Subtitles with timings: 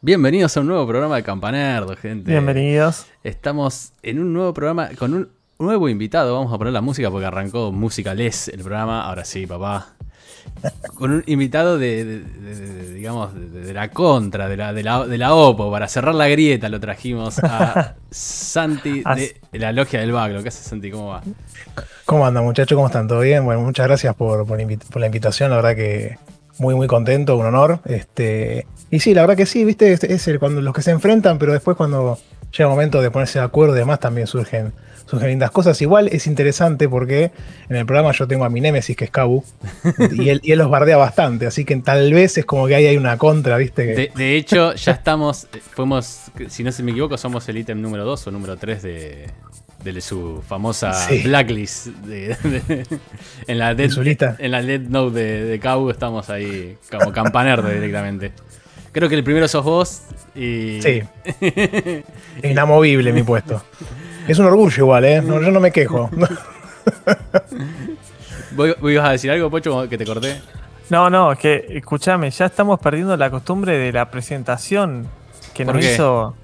[0.00, 2.30] Bienvenidos a un nuevo programa de Campanerdo, gente.
[2.30, 3.06] Bienvenidos.
[3.24, 6.34] Estamos en un nuevo programa con un nuevo invitado.
[6.34, 9.06] Vamos a poner la música porque arrancó Música Les el programa.
[9.08, 9.94] Ahora sí, papá.
[10.94, 15.06] Con un invitado de, de- de- de- digamos, de, la contra, de la, de, la,
[15.06, 15.70] de la OPO.
[15.72, 20.42] Para cerrar la grieta lo trajimos a Santi de la Logia del Baglo.
[20.42, 20.90] ¿Qué hace Santi?
[20.90, 21.22] ¿Cómo va?
[22.04, 22.76] ¿Cómo andan muchachos?
[22.76, 23.08] ¿Cómo están?
[23.08, 23.44] ¿Todo bien?
[23.44, 26.16] Bueno, muchas gracias por, por invi- por la invitación, la verdad que
[26.58, 27.80] muy muy contento, un honor.
[27.84, 31.38] Este, y sí, la verdad que sí, viste, es, el- cuando los que se enfrentan,
[31.38, 32.18] pero después cuando
[32.52, 34.72] llega el momento de ponerse de acuerdo y demás también surgen,
[35.06, 35.80] surgen lindas cosas.
[35.82, 37.30] Igual es interesante porque
[37.68, 39.44] en el programa yo tengo a mi némesis que es Cabu
[40.12, 42.86] y él, y él los bardea bastante, así que tal vez es como que ahí
[42.86, 44.10] hay una contra, viste.
[44.14, 48.26] De, hecho, ya estamos, fuimos, si no se me equivoco, somos el ítem número 2
[48.26, 49.26] o número 3 de,
[49.94, 51.22] de su famosa Sí.
[51.24, 51.86] blacklist.
[51.86, 52.86] de- de-
[53.46, 53.90] en, la dead,
[54.38, 58.32] en la dead note de, de Cau estamos ahí como campanerde directamente.
[58.92, 60.02] Creo que el primero sos vos
[60.34, 60.80] y...
[60.80, 61.02] Sí.
[62.42, 63.62] Inamovible mi puesto.
[64.26, 65.20] Es un orgullo igual, ¿eh?
[65.22, 66.08] No, yo no me quejo.
[68.52, 70.40] ¿Vos, vos ibas a decir algo, Pocho, que te corté?
[70.88, 75.06] No, no, es que escúchame, ya estamos perdiendo la costumbre de la presentación
[75.52, 75.94] que ¿Por nos qué?
[75.94, 76.36] hizo.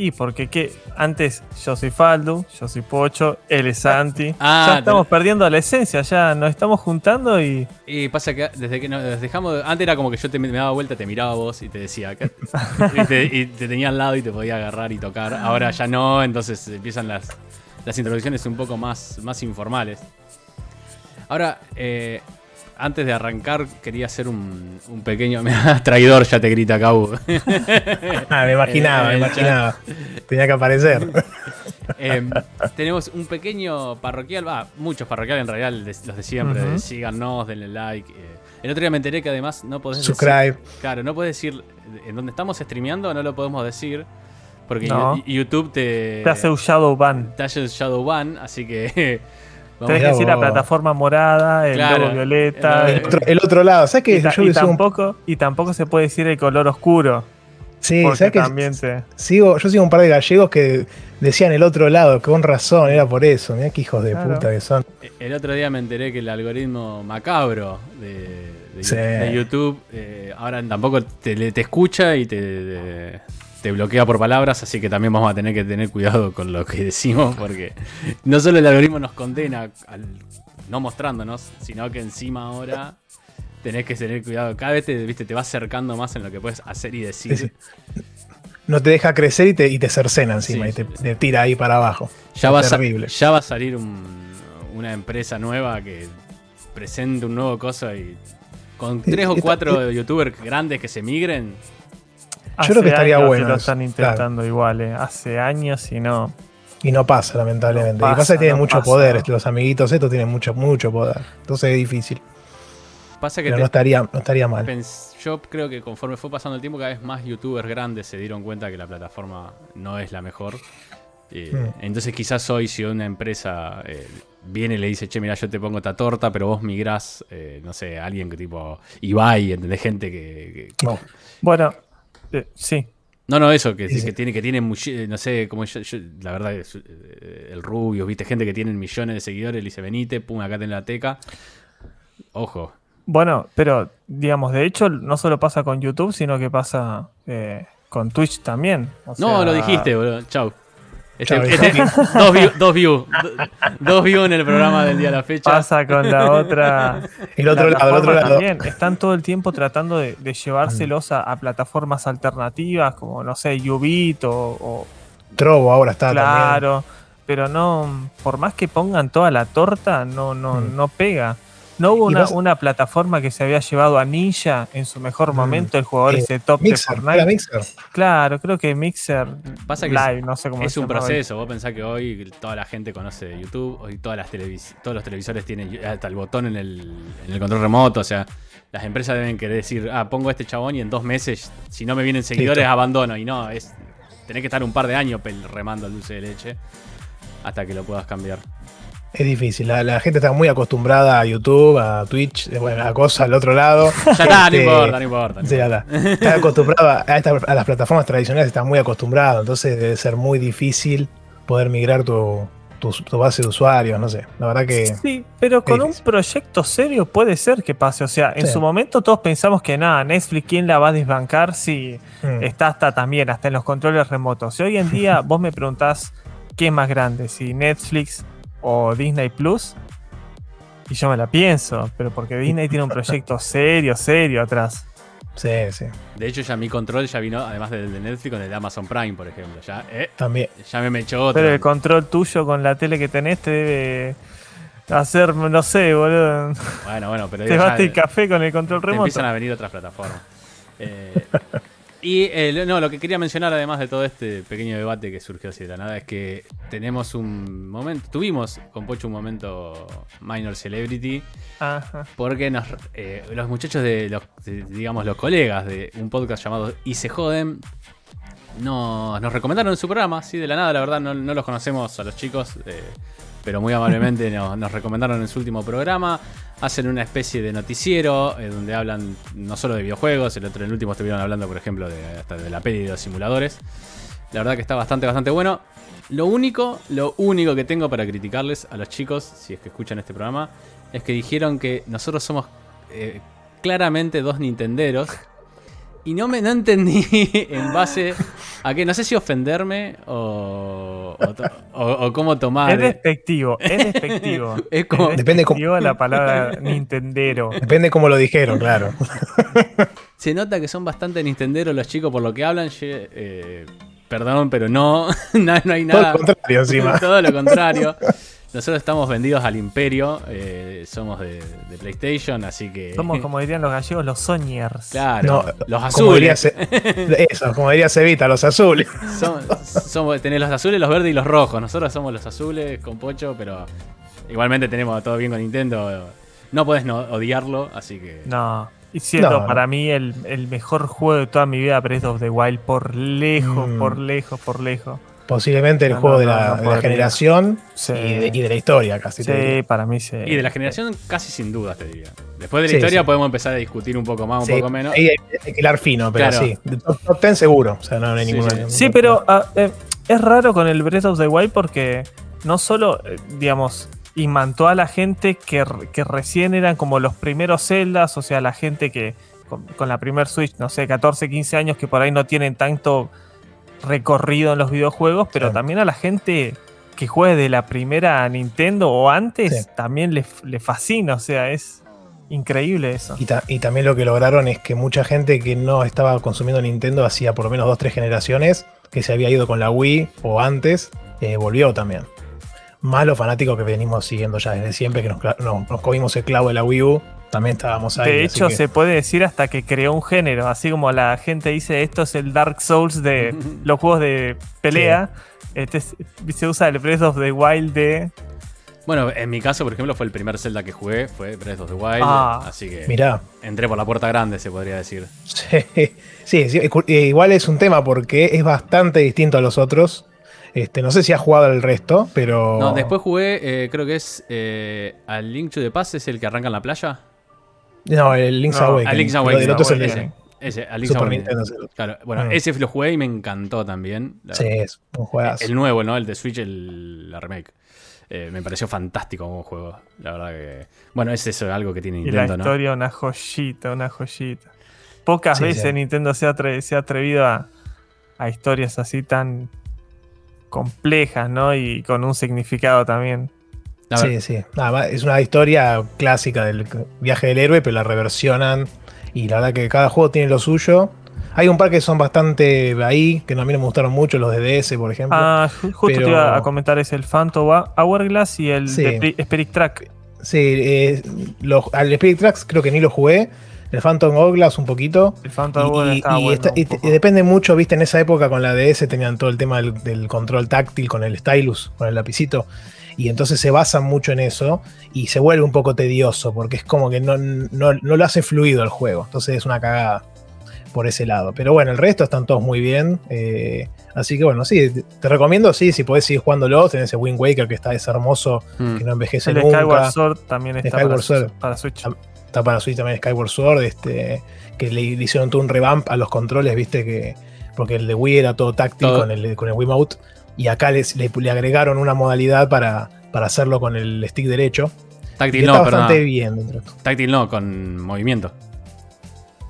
[0.00, 4.32] Y porque que antes yo soy Faldu, yo soy Pocho, él es Santi.
[4.38, 7.66] Ah, ya te- estamos perdiendo la esencia, ya nos estamos juntando y.
[7.84, 9.54] Y pasa que desde que nos dejamos.
[9.54, 11.68] de- Antes era como que yo te, me daba vuelta, te miraba a vos y
[11.68, 12.14] te decía.
[12.14, 12.30] ¿qué?
[12.94, 15.34] y, te, y te tenía al lado y te podía agarrar y tocar.
[15.34, 17.28] Ahora ya no, entonces empiezan las,
[17.84, 19.98] las introducciones un poco más, más informales.
[21.28, 22.20] Ahora, eh,
[22.78, 25.42] antes de arrancar, quería hacer un, un pequeño.
[25.82, 27.12] traidor, ya te grita Cabo.
[28.30, 29.76] Ah, me imaginaba, me Eh, imaginaba.
[30.28, 31.08] Tenía que aparecer.
[31.98, 32.30] Em,
[32.76, 35.72] tenemos un pequeño parroquial, va, muchos parroquiales en realidad,
[36.06, 38.10] los de siempre, síganos, denle like.
[38.12, 38.36] eh.
[38.62, 40.52] El otro día me enteré que además no podés Subscribe.
[40.52, 41.62] decir, claro, no podés decir
[42.06, 44.04] en donde estamos streameando, no lo podemos decir
[44.66, 45.16] porque No.
[45.26, 47.34] YouTube te Te hace un shadow ban.
[47.36, 49.20] te hace el shadow ban, así que
[49.86, 51.98] Tenés que decir la plataforma morada, el Claro.
[52.04, 52.90] logo violeta.
[52.90, 54.16] El otro, el otro lado, ¿sabes qué?
[54.18, 57.24] y, ta- Yo y un- tampoco, y tampoco se puede decir el color oscuro.
[57.80, 58.40] sí, ¿sabes qué?
[58.40, 59.04] también te.
[59.14, 60.86] Sigo, yo sigo un par de gallegos que
[61.20, 63.54] decían el otro lado, que con razón, era por eso.
[63.54, 64.34] Mirá qué hijos de Claro.
[64.34, 64.84] puta que son.
[65.20, 68.96] el otro día me enteré que el algoritmo macabro de, de- Sí.
[68.96, 73.20] de YouTube eh, ahora tampoco te, le- te escucha y te, te
[73.62, 76.84] bloquea por palabras, así que también vamos a tener que tener cuidado con lo que
[76.84, 77.72] decimos, porque
[78.24, 80.04] no solo el algoritmo nos condena al
[80.68, 82.96] no mostrándonos, sino que encima ahora
[83.62, 84.56] tenés que tener cuidado.
[84.56, 87.52] Cada vez te, viste, te vas acercando más en lo que puedes hacer y decir.
[88.66, 91.02] No te deja crecer y te, y te cercena encima Sí, y te, sí.
[91.02, 92.10] te tira ahí para abajo.
[92.34, 93.08] Ya va, a, terrible.
[93.08, 94.28] ya va a salir un-
[94.74, 96.06] una empresa nueva que
[96.74, 98.16] presente un nuevo cosa y
[98.76, 101.54] con tres o cuatro youtubers grandes que se migren.
[102.66, 104.94] Yo creo que estaría años bueno Que lo están intentando igual, eh.
[104.94, 106.32] Hace años y no.
[106.82, 107.98] Y no pasa, lamentablemente.
[108.00, 108.90] No y pasa pasa, que tienen no mucho pasa.
[108.90, 109.16] poder.
[109.16, 111.20] este, Los amiguitos estos tienen mucho, mucho poder.
[111.40, 112.20] Entonces es difícil.
[113.20, 114.64] Pasa que Pero te- no estaría, no estaría mal.
[114.64, 118.16] pens- yo creo que conforme fue pasando el tiempo, cada vez más youtubers grandes se
[118.16, 120.54] dieron cuenta que la plataforma no es la mejor.
[121.30, 121.84] Eh, Mm.
[121.84, 124.06] Entonces quizás hoy si una empresa eh,
[124.44, 127.60] viene y le dice, che, mira, yo te pongo esta torta, pero vos migrás, eh,
[127.64, 129.80] no sé, alguien que tipo Ibai, ¿entendés?
[129.82, 130.96] Gente que, que- No.
[131.42, 131.74] Bueno,
[132.32, 132.86] eh, sí.
[133.28, 134.06] No, no, eso, que, Sí, sí.
[134.06, 137.62] que tiene, que tiene muchi- no sé, como yo, yo- la verdad, es, eh, el
[137.62, 140.84] Rubio, viste, gente que tiene millones de seguidores, le dice, venite, pum, acá tenés la
[140.84, 141.18] teca.
[142.32, 142.72] Ojo.
[143.06, 148.10] Bueno, pero digamos, de hecho, no solo pasa con YouTube, sino que pasa eh, con
[148.10, 148.88] Twitch también.
[149.06, 150.22] O No, sea, lo dijiste, boludo.
[150.22, 150.52] Chau.
[151.18, 151.84] Este- este-
[152.18, 153.30] dos views, dos views, do-
[153.80, 155.50] dos views en el programa del día de la fecha.
[155.50, 157.00] Pasa con la otra.
[157.36, 158.28] El otro lado, el otro lado.
[158.30, 158.58] También.
[158.64, 163.56] Están todo el tiempo tratando de, de llevárselos a, a plataformas alternativas, como, no sé,
[163.70, 164.86] Ubit o, o
[165.36, 166.24] Trovo ahora está también.
[166.24, 166.84] Claro.
[167.26, 170.76] Pero no, por más que pongan toda la torta, no, no, Mm.
[170.76, 171.36] no pega.
[171.78, 175.36] No hubo una, una plataforma que se había llevado a Ninja en su mejor Mm.
[175.36, 177.26] momento, el jugador Eh, ese top Mixer, de ¿era Fortnite.
[177.26, 177.60] Mixer?
[177.92, 179.28] Claro, creo que Mixer
[179.66, 182.56] Pasa que Live, no sé cómo Es se un proceso, vos pensás que hoy toda
[182.56, 186.46] la gente conoce YouTube, hoy todas las televis- todos los televisores tienen hasta el botón
[186.46, 186.80] en el,
[187.26, 188.26] en el control remoto, o sea,
[188.72, 191.86] las empresas deben querer decir, ah, pongo a este chabón y en dos meses, si
[191.86, 192.70] no me vienen seguidores, Listo.
[192.72, 193.16] abandono.
[193.16, 193.72] Y no, es
[194.26, 195.20] tenés que estar un par de años
[195.50, 196.56] remando el dulce de leche
[197.44, 198.38] hasta que lo puedas cambiar.
[199.12, 199.68] Es difícil.
[199.68, 203.34] La, la gente está muy acostumbrada a YouTube, a Twitch, eh, bueno, a cosas al
[203.34, 203.90] otro lado.
[204.06, 205.42] Ya está, no Este, importa, no importa.
[205.42, 205.96] no Sí, ya importa.
[205.96, 206.12] está.
[206.12, 209.40] Está acostumbrada a, esta- a las plataformas tradicionales, está muy acostumbrado.
[209.40, 211.08] Entonces debe ser muy difícil
[211.46, 212.46] poder migrar tu,
[212.80, 214.26] tu, tu base de usuarios, no sé.
[214.38, 214.94] La verdad que.
[215.00, 218.04] Sí, pero con un proyecto serio puede ser que pase.
[218.04, 218.52] O sea, en Sí.
[218.52, 222.66] su momento todos pensamos que nada, Netflix, ¿quién la va a desbancar si mm, está
[222.68, 224.54] hasta también, hasta en los controles remotos?
[224.54, 226.12] Si hoy en día vos me preguntás
[226.56, 228.24] qué es más grande, si Netflix
[228.60, 229.74] o Disney Plus,
[230.90, 234.86] y yo me la pienso, pero porque Disney tiene un proyecto serio, serio atrás.
[235.36, 235.84] sí, sí.
[236.16, 238.86] De hecho, ya mi control ya vino, además del de Netflix, con el de Amazon
[238.86, 239.60] Prime, por ejemplo.
[239.66, 240.48] Ya, eh, También.
[240.70, 241.40] ya me, me echó otro.
[241.40, 244.16] Pero el control tuyo con la tele que tenés te debe
[244.90, 246.52] hacer, no sé, boludo.
[246.84, 249.04] Bueno, bueno, pero Te bate el café con el control te remoto.
[249.04, 250.20] empiezan a venir otras plataformas.
[250.80, 251.26] Eh,
[252.00, 255.18] y eh, lo- no, lo que quería mencionar, además de todo este pequeño debate que
[255.20, 259.86] surgió así de la nada, es que tenemos un momento, tuvimos con Pocho un momento
[260.20, 261.22] minor celebrity,
[261.58, 262.06] Ajá.
[262.16, 266.72] porque nos, eh, los muchachos de los, de, digamos, los colegas de un podcast llamado
[266.84, 267.60] Y se joden,
[268.60, 271.98] nos, nos recomendaron su programa, así de la nada, la verdad, no, no los conocemos
[272.00, 272.82] a los chicos, eh,
[273.44, 276.20] pero muy amablemente nos, recomendaron en su último programa.
[276.60, 280.72] Hacen una especie de noticiero eh, donde hablan no solo de videojuegos, el otro, el
[280.72, 283.58] último estuvieron hablando, por ejemplo, de, hasta de la peli de los simuladores.
[284.32, 285.60] La verdad que está bastante, bastante bueno.
[286.10, 289.98] Lo único, lo único que tengo para criticarles a los chicos, si es que escuchan
[289.98, 290.50] este programa,
[290.92, 292.46] es que dijeron que nosotros somos
[292.90, 293.20] eh,
[293.62, 295.10] claramente dos nintenderos.
[296.08, 297.04] Y no me no entendí
[297.50, 298.14] en base
[298.62, 301.42] a que no sé si ofenderme o, o, to-
[301.74, 302.72] o- o cómo tomar.
[302.72, 304.56] Es despectivo, es despectivo.
[304.70, 307.50] Es como- Depende cómo- despectivo la palabra Nintendero.
[307.50, 308.94] Depende cómo lo dijeron, claro.
[310.16, 312.70] Se nota que son bastante nintenderos los chicos por lo que hablan.
[312.70, 313.66] ye- eh,
[314.08, 316.12] perdón, pero no, no, no hay Todo nada.
[316.14, 316.98] lo contrario, encima.
[316.98, 317.96] Todo lo contrario.
[318.54, 320.20] Nosotros estamos vendidos al imperio.
[320.28, 322.94] eh, somos de, de PlayStation, así que.
[322.94, 324.88] Somos, como dirían los gallegos, los Soñers.
[324.90, 326.56] Claro, No, los Como diría, azules.
[326.56, 328.88] Ce- eso, como diría Cevita, los azules.
[329.18, 331.60] Somos, somos- tenés los azules, los verdes y los rojos.
[331.60, 333.66] Nosotros somos los azules con Pocho, pero
[334.30, 336.08] igualmente tenemos todo bien con Nintendo.
[336.50, 338.22] No podés no odiarlo, así que.
[338.24, 338.70] No.
[338.94, 342.20] Y siendo No, para mí el, el mejor juego de toda mi vida, Breath of
[342.20, 343.78] the Wild, por lejos, Mm.
[343.78, 344.98] por lejos, por lejos.
[345.28, 346.80] Posiblemente el No, juego no, de, la, no de la podría.
[346.80, 347.92] generación Sí.
[347.92, 349.22] y, de, y de la historia, casi.
[349.22, 350.16] Sí, para mí sí.
[350.26, 352.08] Y de la generación casi sin dudas, te diría.
[352.38, 353.06] Después de la Sí, historia sí.
[353.06, 354.94] podemos empezar a discutir un poco más, un Sí, poco menos.
[354.94, 355.14] que
[355.56, 356.46] hilar fino, pero Claro.
[356.46, 356.58] sí.
[356.64, 357.76] De top, top 10 seguro.
[357.78, 358.50] O sea, no, no hay Sí, ninguna.
[358.50, 358.64] sí.
[358.68, 359.70] Sí, pero ah, eh,
[360.08, 362.04] es raro con el Breath of the Wild porque
[362.44, 367.66] no solo, eh, digamos, imantó a la gente que, que recién eran como los primeros
[367.66, 369.14] Zeldas, o sea, la gente que
[369.48, 372.54] con, con la primer Switch, no sé, 14, 15 años, que por ahí no tienen
[372.54, 373.10] tanto
[373.82, 376.54] recorrido en los videojuegos, pero también a la gente
[376.96, 379.70] que juegue de la primera Nintendo o antes, Sí.
[379.76, 381.82] también le, le fascina, o sea, es
[382.28, 383.16] increíble eso.
[383.18, 386.60] Y, ta- y también lo que lograron es que mucha gente que no estaba consumiendo
[386.60, 390.08] Nintendo hacía por lo menos dos, tres generaciones, que se había ido con la Wii
[390.22, 390.90] o antes,
[391.20, 392.02] eh, volvió también.
[392.80, 396.24] Más los fanáticos que venimos siguiendo ya desde siempre, que nos, nos, nos comimos el
[396.24, 398.10] clavo de la Wii U, también estábamos ahí.
[398.12, 401.50] De hecho, que- se puede decir hasta que creó un género, así como la gente
[401.50, 403.34] dice esto es el Dark Souls de
[403.64, 405.10] los juegos de pelea.
[405.54, 405.96] Este es-
[406.34, 408.10] se usa el Breath of the Wild de.
[408.86, 411.68] Bueno, en mi caso, por ejemplo, fue el primer Zelda que jugué, fue Breath of
[411.68, 412.00] the Wild.
[412.02, 412.40] Ah.
[412.46, 415.06] así que Mirá, entré por la puerta grande, se podría decir.
[415.24, 415.58] Sí,
[416.24, 420.06] sí, sí, cu- eh, igual es un tema porque es bastante distinto a los otros.
[420.54, 422.58] Este, no sé si has jugado el resto, pero.
[422.58, 426.18] No, después jugué, eh, creo que es eh, al Link to the Past, es el
[426.18, 427.00] que arranca en la playa.
[427.86, 428.88] No, el Link's No, Awakening.
[428.88, 429.50] Al Link's Awakening.
[429.50, 431.18] otro es el ese, ese, Link's Super Awakening.
[431.20, 431.42] Nintendo.
[431.42, 431.68] es el otro.
[431.74, 432.32] Claro, bueno, Mm.
[432.32, 434.20] ese lo jugué y me encantó también.
[434.24, 435.44] la Sí, es un juegazo.
[435.44, 435.96] El nuevo, ¿no?
[435.96, 437.52] El de Switch, el, la remake.
[438.10, 439.78] Eh, me pareció fantástico como juego.
[440.02, 440.66] La verdad que.
[440.94, 442.42] Bueno, es eso, algo que tiene Y la Nintendo, ¿no?
[442.44, 444.50] historia, una joyita, una joyita.
[445.04, 445.72] Pocas Sí, veces sí.
[445.72, 447.48] Nintendo se ha, atre- se ha atrevido a,
[448.18, 449.48] a historias así tan
[450.48, 451.54] complejas, ¿no?
[451.54, 453.30] Y con un significado también.
[453.96, 454.38] Sí, sí.
[454.56, 456.66] Nada más, es una historia clásica del
[457.00, 458.66] viaje del héroe, pero la reversionan.
[459.14, 460.90] Y la verdad que cada juego tiene lo suyo.
[461.34, 464.30] Hay un par que son bastante ahí, que a mí no me gustaron mucho, los
[464.36, 465.16] de DS, por ejemplo.
[465.20, 468.82] Ah, ju- justo Pero- te iba a comentar: es el Phantom Hourglass y el Sí.
[468.82, 469.90] de Spirit Track.
[470.20, 471.02] Sí, eh,
[471.40, 473.30] los- al Spirit Tracks creo que ni lo jugué.
[473.70, 475.14] El Phantom Hourglass un poquito.
[475.22, 476.30] El Phantom Hourglass y- y bueno.
[476.32, 476.86] está- y- poco.
[476.88, 479.74] y depende mucho, viste, en esa época con la DS tenían todo el tema del,
[479.84, 482.46] del control táctil con el stylus, con el lapicito.
[482.98, 484.60] Y entonces se basan mucho en eso
[484.92, 488.20] y se vuelve un poco tedioso porque es como que no, no, no lo hace
[488.22, 489.04] fluido el juego.
[489.06, 490.02] Entonces es una cagada
[490.74, 491.32] por ese lado.
[491.32, 492.98] Pero bueno, el resto están todos muy bien.
[493.08, 496.68] eh, así que bueno, sí, te, recomiendo, sí, si podés seguir jugándolo.
[496.68, 498.76] Tenés el Wind Waker que está es hermoso, Mm.
[498.78, 499.58] que no envejece el nunca.
[499.60, 501.30] Skyward Sword también está Skyward para, Sword.
[501.38, 501.84] para Switch.
[502.26, 504.22] Está para Switch también Skyward Sword, este,
[504.58, 507.14] que le le hicieron todo un revamp a los controles, viste que.
[507.56, 509.00] Porque el de Wii era todo táctil Todo.
[509.00, 509.96] con el con el Wiimote.
[510.38, 514.70] Y acá les, le, le agregaron una modalidad para, para hacerlo con el stick derecho.
[515.18, 516.62] Táctil no, está bastante bien dentro.
[516.82, 518.32] Táctil no, con movimiento.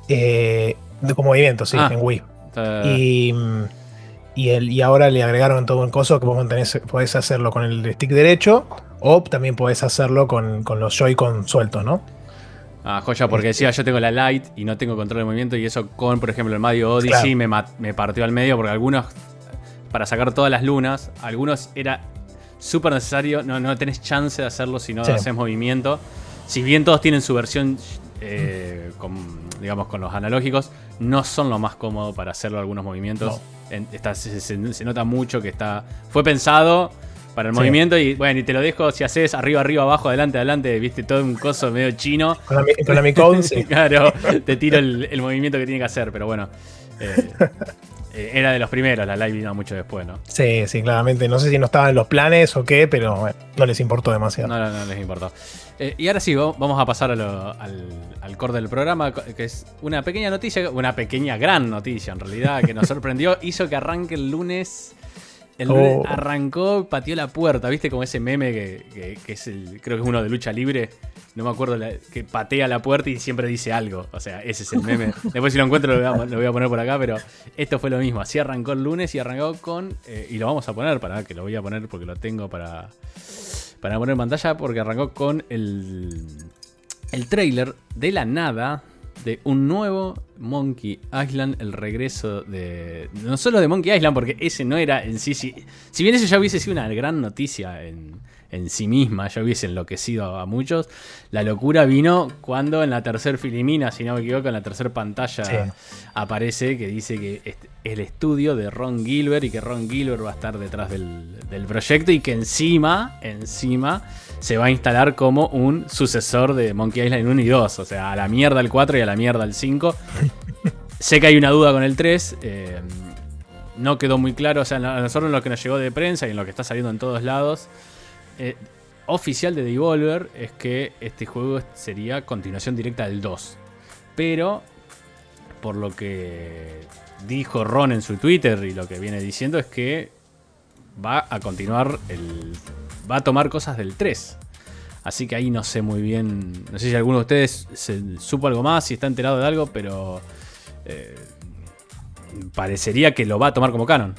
[0.08, 0.76] Eh,
[1.14, 1.90] con movimiento, sí, Ah.
[1.92, 2.22] en Wii.
[2.48, 3.34] Está- Y,
[4.34, 6.46] y, el, y ahora le agregaron todo un coso que vos
[6.90, 8.66] podés hacerlo con el stick derecho
[9.00, 12.00] o también podés hacerlo con, con los Joy-Con sueltos, ¿no?
[12.84, 15.66] Ah, joya, porque decía yo tengo la Light y no tengo control de movimiento y
[15.66, 17.64] eso con, por ejemplo, el Mario Odyssey Claro.
[17.78, 19.04] me, me partió al medio porque algunos,
[19.90, 22.00] para sacar todas las lunas, algunos era
[22.58, 25.12] súper necesario, no, no tenés chance de hacerlo si no Sí.
[25.12, 25.98] haces movimiento.
[26.46, 27.78] Si bien todos tienen su versión,
[28.20, 29.16] eh, con,
[29.60, 33.40] digamos, con los analógicos, no son lo más cómodo para hacerlo algunos movimientos.
[33.70, 36.90] En- está- se, se- se nota mucho que está fue pensado
[37.34, 37.58] para el Sí.
[37.60, 41.04] movimiento y bueno, y te lo dejo si haces arriba, arriba, abajo, adelante, adelante, viste
[41.04, 42.36] todo un coso medio chino.
[42.46, 43.64] Con la, con la sí.
[43.68, 44.12] claro,
[44.44, 46.48] te tiro el, el movimiento que tiene que hacer, pero bueno.
[46.98, 47.30] eh,
[48.32, 50.18] era de los primeros, la live vino mucho después, ¿no?
[50.26, 51.28] Sí, sí, claramente.
[51.28, 54.10] No sé si no estaban en los planes o qué, pero bueno, no les importó
[54.12, 54.48] demasiado.
[54.48, 55.32] No, no, no les importó.
[55.78, 57.88] Eh, y ahora sí, va- vamos a pasar a lo- al,
[58.20, 62.62] al core del programa, que es una pequeña noticia, una pequeña gran noticia en realidad,
[62.64, 64.92] que nos sorprendió, hizo que arranque el lunes.
[65.58, 66.04] El lunes Oh.
[66.06, 67.90] arrancó, pateó la puerta, ¿viste?
[67.90, 70.90] Como ese meme que, que- que es el, creo que es uno de lucha libre,
[71.34, 74.06] no me acuerdo, la- que patea la puerta y siempre dice algo.
[74.12, 75.12] O sea, ese es el meme.
[75.32, 77.16] Después si lo encuentro lo voy a, lo voy a poner por acá, pero
[77.56, 78.20] esto fue lo mismo.
[78.20, 81.34] Así arrancó el lunes y arrancó con, eh, y lo vamos a poner, para que
[81.34, 82.88] lo voy a poner porque lo tengo para,
[83.80, 86.26] para poner en pantalla porque arrancó con el,
[87.12, 88.82] el trailer de la nada
[89.24, 93.10] de un nuevo Monkey Island, el regreso de...
[93.24, 95.34] No solo de Monkey Island, porque ese no era en sí...
[95.34, 95.54] sí
[95.90, 98.12] si bien eso ya hubiese sido una gran noticia en,
[98.50, 100.88] en sí misma, ya hubiese enloquecido a muchos,
[101.30, 104.88] la locura vino cuando en la tercer filimina, si no me equivoco, en la tercera
[104.90, 105.54] pantalla Sí.
[106.14, 110.30] aparece que dice que es el estudio de Ron Gilbert y que Ron Gilbert va
[110.30, 114.02] a estar detrás del, del proyecto y que encima, encima,
[114.40, 117.78] se va a instalar como un sucesor de Monkey Island 1 y 2.
[117.80, 119.94] O sea, a la mierda el 4 y a la mierda el 5.
[121.00, 122.36] sé que hay una duda con el 3.
[122.42, 122.80] eh,
[123.76, 124.60] no quedó muy claro.
[124.62, 126.50] O sea, a nosotros en lo que nos llegó de prensa y en lo que
[126.50, 127.68] está saliendo en todos lados.
[128.38, 128.56] Eh,
[129.06, 133.56] oficial de Devolver es que este juego sería continuación directa del 2.
[134.16, 134.62] Pero,
[135.60, 136.80] por lo que
[137.26, 140.10] dijo Ron en su Twitter y lo que viene diciendo es que
[141.04, 142.52] va a continuar el.
[143.10, 144.38] va a tomar cosas del 3.
[145.04, 146.64] Así que ahí no sé muy bien.
[146.70, 147.68] No sé si alguno de ustedes
[148.18, 150.20] supo algo más, si está enterado de algo, pero.
[150.84, 151.14] eh,
[152.54, 154.14] parecería que lo va a tomar como canon.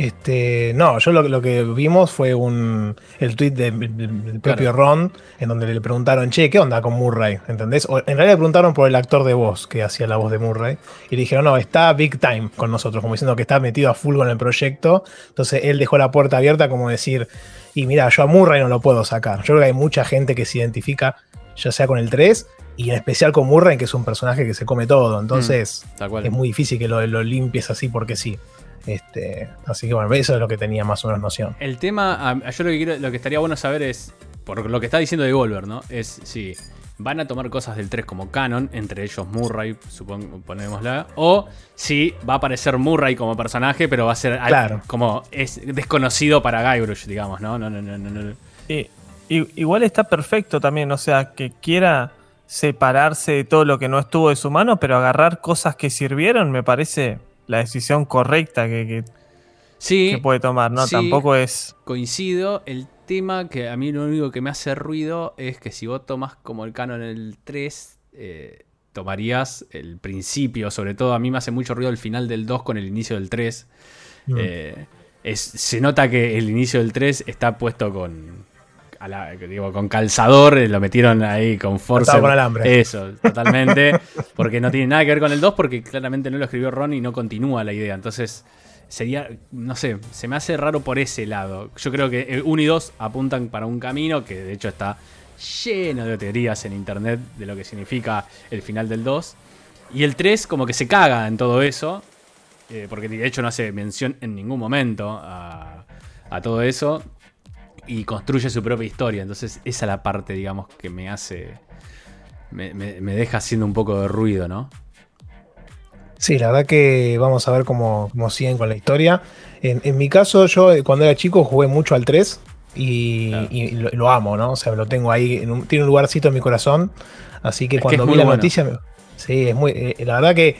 [0.00, 4.72] Este, no, yo lo, lo que vimos fue un el tweet de- del del propio
[4.72, 7.38] Ron, en donde le preguntaron, che, ¿qué onda con Murray?
[7.48, 7.84] ¿Entendés?
[7.86, 10.38] O, en realidad le preguntaron por el actor de voz que hacía la voz de
[10.38, 10.78] Murray.
[11.10, 13.94] Y le dijeron, no, está big time con nosotros, como diciendo que está metido a
[13.94, 15.04] full con el proyecto.
[15.28, 17.28] Entonces él dejó la puerta abierta, como decir,
[17.74, 19.40] y mira, yo a Murray no lo puedo sacar.
[19.40, 21.16] Yo creo que hay mucha gente que se identifica,
[21.56, 22.46] ya sea con el 3,
[22.78, 25.20] y en especial con Murray, que es un personaje que se come todo.
[25.20, 26.24] Entonces cual.
[26.24, 28.38] es muy difícil que lo, lo limpies así porque sí.
[28.86, 31.56] Este, así que bueno, eso es lo que tenía más o menos noción.
[31.60, 34.12] El tema, yo lo que quiero, lo que estaría bueno saber es,
[34.44, 35.82] por lo que está diciendo Devolver, ¿no?
[35.88, 36.54] Es si
[37.02, 42.14] van a tomar cosas del 3 como canon, entre ellos Murray, supongo, ponémosla, o si
[42.28, 44.82] va a aparecer Murray como personaje, pero va a ser al- Claro.
[44.86, 47.58] como es desconocido para Guybrush, digamos, ¿no?
[47.58, 48.34] No, no, no, no, no.
[48.68, 48.88] Y-
[49.30, 52.12] y- igual está perfecto también, o sea, que quiera
[52.46, 56.50] separarse de todo lo que no estuvo de su mano, pero agarrar cosas que sirvieron
[56.50, 57.18] me parece
[57.50, 59.04] la decisión correcta que, que-
[59.78, 60.86] Sí, que puede tomar, ¿no?
[60.86, 60.94] sí.
[60.94, 61.74] Tampoco es...
[61.84, 62.62] coincido.
[62.66, 66.04] El tema que a mí lo único que me hace ruido es que si vos
[66.04, 71.38] tomas como el canon el 3, eh, tomarías el principio, sobre todo a mí me
[71.38, 73.66] hace mucho ruido el final del 2 con el inicio del 3.
[74.26, 74.36] Mm.
[74.38, 74.86] Eh,
[75.24, 78.44] es- se nota que el inicio del 3 está puesto con,
[79.00, 82.20] a la- digo, con calzador, eh, lo metieron ahí con fuerza.
[82.20, 82.80] Con alambre.
[82.80, 83.98] Eso, totalmente.
[84.36, 86.92] porque no tiene nada que ver con el 2 porque claramente no lo escribió Ron
[86.92, 87.94] y no continúa la idea.
[87.94, 88.44] Entonces
[88.88, 91.70] sería, no sé, se me hace raro por ese lado.
[91.76, 94.98] Yo creo que el 1 y 2 apuntan para un camino que de hecho está
[95.64, 99.34] lleno de teorías en internet de lo que significa el final del 2.
[99.94, 102.02] Y el 3 como que se caga en todo eso,
[102.68, 105.84] eh, porque de hecho no hace mención en ningún momento a,
[106.28, 107.02] a todo eso
[107.90, 109.22] y construye su propia historia.
[109.22, 111.54] Entonces esa es la parte, digamos, que me hace...
[112.50, 114.70] Me, me- me deja haciendo un poco de ruido, ¿no?
[116.18, 119.22] Sí, la verdad que vamos a ver cómo, cómo siguen con la historia.
[119.62, 122.40] En, en mi caso, yo eh, cuando era chico jugué mucho al 3
[122.74, 123.48] y, Claro.
[123.50, 124.52] y lo, lo amo, ¿no?
[124.52, 126.90] O sea, lo tengo ahí, en un- tiene un lugarcito en mi corazón.
[127.42, 128.36] Así que Es cuando vi la bueno.
[128.36, 128.78] noticia, me-
[129.16, 129.72] sí, es muy.
[129.74, 130.56] eh, la verdad que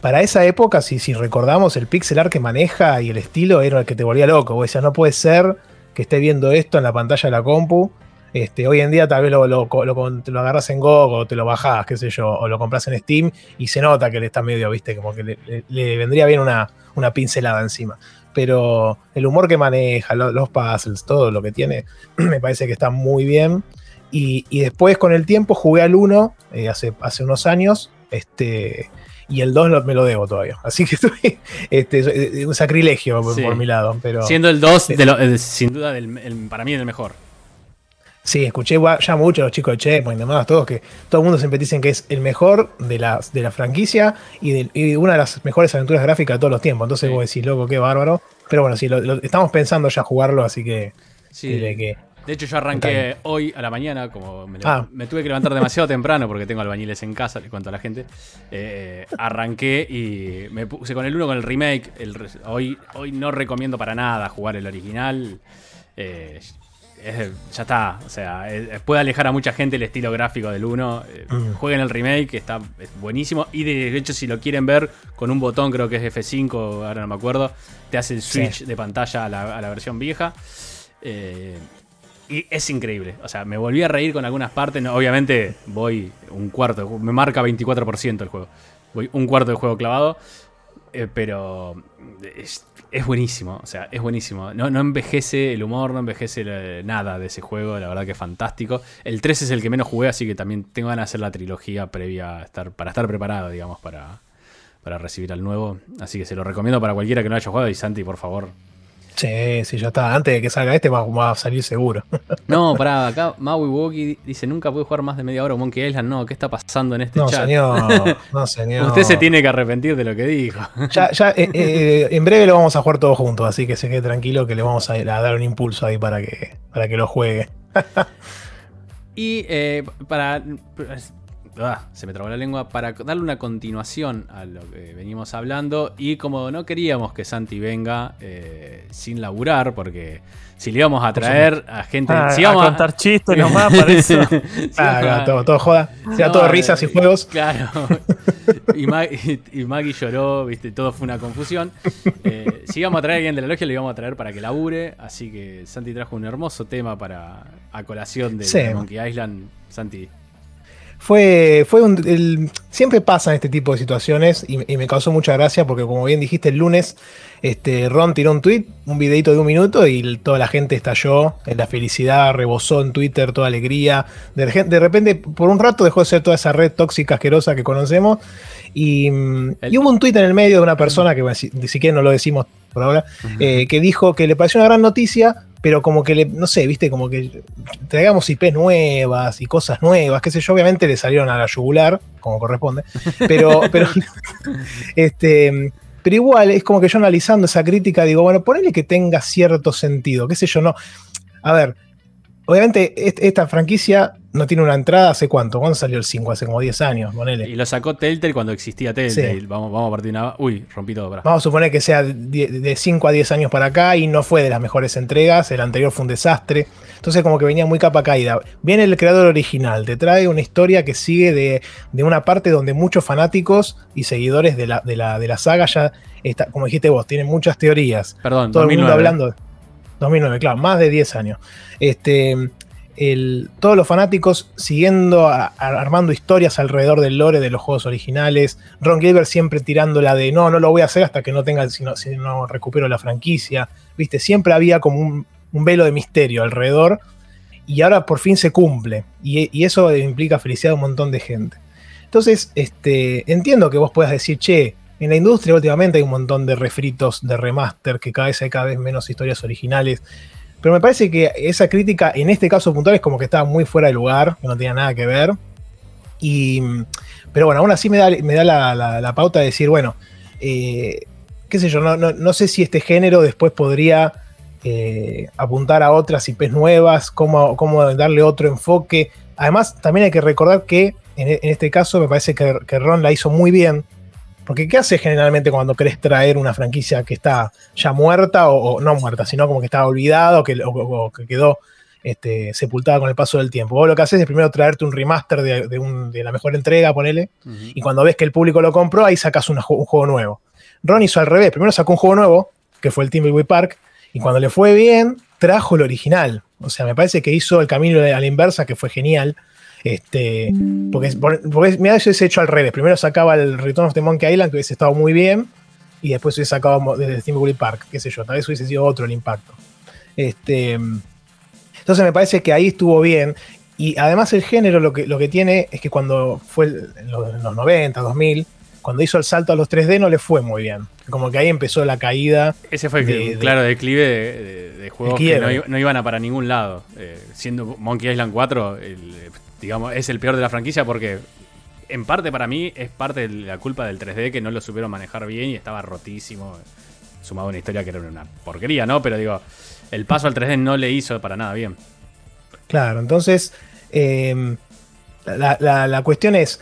[0.00, 3.78] para esa época, si, si recordamos, el pixel art que maneja y el estilo era
[3.80, 4.54] el que te volvía loco.
[4.54, 5.56] Vos decías, no puede ser
[5.96, 7.90] que esté viendo esto en la pantalla de la compu.
[8.34, 11.46] Este, hoy en día tal vez lo, lo, lo, agarras en GOG o te lo
[11.46, 14.42] bajás, qué sé yo, o lo compras en Steam y se nota que le está
[14.42, 15.38] medio, viste, como que
[15.68, 17.98] le, vendría bien una, una, pincelada encima.
[18.34, 21.86] Pero el humor que maneja, los puzzles, todo lo que tiene,
[22.18, 23.64] me parece que está muy bien.
[24.10, 27.90] Y, y después con el tiempo jugué al 1 eh, hace, hace unos años.
[28.10, 28.90] Este,
[29.28, 30.58] y el 2 me lo debo todavía.
[30.62, 31.38] Así que estoy
[31.70, 33.98] este, un sacrilegio por, mi lado.
[34.02, 37.12] Pero, Siendo el 2, eh, sin duda, el, para mí el mejor.
[38.22, 41.26] Sí, escuché ya mucho a los chicos de Checkpoint y demás, todos que todo el
[41.26, 45.12] mundo siempre dicen que es el mejor de la, de la franquicia y, de, una
[45.12, 46.86] de las mejores aventuras gráficas de todos los tiempos.
[46.86, 48.20] Entonces vos decís, loco, qué bárbaro.
[48.50, 50.92] Pero bueno, sí, lo, estamos pensando ya jugarlo, así que,
[51.30, 51.50] sí.
[51.50, 54.86] que de hecho, yo arranqué hoy a la mañana, como ah.
[54.90, 57.78] me, tuve que levantar demasiado temprano porque tengo albañiles en casa, le cuento a la
[57.78, 58.04] gente.
[58.50, 61.92] Eh, arranqué y me puse con el 1 con el remake.
[62.46, 65.38] hoy, hoy no recomiendo para nada jugar el original.
[65.96, 66.40] Eh,
[67.52, 68.48] ya está, o sea,
[68.84, 71.04] puede alejar a mucha gente el estilo gráfico del 1.
[71.08, 71.52] Eh, mm.
[71.54, 72.58] Jueguen el remake, está
[73.00, 73.46] buenísimo.
[73.52, 76.52] Y de hecho, si lo quieren ver con un botón, creo que es F5,
[76.86, 77.52] ahora no me acuerdo,
[77.90, 80.34] te hace el switch de pantalla a la, a la versión vieja.
[81.02, 81.56] Eh,
[82.28, 83.16] y es increíble.
[83.22, 84.84] O sea, me volví a reír con algunas partes.
[84.86, 86.98] obviamente voy un cuarto.
[86.98, 88.48] Me marca 24% el juego.
[88.94, 90.16] Voy un cuarto de juego clavado.
[90.92, 91.82] Eh, pero
[92.34, 93.60] es, buenísimo.
[93.62, 94.54] O sea, es buenísimo.
[94.54, 97.78] No, no envejece el humor, no envejece nada de ese juego.
[97.78, 98.82] La verdad que es fantástico.
[99.04, 101.30] El 3 es el que menos jugué, así que también tengo ganas de hacer la
[101.30, 104.20] trilogía previa estar, para estar preparado, digamos, para,
[104.82, 105.78] para recibir al nuevo.
[106.00, 107.68] Así que se lo recomiendo para cualquiera que no haya jugado.
[107.68, 108.48] Y Santi, por favor,
[109.16, 110.14] Sí, sí, ya está.
[110.14, 112.04] Antes de que salga este va, a salir seguro.
[112.48, 116.08] No, pará, acá Maui Woki dice, nunca pude jugar más de media hora Monkey Island.
[116.08, 117.46] No, ¿qué está pasando en este no, chat?
[117.46, 118.86] Señor, no, señor.
[118.86, 120.60] Usted se tiene que arrepentir de lo que dijo.
[120.90, 123.88] Ya, ya, eh, eh, en breve lo vamos a jugar todos juntos, así que se
[123.88, 127.06] quede tranquilo que le vamos a, dar un impulso ahí para que, para que lo
[127.06, 127.48] juegue.
[129.16, 130.42] y eh, para
[131.58, 135.94] Ah, se me trabó la lengua, para darle una continuación a lo que venimos hablando.
[135.96, 140.20] Y como no queríamos que Santi venga eh, sin laburar, porque
[140.58, 142.12] si le íbamos a traer a gente.
[142.12, 144.20] Ah, si íbamos a contar chistes nomás, para eso.
[144.76, 145.90] ah, todo, todo, joda.
[146.14, 147.26] Sea todo risas y juegos.
[147.26, 147.68] Claro.
[148.74, 151.72] y, Maggie lloró, viste, todo fue una confusión.
[152.24, 154.32] Eh, si íbamos a traer a alguien de la logia, le íbamos a traer para
[154.32, 154.94] que labure.
[154.98, 159.48] Así que Santi trajo un hermoso tema para a colación de Monkey Island.
[159.68, 160.08] Santi,
[160.98, 165.84] fue, fue un, siempre pasan este tipo de situaciones y, me causó mucha gracia porque
[165.84, 166.96] como bien dijiste el lunes,
[167.42, 171.34] este, Ron tiró un tweet, un videito de un minuto y toda la gente estalló
[171.46, 174.06] en la felicidad, rebosó en Twitter toda alegría.
[174.34, 177.62] De, de repente, por un rato dejó de ser toda esa red tóxica asquerosa que
[177.62, 178.18] conocemos
[178.74, 182.10] y, hubo un tweet en el medio de una persona que ni siquiera no lo
[182.10, 183.04] decimos por ahora,
[183.40, 186.64] eh, que dijo que le pareció una gran noticia pero como que le, no sé,
[186.64, 187.42] viste, como que
[187.88, 192.00] traigamos IPs nuevas y cosas nuevas, qué sé yo, obviamente le salieron a la yugular,
[192.20, 192.84] como corresponde,
[193.26, 193.88] pero, pero,
[194.94, 195.72] este,
[196.04, 199.72] pero igual es como que yo analizando esa crítica digo, bueno, ponele que tenga cierto
[199.72, 200.76] sentido, qué sé yo, no.
[201.42, 201.74] A ver,
[202.46, 202.94] obviamente
[203.26, 206.30] esta franquicia no tiene una entrada hace cuánto, ¿cuándo salió el 5?
[206.30, 207.48] Hace como 10 años, ponele.
[207.48, 209.46] Y lo sacó Telltale cuando existía Telltale.
[209.46, 210.34] Vamos, vamos a partir una.
[210.38, 211.10] Uy, rompí todo.
[211.10, 214.42] Vamos a suponer que sea de 5 a 10 años para acá y no fue
[214.42, 215.50] de las mejores entregas.
[215.50, 216.66] El anterior fue un desastre.
[216.96, 218.38] Entonces, como que venía muy capa caída.
[218.62, 221.62] Viene el creador original, te trae una historia que sigue de,
[222.02, 226.66] una parte donde muchos fanáticos y seguidores de la, de la, saga ya, está, como
[226.66, 228.16] dijiste vos, tienen muchas teorías.
[228.22, 229.34] Perdón, todo el mundo hablando.
[230.00, 231.38] 2009, claro, más de 10 años.
[231.80, 232.50] Este,
[233.60, 238.58] todos los fanáticos siguiendo, armando historias alrededor del lore de los juegos originales.
[238.80, 241.44] Ron Gilbert siempre tirando la de no, no lo voy a hacer hasta que no
[241.44, 243.68] tenga, si no, si no recupero la franquicia.
[243.98, 247.00] Viste, siempre había como un, velo de misterio alrededor.
[247.66, 249.04] Y ahora por fin se cumple.
[249.22, 251.58] Y, eso implica felicidad a un montón de gente.
[252.04, 256.46] Entonces, este, entiendo que vos puedas decir, che, en la industria últimamente hay un montón
[256.46, 260.02] de refritos, de remaster, que cada vez hay cada vez menos historias originales.
[260.60, 263.66] Pero me parece que esa crítica, en este caso puntual, es como que estaba muy
[263.66, 265.32] fuera de lugar, que no tenía nada que ver.
[266.18, 266.62] Y,
[267.32, 269.96] pero bueno, aún así me da, me da la, pauta de decir, bueno,
[270.40, 271.00] eh,
[271.50, 274.14] qué sé yo, no, sé si este género después podría
[274.64, 279.10] eh, apuntar a otras IPs nuevas, cómo, cómo, darle otro enfoque.
[279.36, 283.28] Además, también hay que recordar que en, este caso me parece que Ron la hizo
[283.28, 283.84] muy bien
[284.46, 288.94] porque ¿qué haces generalmente cuando querés traer una franquicia que está ya muerta o, no
[288.94, 291.58] muerta, sino como que está olvidado que, o, que quedó
[292.02, 293.74] este, sepultada con el paso del tiempo.
[293.74, 297.80] Vos lo que haces es primero traerte un remaster de, la mejor entrega, ponele, y
[297.80, 300.40] cuando ves que el público lo compró, ahí sacas un juego nuevo.
[300.84, 303.78] Ron hizo al revés, primero sacó un juego nuevo, que fue el Timberway Park,
[304.12, 306.44] y cuando le fue bien, trajo el original.
[306.60, 309.36] O sea, me parece que hizo el camino a la inversa, que fue genial.
[309.84, 310.52] Este,
[310.90, 311.10] porque,
[311.52, 312.72] porque eso es hecho al revés.
[312.72, 315.48] Primero sacaba el Return of the Monkey Island, que hubiese estado muy bien,
[316.02, 319.04] y después hubiese sacado desde Timberway Park, qué sé yo, tal vez hubiese sido otro
[319.04, 319.52] el impacto.
[320.16, 323.36] Este, entonces me parece que ahí estuvo bien.
[323.78, 327.42] Y además el género lo que, lo que tiene es que cuando fue en los,
[327.42, 328.46] 90, 2000,
[328.80, 330.86] cuando hizo el salto a los 3D no le fue muy bien.
[331.10, 332.56] Como que ahí empezó la caída.
[332.70, 336.82] Ese fue el claro declive de, juegos que no, iban a para ningún lado.
[336.96, 338.78] Eh, siendo Monkey Island 4,
[339.60, 341.18] digamos, es el peor de la franquicia porque
[341.88, 344.90] en parte para mí es parte de la culpa del 3D que no lo supieron
[344.90, 346.56] manejar bien y estaba rotísimo.
[347.22, 349.02] Sumado a una historia que era una porquería, ¿no?
[349.02, 349.40] Pero digo,
[349.90, 351.76] el paso al 3D no le hizo para nada bien.
[352.68, 353.52] Claro, entonces
[353.90, 354.56] em,
[355.24, 356.60] la, cuestión es,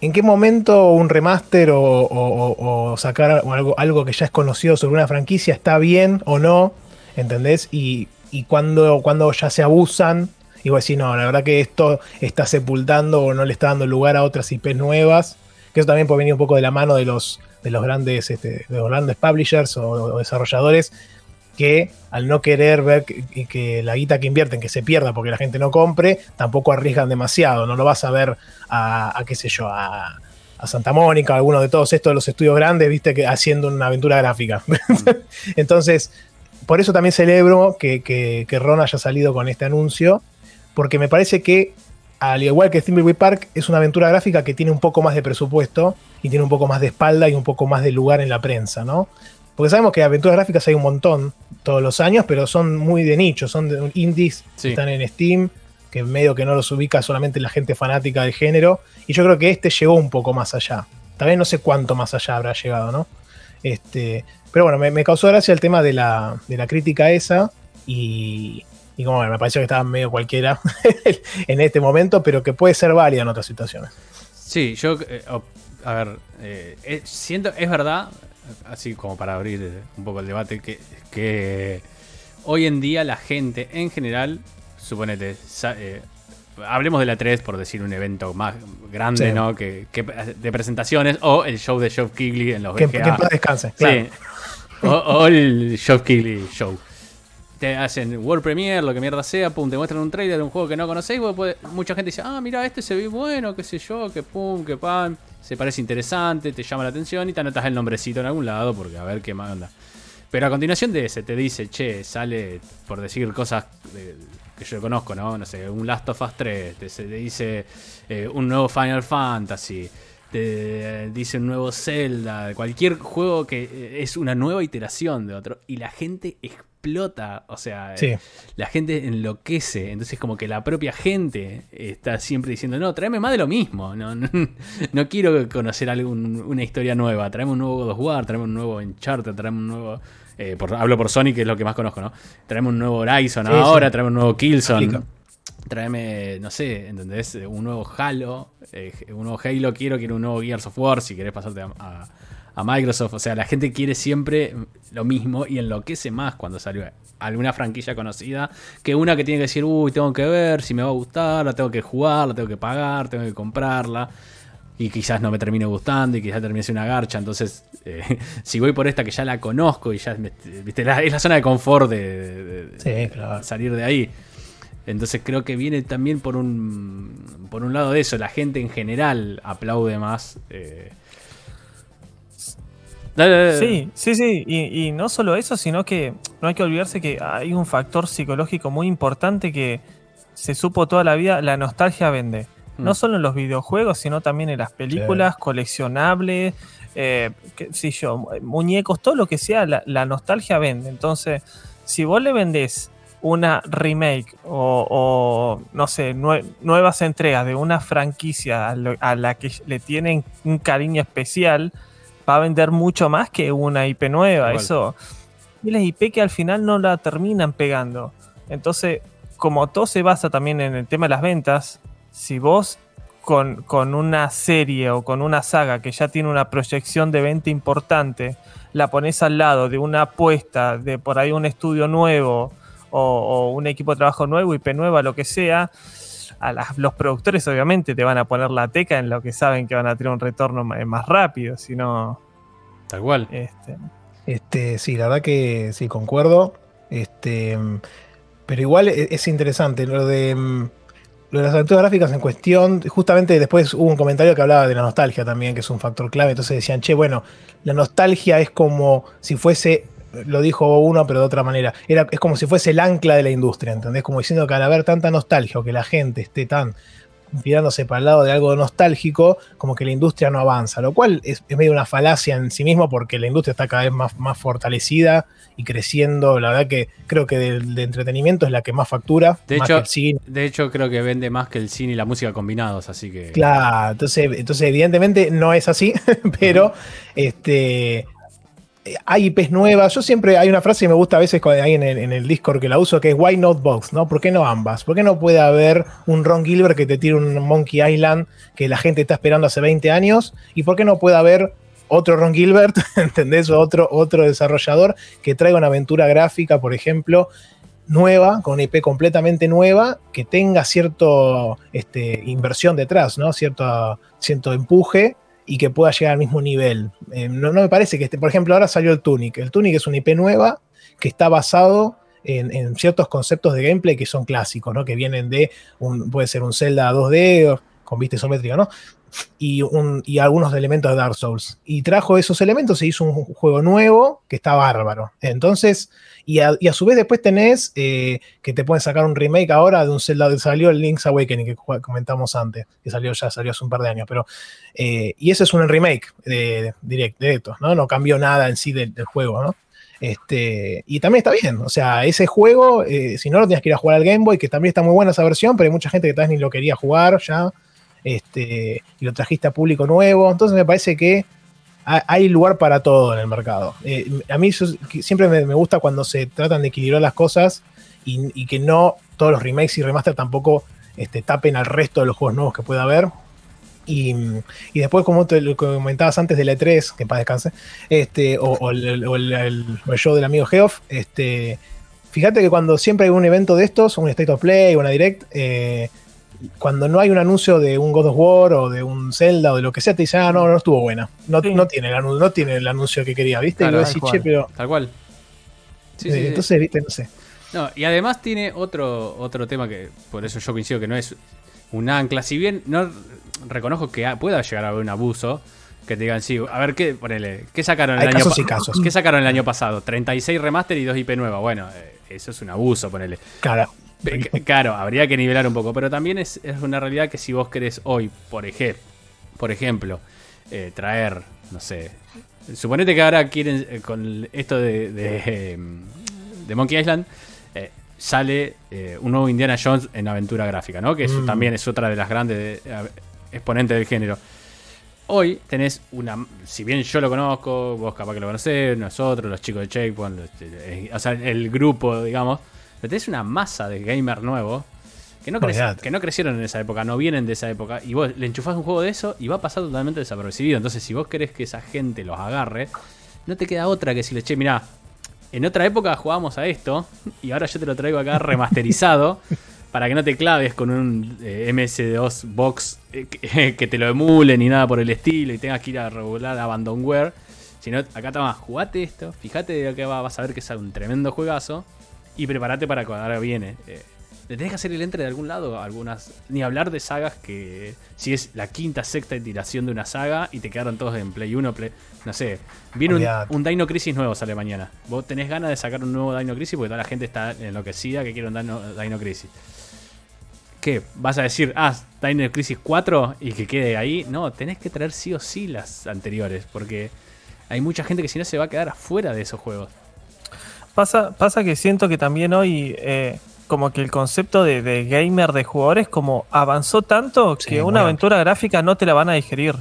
[0.00, 5.08] ¿en qué momento un remaster o, sacar algo, algo, que ya es conocido sobre una
[5.08, 6.72] franquicia está bien o no?
[7.16, 7.68] ¿Entendés?
[7.72, 10.28] Y, y cuando, cuando ya se abusan
[10.66, 13.86] y vos decís, no, la verdad que esto está sepultando o no le está dando
[13.86, 15.36] lugar a otras IPs nuevas,
[15.72, 18.32] que eso también puede venir un poco de la mano de los, de los, grandes,
[18.32, 20.90] este, de los grandes publishers o desarrolladores
[21.56, 25.36] que al no querer ver que, la guita que invierten que se pierda porque la
[25.36, 27.64] gente no compre, tampoco arriesgan demasiado.
[27.66, 28.36] No lo vas a ver
[28.68, 30.18] a, qué sé yo, a,
[30.64, 33.86] Santa Mónica, a alguno de todos estos de los estudios grandes, viste, que haciendo una
[33.86, 34.64] aventura gráfica.
[35.56, 36.10] Entonces,
[36.66, 40.22] por eso también celebro que, que, Ron haya salido con este anuncio,
[40.76, 41.72] porque me parece que,
[42.20, 45.22] al igual que Thimbleweed Park, es una aventura gráfica que tiene un poco más de
[45.22, 48.28] presupuesto y tiene un poco más de espalda y un poco más de lugar en
[48.28, 49.08] la prensa, ¿no?
[49.54, 53.16] Porque sabemos que aventuras gráficas hay un montón todos los años, pero son muy de
[53.16, 55.48] nicho, son de indies, están en Steam,
[55.90, 58.80] que medio que no los ubica solamente la gente fanática del género.
[59.06, 60.86] Y yo creo que este llegó un poco más allá.
[61.16, 63.06] También no sé cuánto más allá habrá llegado, ¿no?
[63.62, 67.50] Este, pero bueno, me, causó gracia el tema de la, crítica esa.
[67.86, 68.62] Y,
[68.96, 70.60] y como me pareció que estaba medio cualquiera
[71.46, 73.90] en este momento, pero que puede ser válida en otras situaciones.
[74.34, 75.22] Sí, yo, eh,
[75.84, 78.08] a ver, eh, eh, siento, es verdad,
[78.64, 80.78] así como para abrir un poco el debate, que,
[81.10, 81.80] que
[82.44, 84.40] hoy en día la gente en general,
[84.78, 86.00] suponete, eh,
[86.66, 88.54] hablemos de la 3 por decir un evento más
[88.90, 89.54] grande, ¿no?
[89.54, 93.16] Que, de presentaciones, o el show de Geoff Kigley en los que, VGA.
[93.16, 94.00] Que descanse, claro.
[94.00, 94.86] Sí.
[94.86, 96.78] O, el Geoff Kigley Show.
[97.58, 100.50] Te hacen World Premiere, lo que mierda sea, pum, te muestran un trailer de un
[100.50, 101.20] juego que no conocéis,
[101.72, 104.76] mucha gente dice, ah, mira, este se ve bueno, qué sé yo, que pum, que
[104.76, 108.44] pam se parece interesante, te llama la atención y te anotas el nombrecito en algún
[108.44, 109.70] lado porque a ver qué manda.
[110.30, 113.64] Pero a continuación de ese te dice, che, sale por decir cosas
[114.58, 115.38] que yo conozco, ¿no?
[115.38, 117.64] No sé, un Last of Us 3, te, dice
[118.08, 119.88] eh, un nuevo Final Fantasy,
[120.32, 125.76] te dice un nuevo Zelda, cualquier juego que es una nueva iteración de otro y
[125.76, 126.75] la gente explota,
[127.46, 127.94] o sea,
[128.56, 133.32] la gente enloquece, entonces como que la propia gente está siempre diciendo, no, tráeme más
[133.32, 134.14] de lo mismo, no,
[134.92, 138.54] no, quiero conocer algún, una historia nueva, tráeme un nuevo God of War, tráeme un
[138.54, 140.00] nuevo Uncharted, tráeme un nuevo...
[140.38, 142.12] Eh, por, hablo por Sonic, que es lo que más conozco, ¿no?
[142.46, 145.00] Tráeme un nuevo Horizon ahora, tráeme un nuevo Killzone.
[145.66, 147.34] Tráeme, no sé, ¿entendés?
[147.34, 151.16] Un nuevo Halo, eh, un nuevo Halo quiero, quiero un nuevo Gears of War, si
[151.16, 152.08] querés pasarte a a
[152.64, 153.14] Microsoft.
[153.14, 154.54] O sea, la gente quiere siempre
[154.92, 156.84] lo mismo y enloquece más cuando salió
[157.18, 158.50] alguna franquicia conocida
[158.82, 161.46] que una que tiene que decir, uy, tengo que ver si me va a gustar,
[161.46, 164.08] la tengo que jugar, la tengo que pagar, tengo que comprarla.
[164.78, 167.18] Y quizás no me termine gustando y quizás termine siendo una garcha.
[167.18, 170.82] Entonces, eh, si voy por esta que ya la conozco y ya ¿viste?
[170.82, 172.68] es la zona de confort de,
[173.42, 174.10] salir de ahí.
[174.86, 178.18] Entonces creo que viene también por un, por un lado de eso.
[178.18, 180.38] La gente en general aplaude más.
[180.50, 180.92] Eh,
[183.58, 184.44] Sí, sí, sí.
[184.46, 188.70] Y, no solo eso, sino que no hay que olvidarse que hay un factor psicológico
[188.70, 189.80] muy importante que
[190.34, 192.46] se supo toda la vida, la nostalgia vende.
[192.76, 192.94] No mm.
[192.94, 196.52] solo en los videojuegos, sino también en las películas, coleccionables,
[196.94, 197.30] eh,
[197.72, 200.90] yo, muñecos, todo lo que sea, la, nostalgia vende.
[200.90, 201.42] Entonces,
[201.84, 202.90] si vos le vendés
[203.22, 210.22] una remake o, no sé, nuevas entregas de una franquicia a la que le tienen
[210.44, 211.72] un cariño especial,
[212.28, 214.52] va a vender mucho más que una IP nueva.
[214.52, 214.94] Eso.
[215.62, 218.12] Y las IP que al final no la terminan pegando.
[218.48, 219.02] Entonces,
[219.36, 222.78] como todo se basa también en el tema de las ventas, si vos
[223.20, 227.50] con, con, una serie o con una saga que ya tiene una proyección de venta
[227.50, 228.36] importante,
[228.72, 232.52] la pones al lado de una apuesta de por ahí un estudio nuevo
[232.90, 235.70] o, un equipo de trabajo nuevo, IP nueva, lo que sea,
[236.38, 239.74] a los productores obviamente te van a poner la teca en lo que saben que
[239.74, 242.20] van a tener un retorno más rápido, si no...
[242.88, 243.26] Tal cual.
[243.32, 243.76] Este,
[244.26, 246.54] este, sí, la verdad que sí, concuerdo.
[246.90, 247.58] Este,
[248.46, 250.70] pero igual e, es, interesante lo de, mm,
[251.30, 252.82] lo de las aventuras gráficas en cuestión.
[252.82, 256.10] Justamente después hubo un comentario que hablaba de la nostalgia también, que es un factor
[256.10, 256.30] clave.
[256.30, 257.22] Entonces decían, che, bueno,
[257.64, 259.86] la nostalgia es como si fuese
[260.24, 261.74] lo dijo uno, pero de otra manera.
[261.88, 264.02] Era, es como si fuese el ancla de la industria, ¿entendés?
[264.02, 266.74] Como diciendo que al haber tanta nostalgia o que la gente esté tan
[267.42, 271.20] tirándose para el lado de algo nostálgico, como que la industria no avanza, lo cual
[271.24, 274.38] es, medio una falacia en sí mismo porque la industria está cada vez más, más
[274.38, 275.26] fortalecida
[275.56, 276.38] y creciendo.
[276.40, 279.38] La verdad que creo que de, entretenimiento es la que más factura.
[279.46, 279.82] De, hecho,
[280.26, 283.32] de hecho, creo que vende más que el cine y la música combinados, así que...
[283.32, 285.92] Claro, entonces, entonces evidentemente no es así,
[286.40, 286.72] pero
[287.14, 288.06] este,
[289.04, 289.94] hay IPs nuevas.
[289.94, 292.26] Yo siempre hay una frase que me gusta a veces ahí en el, en el,
[292.26, 294.08] Discord que la uso, que es Why not ¿no?
[294.08, 294.84] ¿Por qué no ambas?
[294.84, 298.68] ¿Por qué no puede haber un Ron Gilbert que te tire un Monkey Island que
[298.68, 300.34] la gente está esperando hace 20 años?
[300.54, 301.52] ¿Y por qué no puede haber
[301.88, 303.50] otro Ron Gilbert, ¿entendés?
[303.50, 307.28] Otro, otro desarrollador que traiga una aventura gráfica, por ejemplo,
[307.88, 313.32] nueva, con IP completamente nueva, que tenga cierto este, inversión detrás, ¿no?
[313.32, 316.90] Cierto, cierto empuje y que pueda llegar al mismo nivel.
[317.12, 319.38] Eh, no, me parece que esté, por ejemplo, ahora salió el Tunic.
[319.38, 320.60] El Tunic es una IP nueva
[320.98, 324.84] que está basado en, ciertos conceptos de gameplay que son clásicos, ¿no?
[324.84, 328.68] Que vienen de, un, puede ser un Zelda 2D con vista isométrica, ¿no?
[329.38, 331.58] Y, un, y, algunos elementos de Dark Souls.
[331.64, 335.12] Y trajo esos elementos e hizo un juego nuevo que está bárbaro.
[335.20, 335.90] Entonces,
[336.28, 340.00] y a, su vez después tenés que te pueden sacar un remake ahora de un
[340.00, 343.70] Zelda que salió el Link's Awakening que comentamos antes, que salió ya, salió hace un
[343.70, 344.26] par de años, pero
[344.74, 347.76] y ese es un remake de, direct, directo, ¿no?
[347.76, 349.54] No cambió nada en sí del, juego, ¿no?
[350.00, 353.74] Este, y también está bien, o sea, ese juego, si no lo tienes que ir
[353.74, 355.90] a jugar al Game Boy, que también está muy buena esa versión, pero hay mucha
[355.90, 357.50] gente que tal vez ni lo quería jugar ya,
[358.02, 361.24] este, y lo trajiste a público nuevo, entonces me parece que
[361.86, 363.74] hay lugar para todo en el mercado.
[363.84, 367.62] Eh, a mí siempre me, gusta cuando se tratan de equilibrar las cosas
[368.04, 370.64] y, que no todos los remakes y remaster tampoco
[370.96, 373.08] este, tapen al resto de los juegos nuevos que pueda haber.
[373.86, 374.16] Y,
[374.74, 377.52] después, como te lo comentabas antes del E3, que para descanse,
[377.88, 381.60] este, o, el, show del amigo Geoff, este,
[382.10, 385.22] fíjate que cuando siempre hay un evento de estos, un State of Play, una Direct,
[385.30, 385.90] eh,
[386.58, 389.56] cuando no hay un anuncio de un God of War o de un Zelda o
[389.56, 391.08] de lo que sea, te dicen, ah, no, no estuvo buena.
[391.28, 393.64] No, no, tiene, el anuncio, no tiene el anuncio que quería, ¿viste?
[393.64, 394.48] y decís, che, pero.
[394.56, 394.90] Tal cual.
[395.96, 396.80] Sí, sí, entonces, ¿viste?
[396.80, 397.08] No sé.
[397.52, 401.14] No, y además tiene otro, otro tema que, por eso yo coincido que no es
[401.72, 402.22] un ancla.
[402.22, 402.90] Si bien no
[403.48, 405.40] reconozco que pueda llegar a haber un abuso,
[405.86, 408.82] que te digan, sí, a ver, ¿qué, ponele, ¿qué sacaron el año pasado?
[408.82, 409.80] ¿Qué sacaron el año pasado?
[409.80, 411.40] 36 remaster y 2 IP nuevas.
[411.40, 413.18] Bueno, eh, eso es un abuso, ponele.
[413.40, 413.70] Claro.
[414.44, 417.80] Claro, habría que nivelar un poco, pero también es, una realidad que si vos querés
[417.84, 418.82] hoy, por, ejemplo,
[419.36, 420.00] por ejemplo,
[420.50, 421.90] eh, traer, no sé,
[422.54, 427.04] suponete que ahora quieren, eh, con esto de, de, Monkey Island,
[427.54, 428.54] eh, sale
[429.00, 430.94] un nuevo Indiana Jones en aventura gráfica, ¿no?
[430.94, 431.26] Que eso mm.
[431.26, 432.62] también es otra de las grandes
[433.32, 434.18] exponentes del género.
[435.08, 436.26] Hoy tenés una.
[436.44, 440.20] Si bien yo lo conozco, vos capaz que lo conocés, nosotros, los chicos de Checkpoint,
[440.92, 442.40] o sea, el grupo, digamos
[442.88, 444.64] tenés una masa de gamer nuevo
[445.26, 447.80] que no, que no crecieron en esa época, no vienen de esa época.
[447.84, 450.56] Y vos le enchufás un juego de eso y va a pasar totalmente desapercibido.
[450.56, 452.68] Entonces, si vos querés que esa gente los agarre,
[453.26, 454.62] no te queda otra que decirle, che, mirá,
[455.32, 456.86] en otra época jugábamos a esto
[457.22, 459.20] y ahora yo te lo traigo acá remasterizado
[459.72, 464.38] para que no te claves con un eh, MS2 box eh, que, te lo emule
[464.38, 467.12] ni nada por el estilo y tengas que ir a regular abandonware.
[467.58, 470.50] Sino, acá está más, jugate esto, fíjate de que va, vas a ver que es
[470.50, 471.64] un tremendo juegazo
[472.16, 473.56] y prepárate para cuando ahora viene.
[473.66, 473.82] Eh,
[474.28, 476.12] le tenés que hacer el entre de algún lado, algunas.
[476.28, 477.74] Ni hablar de sagas que.
[477.96, 481.34] Si es la quinta, sexta iteración de una saga y te quedaron todos en Play
[481.34, 481.70] 1, Play.
[482.04, 482.40] No sé.
[482.74, 484.70] Viene un, Dino Crisis nuevo, sale mañana.
[484.88, 488.02] Vos tenés ganas de sacar un nuevo Dino Crisis porque toda la gente está enloquecida
[488.02, 489.30] que quiere un Dino, Crisis.
[490.60, 490.82] ¿Qué?
[490.96, 494.04] ¿Vas a decir, ah, Dino Crisis 4 y que quede ahí?
[494.08, 496.90] No, tenés que traer sí o sí las anteriores porque
[497.48, 499.70] hay mucha gente que si no se va a quedar afuera de esos juegos.
[500.76, 505.42] Pasa, pasa que siento que también hoy, eh, como que el concepto de, gamer de
[505.42, 509.54] jugadores, como avanzó tanto que una aventura gráfica no te la van a digerir.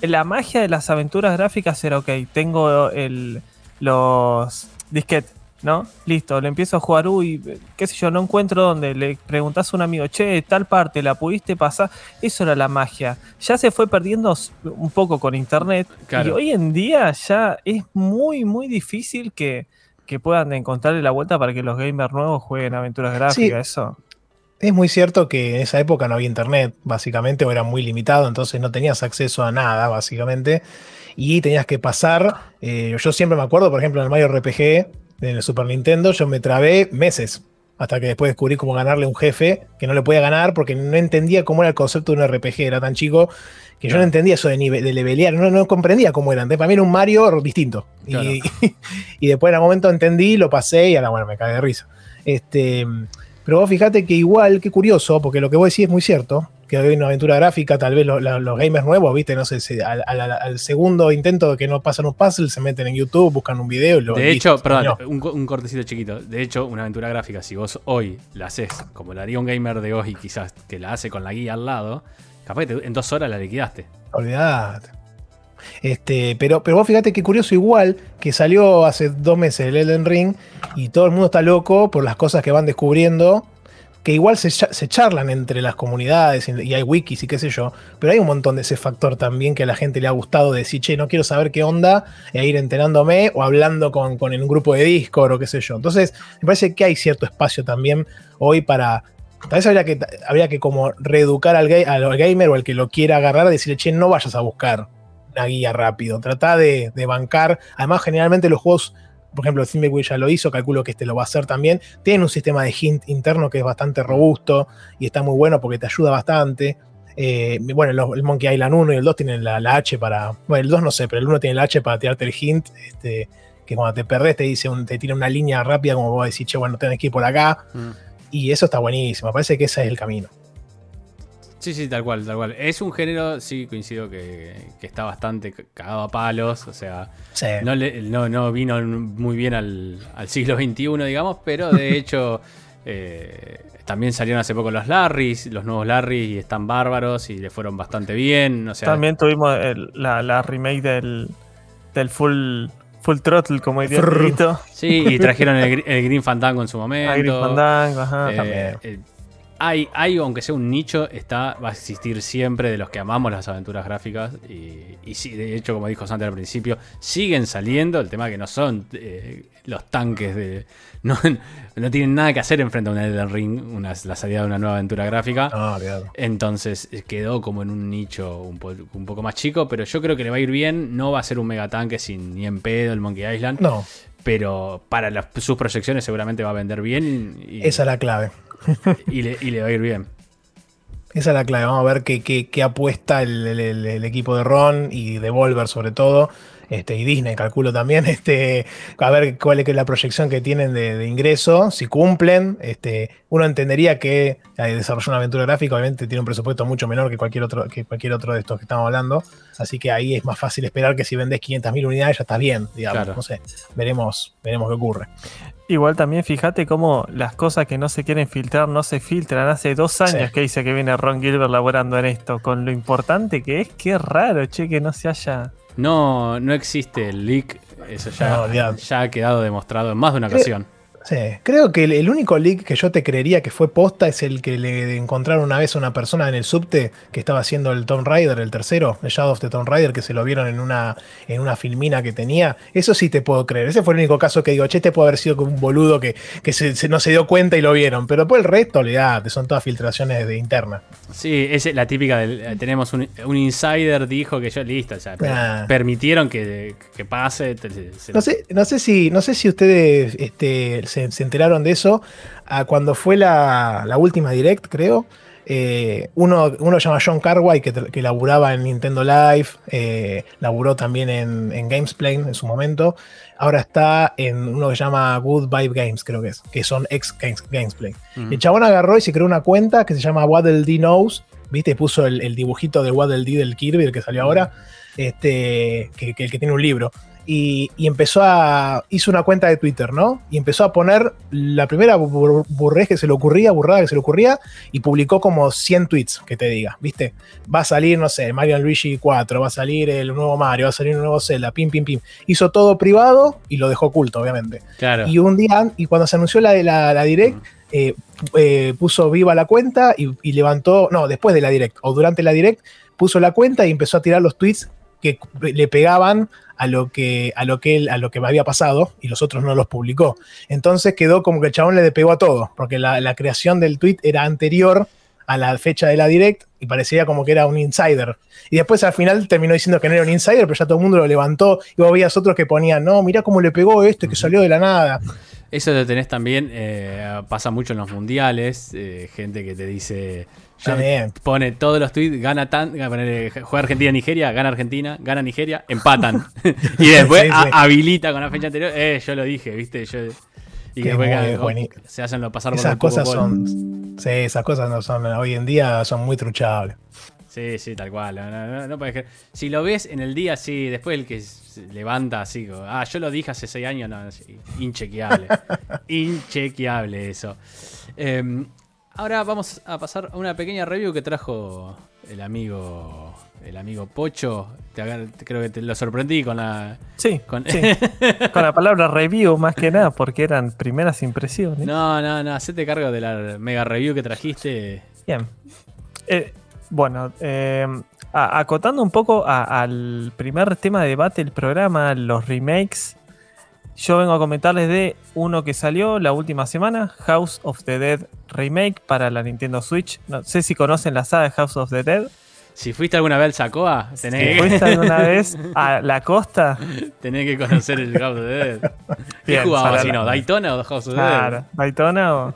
[0.00, 3.42] La magia de las aventuras gráficas era, ok, tengo el,
[3.80, 5.88] los disquetes, ¿no?
[6.06, 8.94] Listo, le empiezo a jugar, uy, qué sé yo, no encuentro dónde.
[8.94, 11.90] Le preguntas a un amigo, che, tal parte, ¿la pudiste pasar?
[12.22, 13.18] Eso era la magia.
[13.40, 15.88] Ya se fue perdiendo un poco con internet.
[16.24, 19.66] Y hoy en día ya es muy, muy difícil que
[20.06, 23.96] que puedan encontrarle la vuelta para que los gamers nuevos jueguen aventuras gráficas, eso.
[24.60, 28.28] Es muy cierto que en esa época no había internet, básicamente, o era muy limitado,
[28.28, 30.62] entonces no tenías acceso a nada, básicamente,
[31.16, 32.52] y tenías que pasar.
[32.60, 34.60] eh, yo siempre me acuerdo, por ejemplo, en el Mario RPG,
[35.20, 37.42] en el Super Nintendo, yo me trabé meses,
[37.78, 40.74] hasta que después descubrí cómo ganarle a un jefe que no le podía ganar porque
[40.74, 43.28] no entendía cómo era el concepto de un RPG, era tan chico
[43.80, 46.46] que yo no entendía eso de, nive- de levelear, no, no comprendía cómo era.
[46.46, 47.84] Para mí era un Mario distinto.
[48.06, 48.40] Y,
[49.20, 51.88] y después en algún momento entendí, lo pasé y ahora, bueno, me cagué de risa.
[52.24, 52.86] Este,
[53.44, 56.48] pero vos fíjate que igual, qué curioso, porque lo que vos decís es muy cierto,
[56.68, 60.20] que hay una aventura gráfica, tal vez los gamers nuevos, viste, no sé, al, al-
[60.32, 63.68] al segundo intento de que no pasan un puzzle, se meten en YouTube, buscan un
[63.68, 66.20] video y lo De hecho, perdón, un, co- un cortecito chiquito.
[66.20, 69.80] De hecho, una aventura gráfica, si vos hoy la haces como la haría un gamer
[69.80, 72.02] de hoy, quizás que la hace con la guía al lado,
[72.46, 73.86] capaz que te- en dos horas la liquidaste.
[74.12, 74.88] Olvidate.
[75.82, 80.04] Este, pero, pero vos fíjate qué curioso, igual que salió hace dos meses el Elden
[80.04, 80.34] Ring
[80.76, 83.46] y todo el mundo está loco por las cosas que van descubriendo,
[84.04, 87.48] que igual se, cha- se charlan entre las comunidades y hay wikis y qué sé
[87.48, 90.12] yo, pero hay un montón de ese factor también que a la gente le ha
[90.12, 94.16] gustado de decir, che, no quiero saber qué onda, e ir enterándome o hablando con,
[94.18, 95.74] con un grupo de Discord o qué sé yo.
[95.74, 98.06] Entonces, me parece que hay cierto espacio también
[98.38, 99.02] hoy para
[99.48, 103.18] Tal vez habría que, habría que como reeducar al gamer o al que lo quiera
[103.18, 104.88] agarrar, decirle, che, no vayas a buscar
[105.32, 107.58] una guía rápido, trata de, de bancar.
[107.76, 108.94] Además, generalmente los juegos,
[109.34, 112.22] por ejemplo, Thimbleweed ya lo hizo, calculo que este lo va a hacer también, tienen
[112.22, 114.68] un sistema de hint interno que es bastante robusto
[114.98, 116.76] y está muy bueno porque te ayuda bastante.
[117.16, 120.32] Eh, bueno, los- el Monkey Island 1 y el 2 tienen la, la H para.
[120.48, 122.68] Bueno, el 2 no sé, pero el 1 tiene la H para tirarte el hint.
[122.86, 123.28] Este,
[123.66, 126.46] que cuando te perdés te dice un- te tira una línea rápida como vos decís,
[126.46, 127.64] che, bueno, tenés que ir por acá.
[128.30, 129.28] Y eso está buenísimo.
[129.28, 130.28] Me parece que ese es el camino.
[131.64, 132.54] Sí, sí, tal cual, tal cual.
[132.58, 136.68] Es un género, sí, coincido que, que está bastante cagado a palos.
[136.68, 137.46] O sea, Sí.
[137.62, 142.42] no, le- no, no vino muy bien al, al siglo XXI, digamos, pero de hecho
[142.84, 147.48] eh, también salieron hace poco los Larrys, los nuevos Larrys, y están bárbaros y le
[147.48, 148.68] fueron bastante bien.
[148.68, 151.28] O sea, También tuvimos el- la, la remake del,
[151.94, 152.66] del full,
[153.00, 154.02] full Throttle, como diría
[154.70, 157.10] sí, y trajeron el, el Green Fandango en su momento.
[157.12, 158.32] Ah, Grim Fandango, ajá.
[158.32, 158.76] Eh, también.
[158.82, 158.98] eh,
[159.68, 163.30] hay, hay, aunque sea un nicho, está, va a existir siempre de los que amamos
[163.32, 164.32] las aventuras gráficas.
[164.48, 168.00] Y, y sí, de hecho, como dijo Santi al principio, siguen saliendo.
[168.00, 170.66] El tema que no son eh, los tanques de.
[171.04, 171.18] No,
[171.76, 174.58] no tienen nada que hacer enfrente a un Elden Ring, una, la salida de una
[174.58, 175.50] nueva aventura gráfica.
[175.52, 176.06] No, olvidate.
[176.14, 180.00] Entonces eh, quedó como en un nicho un, po- un poco más chico, pero yo
[180.00, 180.96] creo que le va a ir bien.
[180.96, 183.84] No va a ser un megatanque sin ni en pedo el Monkey Island, No,
[184.22, 188.30] pero para las- sus proyecciones seguramente va a vender bien y, esa es la clave.
[189.06, 190.06] Y le, y le va a ir bien.
[191.12, 191.64] Esa es la clave.
[191.66, 195.30] Vamos a ver qué, qué- qué apuesta el, el- el- equipo de Ron y de
[195.30, 196.28] Volver sobre todo.
[196.70, 198.66] Este, y Disney, calculo también, este,
[198.98, 202.58] a ver cuál es la proyección que tienen de, de ingreso, si cumplen.
[202.60, 207.10] Este, uno entendería que eh, desarrollar una aventura gráfica obviamente tiene un presupuesto mucho menor
[207.10, 209.22] que cualquier otro, que cualquier otro de estos que estamos hablando.
[209.58, 212.68] Así que ahí es más fácil esperar que si vendés 500.000 unidades ya estás bien,
[212.74, 213.02] digamos.
[213.02, 213.14] Claro.
[213.16, 213.40] No sé,
[213.74, 215.08] veremos, veremos qué ocurre.
[215.66, 219.48] Igual también fíjate cómo las cosas que no se quieren filtrar no se filtran.
[219.48, 220.32] Hace dos años Sí.
[220.34, 222.38] que dice que viene Ron Gilbert laborando en esto.
[222.40, 225.52] Con lo importante que es, qué raro, che, que no se haya.
[225.76, 227.60] No, no existe el leak.
[227.88, 230.66] Eso ya, ha quedado demostrado en más de una Creo- ocasión.
[231.04, 234.22] Sí, creo que el, el único leak que yo te creería que fue posta es
[234.22, 237.72] el que le encontraron una vez a una persona en el subte que estaba haciendo
[237.72, 240.46] el Tomb Raider, el tercero, el Shadow of the Tomb Raider, que se lo vieron
[240.48, 240.96] en una,
[241.28, 242.56] en una filmina que tenía.
[242.72, 243.68] Eso sí te puedo creer.
[243.68, 246.00] Ese fue el único caso que digo, che, este puede haber sido como un boludo
[246.00, 248.06] que, que se, se- no se dio cuenta y lo vieron.
[248.06, 250.82] Pero por el resto, olvidate, son todas filtraciones de interna.
[251.12, 252.40] Sí, es la típica del.
[252.40, 255.66] eh, Tenemos un, un insider dijo que yo listo, o sea, Ah.
[255.68, 257.54] permitieron que, que pase.
[257.56, 261.22] te- se lo- No sé, no sé si, no sé si ustedes este, se, se
[261.22, 262.00] enteraron de eso.
[262.66, 265.06] Cuando fue la, la última Direct, creo.
[265.46, 270.74] eh, uno, uno se llama John Carway, que, que laburaba en Nintendo Live, eh, laburó
[270.74, 272.96] también en, en Gamesplay en su momento.
[273.36, 276.86] Ahora está en uno que se llama Good Vibe Games, creo que es, que son
[276.88, 277.94] ex Games, Gamesplay.
[278.16, 278.32] Ujú.
[278.32, 281.72] El chabón agarró y se creó una cuenta que se llama Waddle Dee Knows, ¿viste?
[281.72, 284.52] Y puso el, el dibujito de Waddle Dee del Kirby, el que salió ahora,
[284.96, 286.90] este, que, que- el que tiene un libro.
[287.26, 288.84] Y, y empezó a.
[288.90, 290.20] hizo una cuenta de Twitter, ¿no?
[290.30, 294.00] Y empezó a poner la primera bur- que se le ocurría, burrada que se le
[294.00, 294.38] ocurría,
[294.72, 297.14] y publicó como 100 tweets, que te diga, ¿viste?
[297.52, 300.70] Va a salir, no sé, Mario Luigi 4, va a salir el nuevo Mario, va
[300.70, 302.00] a salir un nuevo Zelda, pim, pim, pim.
[302.26, 304.60] Hizo todo privado y lo dejó oculto, obviamente.
[304.78, 305.06] Claro.
[305.08, 307.38] Y un día, y cuando se anunció la, la, la Direct,
[307.72, 307.94] eh,
[308.36, 312.22] eh, puso viva la cuenta y, y levantó, no, después de la Direct, o durante
[312.22, 312.60] la Direct,
[312.96, 314.68] puso la cuenta y empezó a tirar los tweets
[315.04, 318.94] que le pegaban a lo que, a lo que él, a lo que había pasado
[319.02, 320.16] y los otros no los publicó.
[320.48, 323.78] Entonces quedó como que el chabón le pegó a todo, porque la, la creación del
[323.78, 324.88] tweet era anterior
[325.26, 328.16] a la fecha de la direct y parecía como que era un insider.
[328.48, 330.82] Y después al final terminó diciendo que no era un insider, pero ya todo el
[330.82, 334.08] mundo lo levantó y vos veías otros que ponían, no, mirá cómo le pegó este
[334.08, 335.00] que salió de la nada.
[335.50, 340.26] Eso lo tenés también, eh, pasa mucho en los mundiales, eh, gente que te dice,
[341.22, 346.24] pone todos los tweets, gana tan, juega Argentina-Nigeria, gana Argentina, gana Nigeria, empatan.
[346.78, 347.32] y después Sí, sí.
[347.52, 349.98] a- habilita con la fecha anterior, eh, yo lo dije, viste, yo...
[350.76, 353.46] Y Qué después que- bueni- se hacen lo pasar por Esas cosas son.
[353.96, 355.06] Sí, esas cosas no son.
[355.06, 356.76] Hoy en día son muy truchables.
[357.28, 358.16] Sí, sí, tal cual.
[358.16, 359.06] No, no, no, puedes creer.
[359.32, 362.82] Si lo ves en el día, sí, después el que se levanta así, como, ah,
[362.82, 365.28] yo lo dije hace seis años, no, sí, inchequeable.
[365.88, 367.36] inchequeable eso.
[367.96, 368.44] Eh,
[368.96, 371.76] ahora vamos a pasar a una pequeña review que trajo
[372.08, 373.14] el amigo
[373.44, 374.48] el amigo Pocho.
[374.74, 374.82] Te
[375.24, 376.78] creo que te lo sorprendí con la.
[376.96, 377.60] Sí, Con- sí.
[378.32, 381.66] Con la palabra review más que nada, porque eran primeras impresiones.
[381.66, 384.82] No, no, no, hacete cargo de la mega review que trajiste.
[385.06, 385.26] Bien.
[386.06, 386.32] Eh,
[386.70, 387.66] bueno, eh,
[388.12, 392.96] acotando un poco a- al primer tema de debate del programa, los remakes.
[393.76, 398.06] Yo vengo a comentarles de uno que salió la última semana, House of the Dead
[398.28, 400.00] Remake para la Nintendo Switch.
[400.06, 402.04] No sé si conocen la saga de House of the Dead.
[402.54, 406.56] Si fuiste alguna vez al Sacoa, tenés, que- ¿Fuiste alguna vez a la costa?
[407.00, 408.72] tenés que conocer el House of the Dead.
[409.26, 410.04] ¿Qué jugabas si no?
[410.04, 411.08] ¿Daytona o House of the Dead?
[411.10, 412.34] Claro, Daytona o.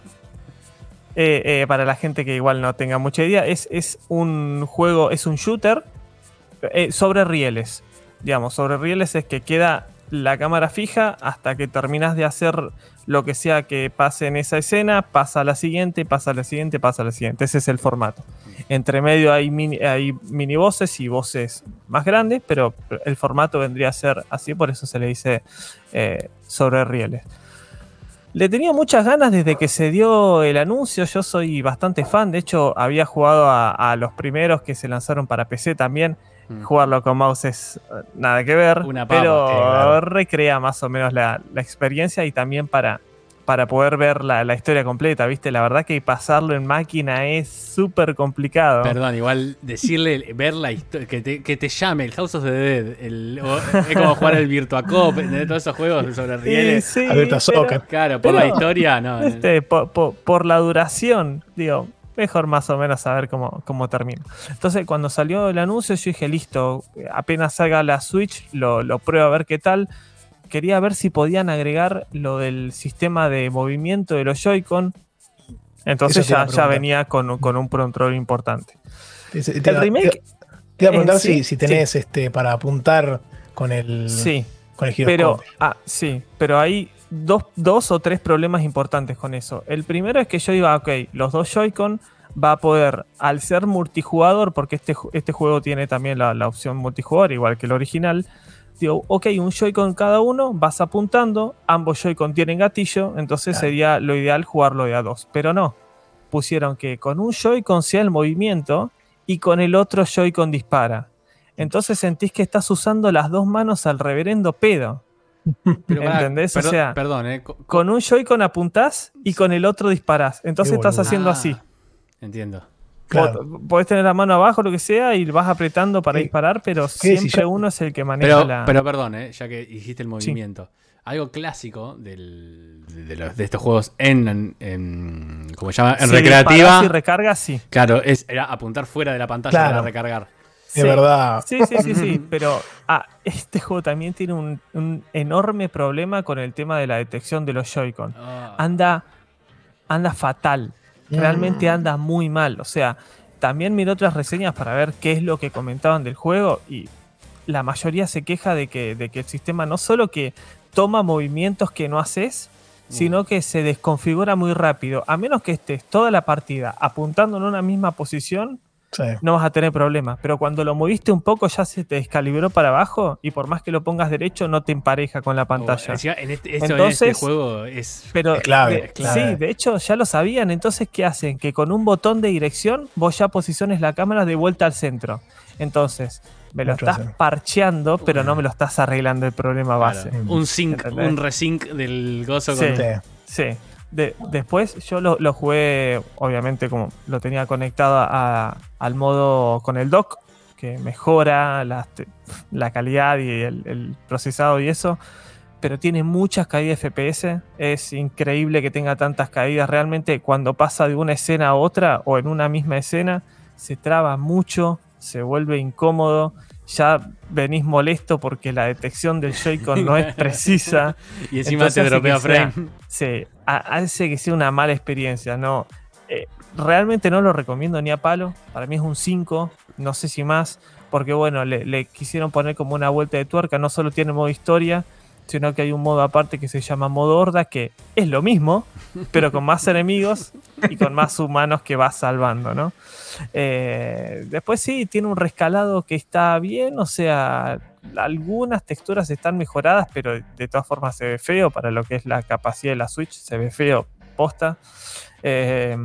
[1.15, 5.11] Eh, eh, para la gente que igual no tenga mucha idea, es, es un juego,
[5.11, 5.85] es un shooter
[6.63, 7.83] eh, sobre rieles.
[8.21, 12.71] Digamos, sobre rieles es que queda la cámara fija hasta que terminas de hacer
[13.07, 16.45] lo que sea que pase en esa escena, pasa a la siguiente, pasa a la
[16.45, 17.45] siguiente, pasa a la siguiente.
[17.45, 18.23] Ese es el formato.
[18.69, 20.13] Entre medio hay mini, hay
[20.57, 24.99] voces y voces más grandes, pero el formato vendría a ser así, por eso se
[24.99, 25.43] le dice
[25.93, 27.23] eh, sobre rieles.
[28.35, 31.05] Le tenía muchas ganas desde que se dio el anuncio.
[31.05, 32.31] Yo soy bastante fan.
[32.31, 36.19] De hecho, había jugado a, a los primeros que se lanzaron para PC también.
[36.49, 36.63] Mm.
[36.63, 38.79] Jugarlo con mouse es eh, nada que ver.
[38.87, 40.01] Una papa, pero sí, claro.
[40.01, 43.01] recrea más o menos la, la experiencia y también para,
[43.45, 45.27] para poder ver la, la historia completa.
[45.27, 45.51] ¿Viste?
[45.51, 48.83] La verdad que pasarlo en máquina es súper complicado.
[48.83, 52.51] Perdón, igual decirle, ver la historia, que te, que te llame el House of the
[52.51, 56.85] Dead, el, o- es como jugar el Virtua Cop, todos esos juegos sobre rieles.
[56.85, 57.67] sí, Abierta pero-.
[57.89, 59.21] Claro, por Pero, la historia, no.
[59.23, 61.89] Este, por, por- por la duración, digo,
[62.19, 64.23] mejor más o menos saber cómo, cómo termina.
[64.51, 69.27] Entonces, cuando salió el anuncio, yo dije, listo, apenas salga la Switch, lo, lo pruebo
[69.27, 69.89] a ver qué tal.
[70.51, 74.93] Quería ver si podían agregar lo del sistema de movimiento de los Joy-Con.
[75.85, 78.75] Entonces ya, ya venía con, con un control importante.
[79.33, 80.23] Te- te- El remake,
[80.77, 83.21] Te, iba a preguntar sí, si, si tenés este para apuntar
[83.55, 84.45] con el, sí,
[84.77, 89.65] con el Pero, ah, sí, pero hay dos, dos o tres problemas importantes con eso.
[89.67, 92.01] El primero es que yo ah, ok, los dos Joy-Con
[92.43, 96.77] va a poder, al ser multijugador, porque este, este juego tiene también la, la opción
[96.77, 98.27] multijugador, igual que el original,
[98.79, 103.67] digo, ok, un Joy-Con cada uno, vas apuntando, ambos Joy-Con tienen gatillo, entonces Claro.
[103.67, 105.29] sería lo ideal jugarlo de a dos.
[105.33, 105.75] Pero no,
[106.31, 108.91] pusieron que con un Joy-Con sea el movimiento
[109.27, 111.09] y con el otro Joy-Con dispara.
[111.57, 115.03] Entonces sentís que estás usando las dos manos al reverendo pedo.
[115.87, 116.57] Pero ¿Entendés?
[116.57, 117.43] O sea, perdón, eh.
[117.43, 120.41] co- Con un Joy-Con apuntás y con el otro disparás.
[120.45, 121.57] Entonces estás haciendo Ah, así.
[122.21, 122.67] Entiendo.
[123.09, 123.41] Claro.
[123.49, 126.25] Po- Podés tener la mano abajo, lo que sea, y vas apretando para Sí.
[126.25, 128.65] disparar, pero siempre yo- uno es el que maneja Pero, la.
[128.67, 130.71] pero perdón, eh, ya que dijiste el movimiento.
[131.05, 135.97] Algo clásico del- de, los- de estos juegos en, en, en- ¿cómo se llama?
[135.99, 136.83] En Si recreativa.
[136.85, 137.59] y recargas, sí.
[137.71, 139.71] Claro, es, era apuntar fuera de la pantalla Claro.
[139.71, 140.29] para recargar.
[140.75, 140.87] De Sí.
[140.87, 141.43] verdad.
[141.47, 142.27] Sí, sí, sí, sí.
[142.31, 146.97] Pero ah, este juego también tiene un, un enorme problema con el tema de la
[146.97, 148.15] detección de los Joy-Con.
[148.19, 149.05] Ah, anda,
[149.89, 150.73] anda fatal.
[151.11, 152.61] Realmente anda muy mal.
[152.61, 152.99] O sea,
[153.39, 156.89] también miré otras reseñas para ver qué es lo que comentaban del juego y
[157.47, 160.35] la mayoría se queja de que, de que el sistema no solo que
[160.75, 162.51] toma movimientos que no haces,
[162.91, 165.03] sino que se desconfigura muy rápido.
[165.07, 168.61] A menos que estés toda la partida apuntando en una misma posición,
[168.91, 169.03] Sí.
[169.21, 170.19] no vas a tener problemas.
[170.23, 173.63] Pero cuando lo moviste un poco ya se te descalibró para abajo y por más
[173.63, 175.95] que lo pongas derecho no te empareja con la pantalla.
[175.95, 178.05] oh, en este, esto en Entonces- este juego es.
[178.15, 179.29] Pero Es clave, de- es clave.
[179.31, 180.51] sí, de hecho ya lo sabían.
[180.51, 181.39] Entonces, ¿qué hacen?
[181.39, 185.21] Que con un botón de dirección vos ya posiciones la cámara de vuelta al centro.
[185.59, 186.23] Entonces,
[186.55, 190.09] me lo estás parcheando, pero no me lo estás arreglando el problema base.
[190.09, 191.09] claro, un sync, ¿Entendés?
[191.11, 192.65] un resync del gozo Sí.
[192.65, 192.77] con.
[192.77, 192.85] Sí.
[193.27, 193.59] Sí.
[193.91, 199.77] De- después yo lo, lo jugué, obviamente, como lo tenía conectado a- al modo con
[199.77, 200.17] el dock.
[200.57, 201.87] que mejora la,
[202.51, 204.99] la calidad y el, el, procesado y eso,
[205.61, 207.41] pero tiene muchas caídas FPS.
[207.59, 209.71] Es increíble que tenga tantas caídas.
[209.71, 213.23] Realmente cuando pasa de una escena a otra o en una misma escena,
[213.55, 216.35] se traba mucho, se vuelve incómodo
[216.67, 220.97] ya venís molesto porque la detección del Joy-Con no es precisa.
[221.31, 222.53] y encima te dropea frame.
[222.89, 225.37] sí, hace que sea una mala experiencia.
[225.37, 225.67] No,
[226.09, 226.27] eh,
[226.57, 228.35] realmente no lo recomiendo ni a palo.
[228.53, 232.75] Para mí es un 5, no sé si más, porque bueno, le, quisieron poner como
[232.75, 233.59] una vuelta de tuerca.
[233.59, 234.85] No solo tiene modo historia,
[235.27, 238.67] sino que hay un modo aparte que se llama modo horda, que es lo mismo,
[239.11, 240.33] pero con más enemigos
[240.69, 242.73] y con más humanos que vas salvando, ¿no?
[243.33, 247.59] Eh, después sí, tiene un rescalado que está bien, o sea,
[247.97, 252.07] algunas texturas están mejoradas, pero de todas formas se ve feo para lo que es
[252.07, 254.59] la capacidad de la Switch, se ve feo posta.
[255.23, 255.77] Eh,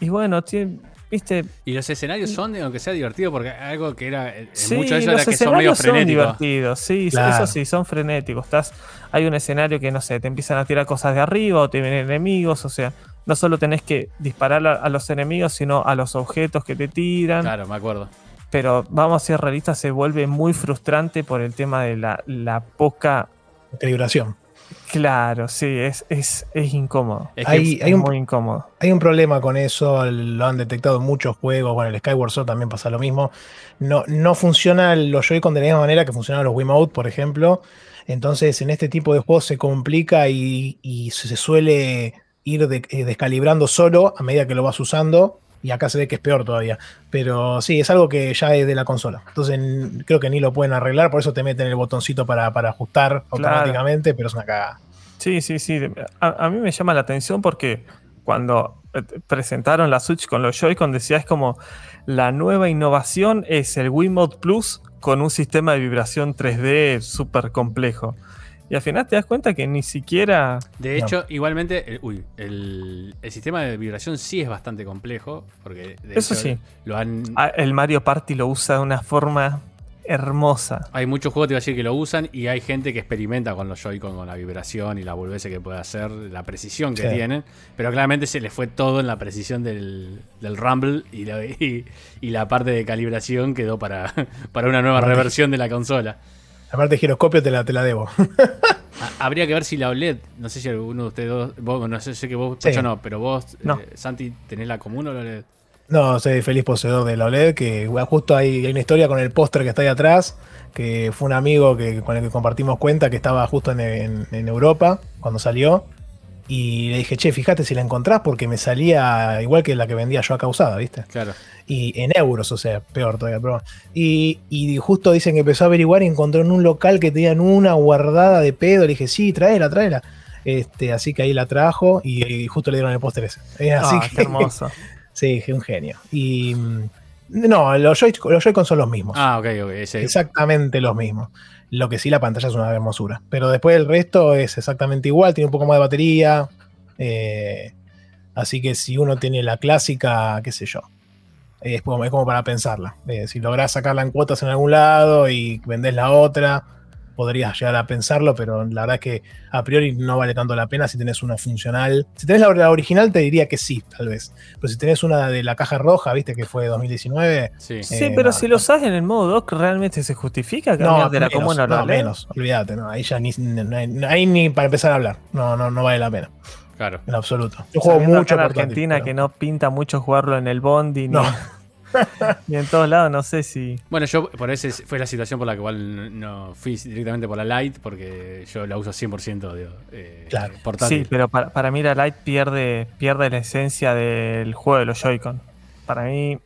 [0.00, 0.78] y bueno, tiene,
[1.10, 1.44] ¿Viste?
[1.64, 4.36] Y los escenarios son, aunque sea divertido, porque algo que era.
[4.36, 6.24] En sí, muchos de que son medio frenéticos.
[6.24, 8.44] Son divertidos, sí, eso sí, son frenéticos.
[8.44, 8.72] Estás,
[9.10, 11.80] hay un escenario que, no sé, te empiezan a tirar cosas de arriba o te
[11.80, 12.92] vienen enemigos, o sea,
[13.26, 17.42] no solo tenés que disparar a, los enemigos, sino a los objetos que te tiran.
[17.42, 18.08] Claro, me acuerdo.
[18.50, 22.60] Pero vamos a ser realistas, se vuelve muy frustrante por el tema de la, la
[22.60, 23.28] poca.
[23.78, 24.36] Calibración.
[24.90, 27.30] Claro, sí, es, es, es incómodo.
[27.46, 28.66] hay, un, muy incómodo.
[28.80, 31.74] Hay un problema con eso, lo han detectado en muchos juegos.
[31.74, 33.30] Bueno, el Skyward Sword también pasa lo mismo.
[33.78, 37.62] No, no funciona los Joy-Con de la misma manera que funcionan los Wiimote, por ejemplo.
[38.06, 44.14] Entonces, en este tipo de juegos se complica y, se suele ir eh, descalibrando solo
[44.16, 45.40] a medida que lo vas usando.
[45.62, 46.78] Y acá se ve que es peor todavía.
[47.10, 49.22] Pero sí, es algo que ya es de la consola.
[49.28, 49.60] Entonces
[50.06, 54.14] creo que ni lo pueden arreglar, por eso te meten el botoncito para, ajustar automáticamente,
[54.14, 54.80] pero es una cagada.
[55.18, 55.78] Sí, sí, sí.
[56.20, 57.84] A, mí me llama la atención porque
[58.24, 61.58] cuando eh, presentaron la Switch con los Joy-Con decía es como
[62.06, 68.16] la nueva innovación es el Wiimote Plus con un sistema de vibración 3D súper complejo.
[68.70, 70.60] Y al final te das cuenta que ni siquiera.
[70.78, 75.44] De hecho, igualmente, el, uy, el, sistema de vibración sí es bastante complejo.
[75.64, 76.56] Porque Eso sí.
[76.84, 77.24] Lo han...
[77.34, 79.60] Ah, el Mario Party lo usa de una forma
[80.04, 80.88] hermosa.
[80.92, 83.56] Hay muchos juegos, te iba a decir, que lo usan y hay gente que experimenta
[83.56, 87.08] con los Joy-Con, con la vibración y la volvese que puede hacer, la precisión que
[87.08, 87.42] tienen.
[87.76, 91.84] Pero claramente se le fue todo en la precisión del, Rumble y la, y,
[92.22, 94.14] la, parte de calibración quedó para,
[94.52, 96.18] para una nueva reversión de la consola.
[96.72, 98.08] Aparte de giroscopio te la, te la debo.
[99.18, 102.14] Habría que ver si la OLED, no sé si alguno de ustedes dos, no sé,
[102.14, 102.70] sé que vos, sí.
[102.82, 103.78] no, pero vos, no.
[103.80, 105.44] Eh, Santi, ¿tenés la común o la OLED?
[105.88, 109.32] No, soy feliz poseedor de la OLED, que justo hay, hay una historia con el
[109.32, 110.36] póster que está ahí atrás,
[110.72, 114.48] que fue un amigo que, con el que compartimos cuenta que estaba justo en, en
[114.48, 115.84] Europa cuando salió.
[116.48, 119.94] Y le dije, che, fíjate si la encontrás porque me salía igual que la que
[119.94, 121.04] vendía yo acá usada, ¿viste?
[121.10, 121.32] Claro.
[121.66, 123.62] Y en euros, o sea, peor todavía, pero.
[123.94, 127.40] Y, y justo dicen que empezó a averiguar y encontró en un local que tenían
[127.40, 128.82] una guardada de pedo.
[128.82, 130.02] Le dije, sí, tráela, tráela.
[130.44, 133.40] Este, así que ahí la trajo y, justo le dieron el póster ese.
[133.74, 134.70] así ah, qué hermoso.
[135.12, 135.98] sí, un genio.
[136.10, 136.54] Y.
[136.54, 136.88] Mm,
[137.30, 139.16] no, los Joy-Con son los mismos.
[139.18, 139.70] Ah, ok, ok.
[139.70, 141.28] Exactamente los mismos.
[141.70, 143.22] Lo que sí, la pantalla es una hermosura.
[143.30, 146.48] Pero después el resto es exactamente igual, tiene un poco más de batería.
[146.98, 147.72] Eh,
[148.34, 150.80] así que si uno tiene la clásica, qué sé yo,
[151.60, 152.96] es como, es para pensarla.
[153.06, 156.64] Eh, si lográs sacarla en cuotas en algún lado y vendés la otra,
[157.20, 160.68] podrías llegar a pensarlo, pero la verdad es que a priori no vale tanto la
[160.68, 162.06] pena si tenés una funcional.
[162.14, 164.32] Si tenés la, original, te diría que sí, tal vez.
[164.58, 167.52] Pero si tenés una de la caja roja, viste que fue de 2019.
[167.58, 171.10] Sí, eh, sí pero si lo usás en el modo dock, ¿realmente se justifica no,
[171.10, 173.34] de la común No, menos, olvídate, no, ahí ya ni,
[174.08, 175.16] ahí ni para empezar a hablar.
[175.34, 176.30] No, no, no vale la pena.
[176.78, 177.00] Claro.
[177.06, 177.66] En absoluto.
[177.74, 181.08] Yo juego mucho en Argentina que no pinta mucho jugarlo en el Bondi.
[181.08, 181.14] Ni...
[181.14, 181.24] No.
[182.48, 183.78] y en todos lados, no sé si.
[183.90, 187.62] Bueno, yo por eso fue la situación por la que no fui directamente por la
[187.62, 190.54] Lite, porque yo la uso 100% de, eh, claro.
[190.62, 191.02] portátil.
[191.02, 195.00] Sí, pero para, para, mí la Lite pierde, pierde la esencia del juego de los
[195.00, 195.40] Joy-Con.
[195.86, 196.38] Para mí,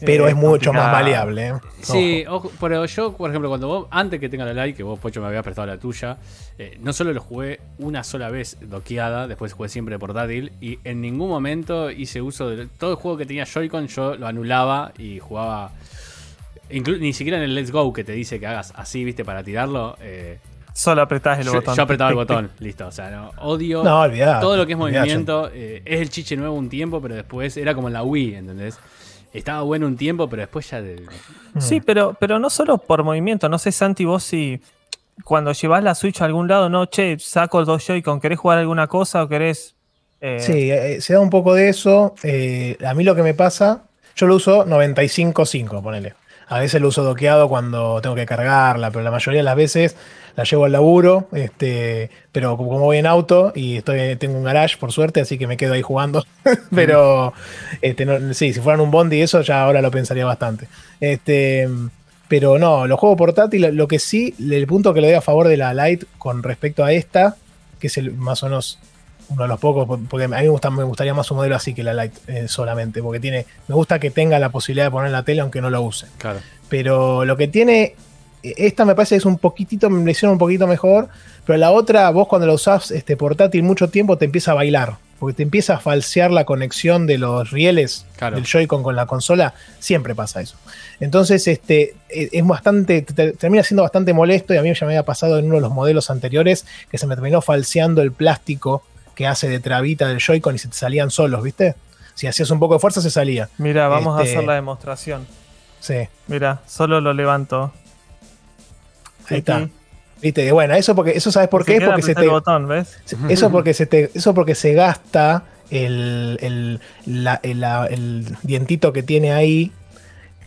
[0.00, 1.48] pero es mucho más maleable.
[1.48, 1.52] ¿eh?
[1.80, 2.24] Sí,
[2.60, 5.28] pero yo, por ejemplo, cuando vos, antes que tenga la like, que vos, Pocho, me
[5.28, 6.18] habías prestado la tuya,
[6.58, 11.00] eh, no solo lo jugué una sola vez doqueada, después jugué siempre portátil, y en
[11.00, 15.18] ningún momento hice uso de todo el juego que tenía Joy-Con, yo lo anulaba y
[15.20, 15.72] jugaba.
[16.70, 19.96] ni siquiera en el Let's Go que te dice que hagas así, viste, para tirarlo.
[20.00, 20.38] Eh,
[20.72, 21.76] Solo apretás el botón.
[21.76, 22.88] Yo apretaba el botón, listo.
[22.88, 25.48] O sea, no, odio no, todo lo que es movimiento.
[25.52, 28.80] es el chiche nuevo un tiempo, pero después era como en la Wii, ¿entendés?
[29.38, 30.80] Estaba bueno un tiempo, pero después ya.
[30.80, 31.04] De...
[31.58, 33.48] Sí, pero, pero no solo por movimiento.
[33.48, 34.60] No sé, Santi, vos si
[35.24, 38.86] cuando llevas la Switch a algún lado, no, che, saco dos Joy-Con, ¿querés jugar alguna
[38.86, 39.74] cosa o querés.?
[40.20, 40.38] Eh?
[40.40, 42.14] Sí, eh, se da un poco de eso.
[42.22, 43.82] Eh, a mí lo que me pasa
[44.16, 46.14] yo lo uso 95.5, ponele.
[46.46, 49.96] A veces lo uso doqueado cuando tengo que cargarla, pero la mayoría de las veces
[50.36, 54.76] la llevo al laburo, este, pero como voy en auto y estoy, tengo un garage
[54.78, 56.24] por suerte, así que me quedo ahí jugando.
[56.74, 57.32] pero
[57.80, 60.68] este, no, sí, si fueran un Bondi y eso, ya ahora lo pensaría bastante.
[61.00, 61.68] Este,
[62.28, 65.46] pero no, los juegos portátiles, lo que sí, el punto que le doy a favor
[65.46, 67.36] de la Lite con respecto a esta,
[67.78, 68.78] que es el más o menos
[69.28, 71.74] uno de los pocos, porque a mí me, gusta, me gustaría más un modelo así
[71.74, 75.10] que la Lite eh, solamente, porque tiene, me gusta que tenga la posibilidad de poner
[75.10, 76.06] la tele aunque no lo use.
[76.18, 76.40] Claro.
[76.68, 77.94] Pero lo que tiene,
[78.56, 81.08] esta me parece que es un poquitito, me hicieron un poquito mejor,
[81.46, 84.96] pero la otra, vos cuando la usás este, portátil mucho tiempo te empieza a bailar,
[85.18, 88.36] porque te empieza a falsear la conexión de los rieles Claro.
[88.36, 90.56] del Joy-Con con la consola, siempre pasa eso.
[91.00, 94.92] Entonces, este, e- es bastante, te- termina siendo bastante molesto y a mí ya me
[94.92, 98.82] había pasado en uno de los modelos anteriores que se me terminó falseando el plástico
[99.14, 101.76] que hace de trabita del Joy-Con y se te salían solos, ¿viste?
[102.14, 103.48] Si hacías un poco de fuerza se salía.
[103.58, 105.26] Mira, vamos Este- a hacer la demostración.
[105.80, 107.72] Sí, Mira, solo lo levanto.
[109.30, 109.68] Ahí está.
[110.22, 110.50] ¿Viste?
[110.52, 111.74] Bueno, eso porque eso sabes por qué?
[111.78, 112.96] queda Porque se te, botón, ¿ves?
[113.28, 118.92] eso porque se te, eso porque se gasta el, el, la- el- la- el dientito
[118.92, 119.70] que tiene ahí.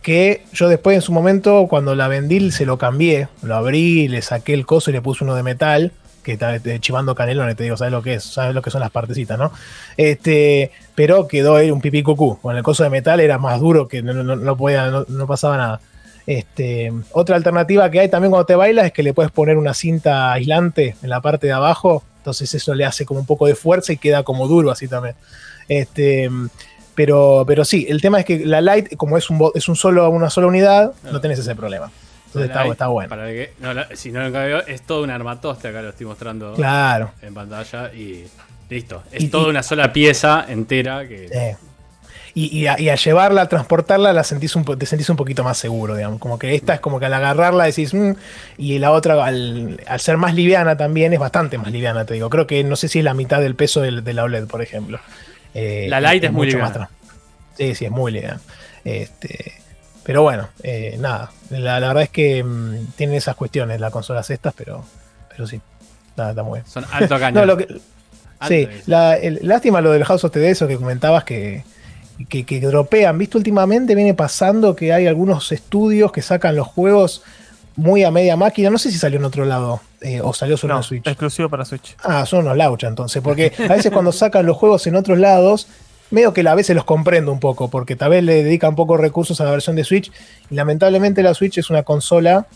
[0.02, 3.28] Que yo después en su momento, cuando la vendí, se lo cambié.
[3.42, 5.92] Lo abrí, le saqué el coso y le puse uno de metal.
[6.22, 8.24] Que está eh, chivando canelones, te digo, ¿sabes lo que es?
[8.24, 9.50] ¿Sabes lo que son las partecitas, no?
[9.96, 12.38] Este, pero quedó ahí un pipí cucú.
[12.40, 15.26] Con el coso de metal era más duro que no, no- no podía, no, no
[15.26, 15.80] pasaba nada.
[16.30, 19.72] Este, otra alternativa que hay también cuando te bailas es que le puedes poner una
[19.72, 22.04] cinta aislante en la parte de abajo.
[22.18, 25.14] Entonces eso le hace como un poco de fuerza y queda como duro así también.
[25.68, 26.28] Este,
[26.94, 30.06] pero, pero sí, el tema es que la Lite, como es un, es un solo,
[30.10, 31.90] una sola unidad, no tenés ese problema.
[32.26, 33.08] Entonces está, bueno.
[33.08, 35.68] para el que- no, la- si no lo veo, es todo un armatoste.
[35.68, 37.12] Acá lo estoy mostrando Claro.
[37.22, 38.24] en pantalla y
[38.68, 39.02] listo.
[39.10, 41.24] Es Y- toda y- una sola pieza entera que.
[41.32, 41.56] Eh,
[42.40, 45.42] Y, y a, y a llevarla, a transportarla, la sentís un, te sentís un poquito
[45.42, 46.20] más seguro, digamos.
[46.20, 48.12] Como que esta es como que al agarrarla decís, "Mm",
[48.58, 52.30] y la otra, al, al ser más liviana también, es bastante más liviana, te digo.
[52.30, 54.62] Creo que no sé si es la mitad del peso del- de la OLED, por
[54.62, 55.00] ejemplo.
[55.54, 56.74] Eh, La Lite es muy mucho liviana.
[56.74, 56.88] tra-
[57.56, 58.40] Sí, sí, es muy liviana.
[58.84, 59.52] Este,
[60.04, 61.32] pero bueno, eh, nada.
[61.50, 64.84] La, la verdad es que mm, tienen esas cuestiones las consolas estas, pero,
[65.28, 65.60] pero sí.
[66.16, 66.70] Nada, está muy bien.
[66.70, 67.34] Son alto cañón.
[67.34, 67.66] No, lo que,
[68.46, 71.64] Sí, la, el- lástima lo del House of the eso que comentabas que,
[72.28, 73.16] que, que dropean.
[73.18, 73.38] ¿Viste?
[73.38, 77.22] Últimamente viene pasando que hay algunos estudios que sacan los juegos
[77.76, 78.70] muy a media máquina.
[78.70, 81.06] No sé si salió en otro lado eh, o salió solo No, en Switch.
[81.06, 81.96] exclusivo para Switch.
[82.02, 83.22] Ah, son unos laucha entonces.
[83.22, 85.68] Porque a veces cuando sacan los juegos en otros lados,
[86.10, 89.40] medio que a veces los comprendo un poco, porque tal vez le dedican pocos recursos
[89.40, 90.10] a la versión de Switch.
[90.50, 92.46] Y lamentablemente la Switch es una consola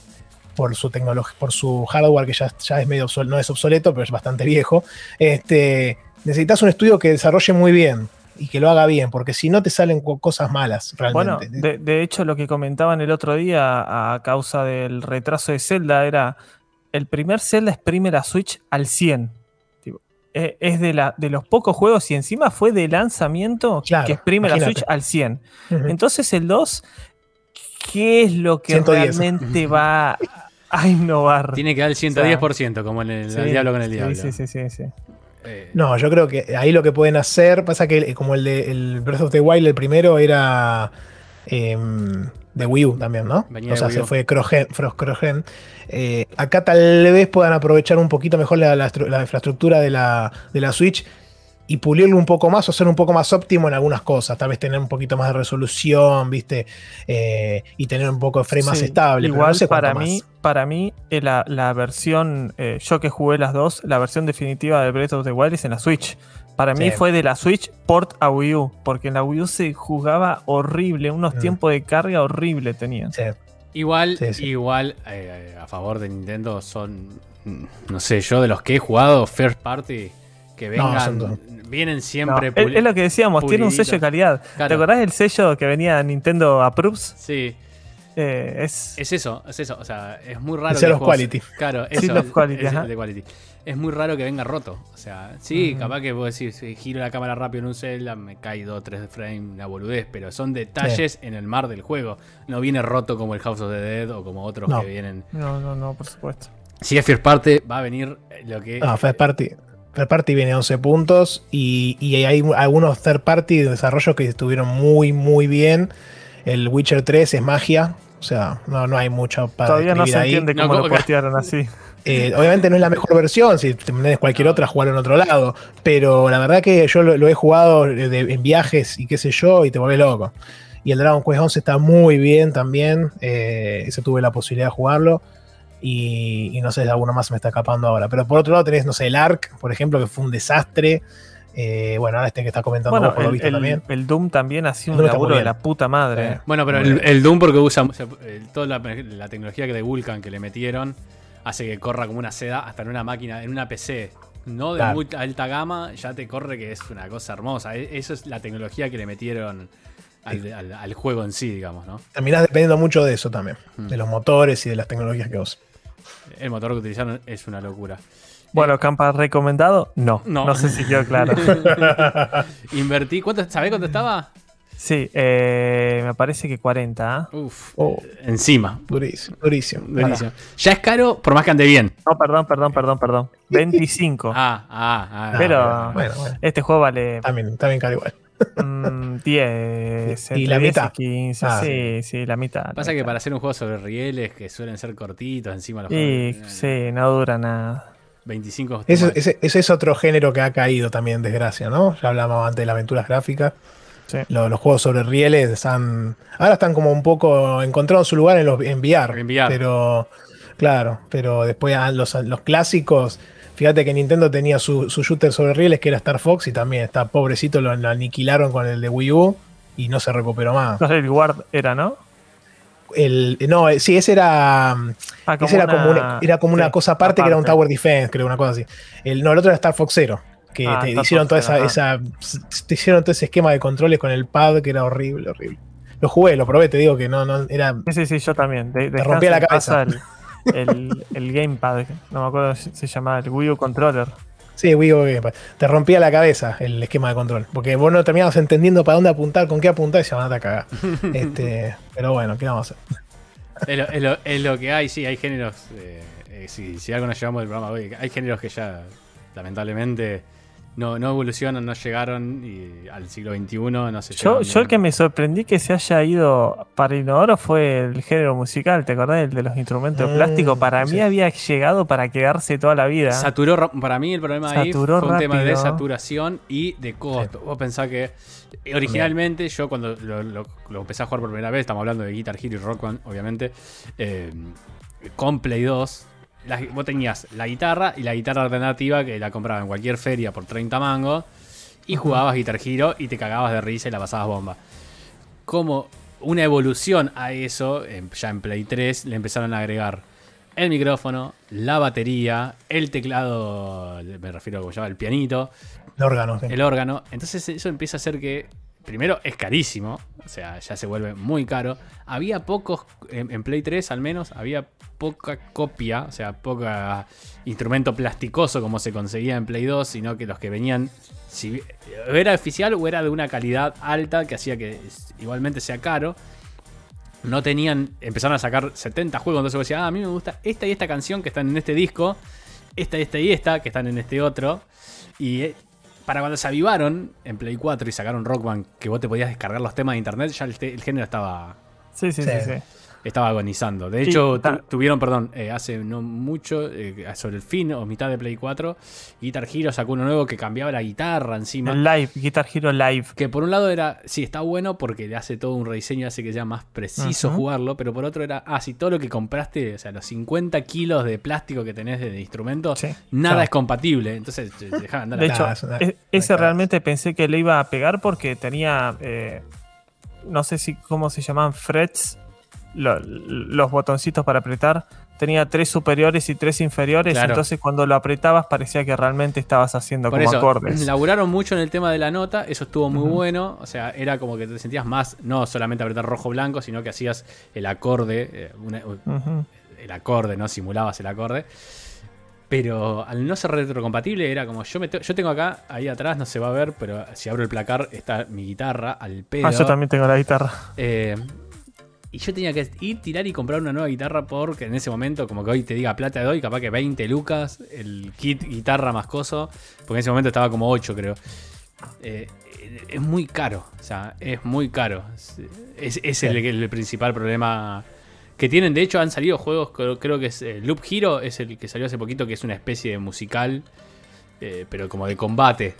[0.56, 3.92] por su tecnología, por su hardware que ya, ya es medio obsoleto, no es obsoleto,
[3.94, 4.84] pero es bastante viejo.
[5.18, 8.08] Este, necesitas un estudio que desarrolle muy bien
[8.42, 11.68] y que lo haga bien, porque si no te salen co- cosas malas Bueno, realmente.
[11.68, 16.06] de, de hecho lo que comentaban el otro día a causa del retraso de Zelda
[16.06, 16.36] era
[16.92, 19.30] el primer Zelda exprime la Switch al 100.
[19.82, 20.00] Tipo,
[20.34, 24.12] eh, es de, la, de los pocos juegos y encima fue de lanzamiento Claro, que
[24.14, 24.58] exprime la.
[24.60, 25.40] Switch al 100.
[25.70, 25.86] Ujú.
[25.88, 26.84] Entonces el 2,
[27.92, 29.16] ¿qué es lo que 110.
[29.18, 30.18] realmente va
[30.68, 31.52] a innovar?
[31.54, 34.14] Tiene que dar el 110%, como en el, Sí, el diablo con el sí, diablo.
[34.16, 34.84] Sí, sí, sí, sí.
[35.44, 38.44] Eh, No, yo creo que ahí lo que pueden hacer, pasa que eh, como el
[38.44, 40.90] de el Breath of the Wild, el primero era
[41.46, 43.46] em, de Wii U también, ¿no?
[43.50, 44.66] Venía o sea, se fue cross-gen.
[44.68, 45.44] cross- cross-gen.
[45.88, 46.78] Eh, acá tal
[47.12, 51.04] vez puedan aprovechar un poquito mejor la, la infraestructura de la, de la Switch
[51.68, 54.36] y pulirlo un poco más o ser un poco más óptimo en algunas cosas.
[54.36, 56.66] Tal vez tener un poquito más de resolución, ¿viste?
[57.06, 59.28] Eh, y tener un poco de frame más estable.
[59.28, 60.04] pero Igual no sé cuánto para más.
[60.04, 64.26] mí, para mí eh, la, la versión, eh, yo que jugué las dos, la versión
[64.26, 66.18] definitiva de Breath of the Wild es en la Switch.
[66.56, 69.46] Para mí fue de la Switch port a Wii U, porque en la Wii U
[69.46, 71.38] se jugaba horrible, unos Mm.
[71.38, 73.12] tiempos de carga horrible tenían.
[73.12, 73.22] Sí.
[73.72, 74.44] Igual, Sí, sí.
[74.48, 77.08] igual eh, a favor de Nintendo son,
[77.88, 80.10] no sé, yo de los que he jugado first party
[80.56, 81.38] que vengan,
[81.68, 84.42] vienen No, siempre es, puli- es lo que decíamos, tiene un sello de calidad.
[84.56, 84.68] Claro.
[84.68, 87.14] ¿Te acordás del sello que venía Nintendo Approves?
[87.18, 87.56] Sí,
[88.14, 91.40] Eh, es, es eso, es eso, o sea, es muy raro que juego Quality.
[91.56, 93.24] Claro, eso, of Quality, es de quality.
[93.64, 97.00] Es muy raro que venga roto, o sea, sí, capaz que vos decís, si giro
[97.00, 100.52] la cámara rápido en un Zelda, me cae 2 3 frames, una boludez, pero son
[100.52, 102.18] detalles en el mar del juego.
[102.48, 104.80] No viene roto como el House of the Dead o como otros No.
[104.82, 105.24] que vienen.
[105.32, 106.48] no, no, no, por supuesto.
[106.82, 109.50] Si es first party, va a venir lo que No, First Party.
[109.94, 114.24] First Party viene a 11 puntos y, y hay algunos Third Party de desarrollo que
[114.26, 115.90] estuvieron muy, muy bien.
[116.44, 117.94] El Witcher 3 es magia.
[118.18, 120.30] O sea, no, no hay mucho para Todavía no se ahí.
[120.34, 121.66] entiende cómo ¿cómo lo portearon así.
[122.04, 125.54] Eh, obviamente no es la mejor versión, si tenés cualquier otra, jugarlo en otro lado.
[125.82, 129.18] Pero la verdad que yo lo, lo he jugado de- de- en viajes y qué
[129.18, 130.32] sé yo, y te volvés loco.
[130.84, 133.10] Y el Dragon Quest 11 está muy bien también.
[133.20, 135.22] Eh, ese tuve la posibilidad de jugarlo.
[135.84, 138.08] Y, y no sé, alguno más me está escapando ahora.
[138.08, 141.02] Pero por otro lado tenés, no sé, el Ark, por ejemplo, que fue un desastre.
[141.54, 143.82] Eh, bueno, ahora este que está comentando Bueno, vos, por lo el, visto el- también.
[143.88, 146.26] el Doom también ha sido un laburo de la puta madre.
[146.28, 149.74] Eh, Bueno, pero el, Doom porque usa o sea, el- toda la, la tecnología que
[149.74, 150.94] de Vulkan que le metieron
[151.44, 154.12] hace que corra como una seda hasta en una máquina, en una PC.
[154.46, 154.94] No de Claro.
[154.94, 157.76] muy alta gama, ya te corre que es una cosa hermosa.
[157.76, 159.68] E- Eso es la tecnología que le metieron
[160.24, 162.00] al, al- al juego en sí, digamos, ¿no?
[162.12, 163.58] Terminás dependiendo mucho de eso también.
[163.76, 163.88] Mm.
[163.88, 165.58] De los motores y de las tecnologías que vos.
[166.38, 167.98] El motor que utilizaron es una locura.
[168.52, 170.22] Bueno, Campa recomendado, no.
[170.26, 170.44] No.
[170.44, 171.34] No, sé si quedó claro.
[172.72, 174.30] Invertí, ¿cuánto, ¿sabés cuánto estaba?
[174.76, 177.16] Sí, eh, me parece que 40.
[177.16, 177.28] ¿ah?
[177.32, 178.80] Uf, Oh, encima.
[178.88, 179.84] durísimo, durísimo.
[179.86, 180.32] Buenísimo.
[180.58, 181.92] Ya es caro, por más que ande bien.
[182.04, 183.30] No, perdón, perdón, perdón, perdón.
[183.50, 184.32] 25.
[184.34, 185.34] Ah, ah, ah.
[185.38, 186.36] Pero- ah, Bueno, bueno.
[186.42, 188.12] Este juego vale También, también caro igual.
[188.56, 190.30] Mm, 10.
[190.36, 190.92] ¿Y la 10 mitad?
[190.92, 191.46] 15.
[191.46, 192.64] Ah, sí, sí, la mitad.
[192.66, 193.06] la Pasa que mitad.
[193.06, 196.90] para hacer un juego sobre rieles que suelen ser cortitos, encima los Y juegos, sí,
[196.92, 197.88] no dura nada.
[198.24, 201.96] 25 Ese, toma- ese- ese es otro género que ha caído también, desgracia, ¿no?
[202.00, 203.52] Ya hablábamos antes de las aventuras gráficas.
[204.06, 204.18] Sí.
[204.28, 206.16] Lo- Los, juegos sobre rieles están.
[206.38, 209.18] Ahora están como un poco encontrando su lugar en los en VR.
[209.20, 209.48] En VR.
[209.48, 210.08] Pero.
[210.56, 213.18] Claro, pero después los, los clásicos.
[213.54, 216.84] Fíjate que Nintendo tenía su, su shooter sobre rieles que era Star Fox y también
[216.84, 219.36] está pobrecito, lo, lo aniquilaron con el de Wii U
[219.76, 220.80] y no se recuperó más.
[220.80, 221.96] No sé, el Guard era, ¿no?
[222.94, 224.72] El, no, eh, sí, ese era.
[224.72, 227.44] Ah, ese era como una, era como una sí, cosa aparte, que era un.
[227.44, 228.66] Tower Defense, creo, una cosa así.
[229.04, 230.20] El, no, el otro era Star Fox Zero.
[230.52, 231.98] Que Ah, te hicieron toda esa, esa.
[232.66, 235.58] Te hicieron todo ese esquema de controles con el pad que era horrible, horrible.
[236.00, 237.74] Lo jugué, lo probé, te digo que no, no, era.
[237.86, 238.72] Sí, sí, sí, yo también.
[238.72, 239.86] De, Te rompía la cabeza.
[240.46, 244.06] El, el, Gamepad, no me acuerdo si se llamaba, el Wii U Controller.
[244.54, 247.46] Sí, Wii U, que te rompía la cabeza el esquema de control.
[247.52, 250.38] Porque vos no terminabas entendiendo para dónde apuntar, con qué apuntar y se van a
[250.40, 250.66] cagar.
[251.14, 252.98] este, pero bueno, ¿qué vamos a hacer?
[253.66, 255.54] Es lo, es lo- es lo que hay, sí, hay géneros.
[255.76, 258.82] eh, eh, si, si algo nos llevamos del programa hoy, hay géneros que ya,
[259.34, 260.22] lamentablemente,
[260.74, 264.78] no, no evolucionan, no llegaron y al siglo XXI no se Yo, yo el que
[264.78, 269.24] me sorprendí que se haya ido para inodoro fue el género musical, ¿te acordás?
[269.24, 270.56] El de los instrumentos de Mm, plástico.
[270.56, 270.94] Para sí.
[270.94, 273.12] mí había llegado para quedarse toda la vida.
[273.12, 276.94] Saturó, ra- para mí el problema ahí Saturó fue un tema de saturación y de
[276.94, 277.40] costo.
[277.40, 278.10] Vos pensás que
[278.64, 282.04] eh, originalmente yo cuando lo, lo- lo empecé a jugar por primera vez, estamos hablando
[282.04, 283.52] de Guitar Hero y Rock Band, obviamente,
[283.98, 284.32] eh,
[285.16, 286.06] con Play 2,
[286.46, 290.32] la- vos tenías la guitarra y la guitarra alternativa que la compraba en cualquier feria
[290.32, 291.24] por 30 mangos
[291.86, 294.56] y jugabas Guitar Hero y te cagabas de risa y la pasabas bomba.
[295.44, 295.88] Como
[296.20, 300.02] una evolución a eso, en- ya en Play 3 le empezaron a agregar
[300.54, 305.50] el micrófono, la batería, el teclado, me refiero a como llama, el pianito,
[305.96, 306.38] El órgano.
[306.38, 306.46] sí.
[306.50, 307.02] el órgano.
[307.10, 308.46] Entonces eso empieza a hacer que,
[308.84, 311.78] primero, es carísimo, o sea, ya se vuelve muy caro.
[312.06, 314.68] Había pocos, en, en Play 3 al menos, había
[315.02, 317.08] poca copia, o sea, poca
[317.44, 320.90] instrumento plasticoso como se conseguía en Play 2, sino que los que venían,
[321.28, 321.60] si
[322.06, 324.78] era oficial o era de una calidad alta que hacía que
[325.18, 326.14] igualmente sea caro.
[327.24, 330.38] No tenían, empezaron a sacar 70 juegos, entonces vos decías, ah, a mí me gusta
[330.44, 332.16] esta y esta canción que están en este disco,
[332.76, 334.60] esta, esta y esta que están en este otro.
[335.18, 335.56] Y eh,
[336.06, 339.30] para cuando se avivaron en Play 4 y sacaron Rock Band, que vos te podías
[339.30, 341.56] descargar los temas de internet, ya el, género estaba,
[341.92, 342.30] Sí, sí, sí.
[342.44, 342.52] Sí.
[342.54, 342.81] sí.
[343.08, 343.90] Estaba agonizando.
[343.90, 347.84] De Sí, hecho, tu- tuvieron, perdón, eh, hace no mucho, eh, sobre el fin o
[347.86, 348.76] mitad de Play 4,
[349.20, 351.72] Guitar Hero sacó uno nuevo que cambiaba la guitarra encima.
[351.72, 353.06] El Live, Guitar Hero Live.
[353.16, 356.22] Que por un lado era, sí, está bueno porque le hace todo un rediseño, hace
[356.22, 359.74] que sea más preciso jugarlo, pero por otro era, ah, si todo lo que compraste,
[359.74, 362.88] o sea, los 50 kilos de plástico que tenés de, de instrumentos, Sí.
[363.10, 363.42] nada Claro.
[363.42, 364.16] es compatible.
[364.16, 367.58] Entonces, dejaban andar De hecho, Nah, es una- e- ese realmente pensé que le iba
[367.60, 369.42] a pegar porque tenía, eh,
[370.28, 372.18] no sé si cómo se llaman, frets,
[372.74, 374.86] lo- los botoncitos para apretar.
[375.18, 377.34] Tenía tres superiores y tres inferiores, Claro.
[377.34, 380.84] entonces cuando lo apretabas parecía que realmente estabas haciendo Por como eso, acordes.
[380.84, 384.18] laburaron mucho en el tema de la nota, eso estuvo muy bueno, o sea, era
[384.18, 388.52] como que te sentías más, no solamente apretar rojo-blanco, sino que hacías el acorde, eh,
[388.64, 388.82] una-
[389.78, 390.48] el acorde, ¿no?
[390.48, 391.44] Simulabas el acorde.
[392.48, 396.26] Pero al no ser retrocompatible era como yo me yo tengo acá, ahí atrás, no
[396.26, 399.46] se va a ver, pero si abro el placar está mi guitarra al pedo.
[399.46, 400.50] Ah, yo también tengo la guitarra.
[400.76, 401.14] Eh,
[402.12, 405.26] y yo tenía que ir, tirar y comprar una nueva guitarra porque en ese momento,
[405.26, 408.92] como que hoy te diga plata de hoy, capaz que 20 lucas, el kit guitarra
[408.92, 409.48] más coso,
[409.78, 411.14] porque en ese momento estaba como 8 creo.
[412.02, 412.28] Eh,
[412.88, 415.04] es muy caro, o sea, es muy caro.
[415.78, 417.82] Es, es el, el principal problema
[418.36, 418.74] que tienen.
[418.74, 421.66] De hecho, han salido juegos, creo, creo que es eh, Loop Hero, es el que
[421.66, 423.62] salió hace poquito, que es una especie de musical,
[424.40, 425.74] eh, pero como de combate.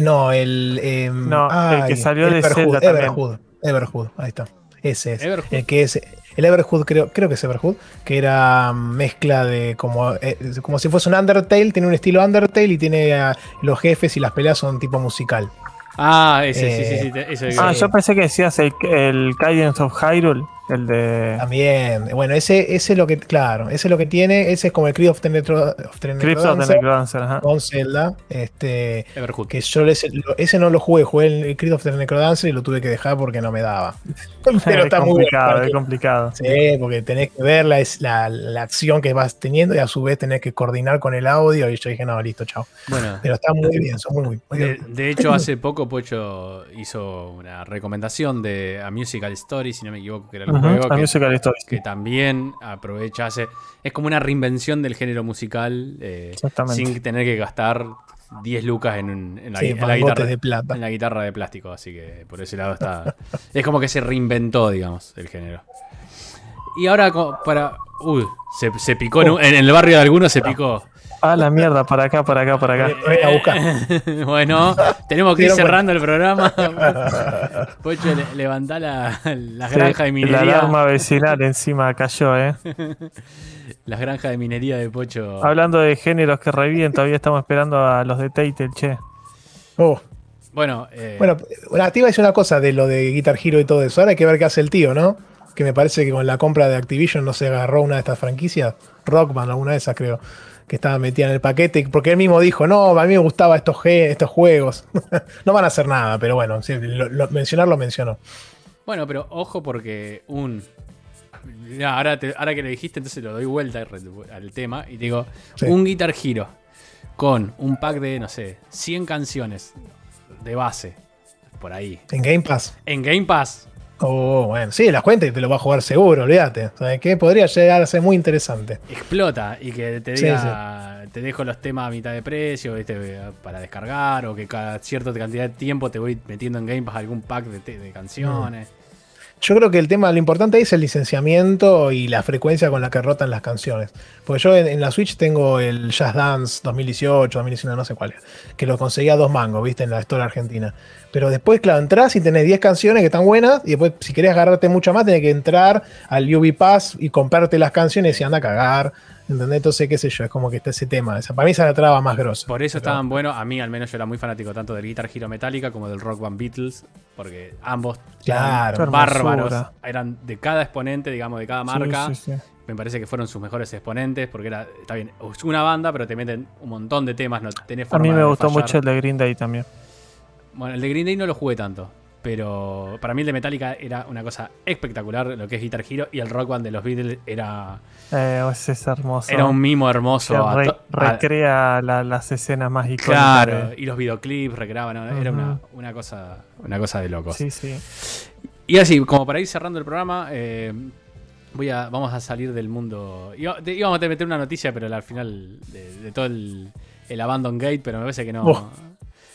[0.00, 0.80] No, el.
[0.82, 2.78] em, No, el que salió de Everhood, Zelda.
[2.88, 3.38] Everhood.
[3.62, 4.46] Everhood, ahí está.
[4.82, 5.22] Ese es.
[5.22, 5.52] Everhood.
[5.54, 6.00] El que es.
[6.34, 10.88] El Everhood, creo, creo que es Everhood, que era mezcla de como, eh, como si
[10.88, 14.56] fuese un Undertale, tiene un estilo Undertale y tiene ah, los jefes y las peleas
[14.56, 15.50] son tipo musical.
[15.98, 17.44] Ah, ese, sí, sí, Eh, sí.
[17.48, 22.34] ese- Ah, yo pensé que decías el, el Guidance of Hyrule, el de También, bueno,
[22.34, 24.94] ese, ese es lo que, claro, ese es lo que tiene, ese es como el
[24.94, 27.40] Crypt of the Necrodancer ajá.
[27.40, 29.48] con Zelda, este, Everhood.
[29.48, 30.08] que yo ese,
[30.38, 33.16] ese no lo jugué, jugué el, Creed of the Necrodancer y lo tuve que dejar
[33.16, 33.96] porque no me daba.
[34.44, 36.32] Pero es está muy complicado, es complicado.
[36.34, 39.86] Sí, porque tenés que ver la, es la, la acción que vas teniendo y a
[39.86, 41.68] su vez tenés que coordinar con el audio.
[41.70, 42.66] Y yo dije, no, listo, chao.
[42.88, 44.94] Bueno, Pero está muy bien, son muy, muy, muy de, bien.
[44.94, 49.98] de hecho, hace poco Pocho hizo una recomendación de A Musical Story, si no me
[49.98, 50.88] equivoco, que era el Juego.
[51.66, 53.48] que- también aprovecha, hace,
[53.82, 56.34] es como una reinvención del género musical eh,
[56.68, 57.86] sin tener que gastar
[58.42, 60.74] 10 lucas en, un- en la, Sí, en la mangotes guitarra, de plata.
[60.74, 63.14] en la guitarra de plástico, así que por ese lado está...
[63.54, 65.62] es como que se reinventó, digamos, el género.
[66.76, 67.12] Y ahora
[67.44, 67.76] para...
[68.00, 68.26] Uy,
[68.58, 70.82] se, se picó en, un- en el barrio de algunos, se picó.
[71.24, 72.94] Ah, la mierda, para acá, para acá, para acá.
[73.08, 74.24] Ven a buscar.
[74.26, 74.74] bueno,
[75.08, 76.52] tenemos que ir cerrando el programa.
[77.82, 80.40] Pocho, le- levantá la, las Sí, granjas de la minería.
[80.40, 82.54] alarma vecinal encima cayó, ¿eh?
[83.86, 85.44] Las granjas de minería de Pocho.
[85.44, 88.98] Hablando de géneros que reviven, todavía estamos esperando a los de Telltale, che.
[89.76, 90.00] Oh,
[90.52, 91.36] Bueno, eh, Bueno,
[91.70, 94.00] bueno, te iba a decir una cosa de lo de Guitar Hero y todo eso.
[94.00, 95.16] Ahora hay que ver qué hace el tío, ¿no?
[95.54, 98.18] Que me parece que con la compra de Activision no se agarró una de estas
[98.18, 98.74] franquicias.
[99.04, 100.18] Rockman, alguna de esas creo.
[100.72, 101.86] Que estaba metida en el paquete.
[101.92, 104.86] Porque él mismo dijo, no, a mí me gustaban estos, estos juegos.
[105.44, 108.16] no van a hacer nada, pero bueno, sí, lo- lo- mencionarlo mencionó.
[108.86, 110.62] bueno, pero ojo porque un.
[111.86, 115.26] Ahora, te- ahora que lo dijiste, entonces lo doy vuelta al- al tema y digo:
[115.56, 115.66] Sí.
[115.66, 116.48] un Guitar Hero
[117.16, 119.74] con un pack de, no sé, 100 canciones
[120.42, 120.94] de base,
[121.60, 122.78] por ahí, En Game Pass.
[122.86, 123.68] en Game Pass.
[124.04, 126.70] Oh, bueno, sí, las cuenta y te lo va a jugar seguro, olvídate.
[126.76, 127.16] ¿Sabes qué?
[127.16, 128.80] Podría llegar a ser muy interesante.
[128.90, 132.96] explota y que te Sí, diga, te dejo los temas a mitad de precio ¿viste?
[133.42, 136.96] para descargar o que cada cierta cantidad de tiempo te voy metiendo en Game Pass
[136.96, 138.68] algún pack de, de canciones.
[139.42, 142.80] Yo creo que el tema, lo importante ahí es el licenciamiento y la frecuencia con
[142.80, 143.90] la que rotan las canciones.
[144.24, 148.14] Porque yo en, la Switch tengo el Jazz Dance 2018, 2019, no sé cuál,
[148.56, 150.72] que lo conseguía a dos mangos, viste, en la Store Argentina.
[151.10, 154.30] Pero después, claro, entras y tenés 10 canciones que están buenas, y después, si querés
[154.30, 158.38] agarrarte mucho más, tenés que entrar al UV Pass y comprarte las canciones y anda
[158.38, 158.92] a cagar.
[159.32, 159.56] ¿Entendés?
[159.56, 161.18] Entonces, qué sé yo, es como que está ese tema.
[161.18, 162.46] Esa, para mí esa es la traba más grosa.
[162.46, 163.36] Por eso estaban buenos.
[163.36, 166.00] A mí, al menos, yo era muy fanático tanto del Guitar Hero Metallica como del
[166.00, 166.84] Rock Band Beatles.
[167.16, 168.76] Porque ambos Claro.
[168.76, 169.52] Eran bárbaros.
[169.52, 169.72] hermosura.
[169.82, 172.06] Eran de cada exponente, digamos, de cada marca.
[172.08, 172.38] Sí, sí, sí.
[172.66, 174.28] Me parece que fueron sus mejores exponentes.
[174.28, 177.42] Porque era, está bien, es una banda, pero te meten un montón de temas.
[177.42, 178.62] No tenés A mí me de gustó fallar.
[178.62, 179.64] mucho el de Green Day también.
[180.54, 181.90] Bueno, el de Green Day no lo jugué tanto.
[182.22, 186.08] Pero para mí el de Metallica era una cosa espectacular, lo que es Guitar Hero.
[186.12, 187.80] Y el Rock Band de los Beatles era,
[188.12, 189.32] Eh, es hermoso.
[189.32, 190.36] era un mimo hermoso.
[190.46, 193.06] A a- recrea la- las escenas más icónicas.
[193.06, 195.18] Claro, de- y los videoclips recreaban, ¿no?
[195.20, 197.36] era una, una cosa, una cosa de locos.
[197.36, 197.76] Sí, sí.
[198.68, 200.72] Y así, como para ir cerrando el programa, eh,
[201.54, 203.32] voy a, vamos a salir del mundo.
[203.36, 206.70] Íbamos a meter una noticia, pero al final de, de todo el,
[207.08, 208.70] el Abandon Gate, pero me parece que no, Oh.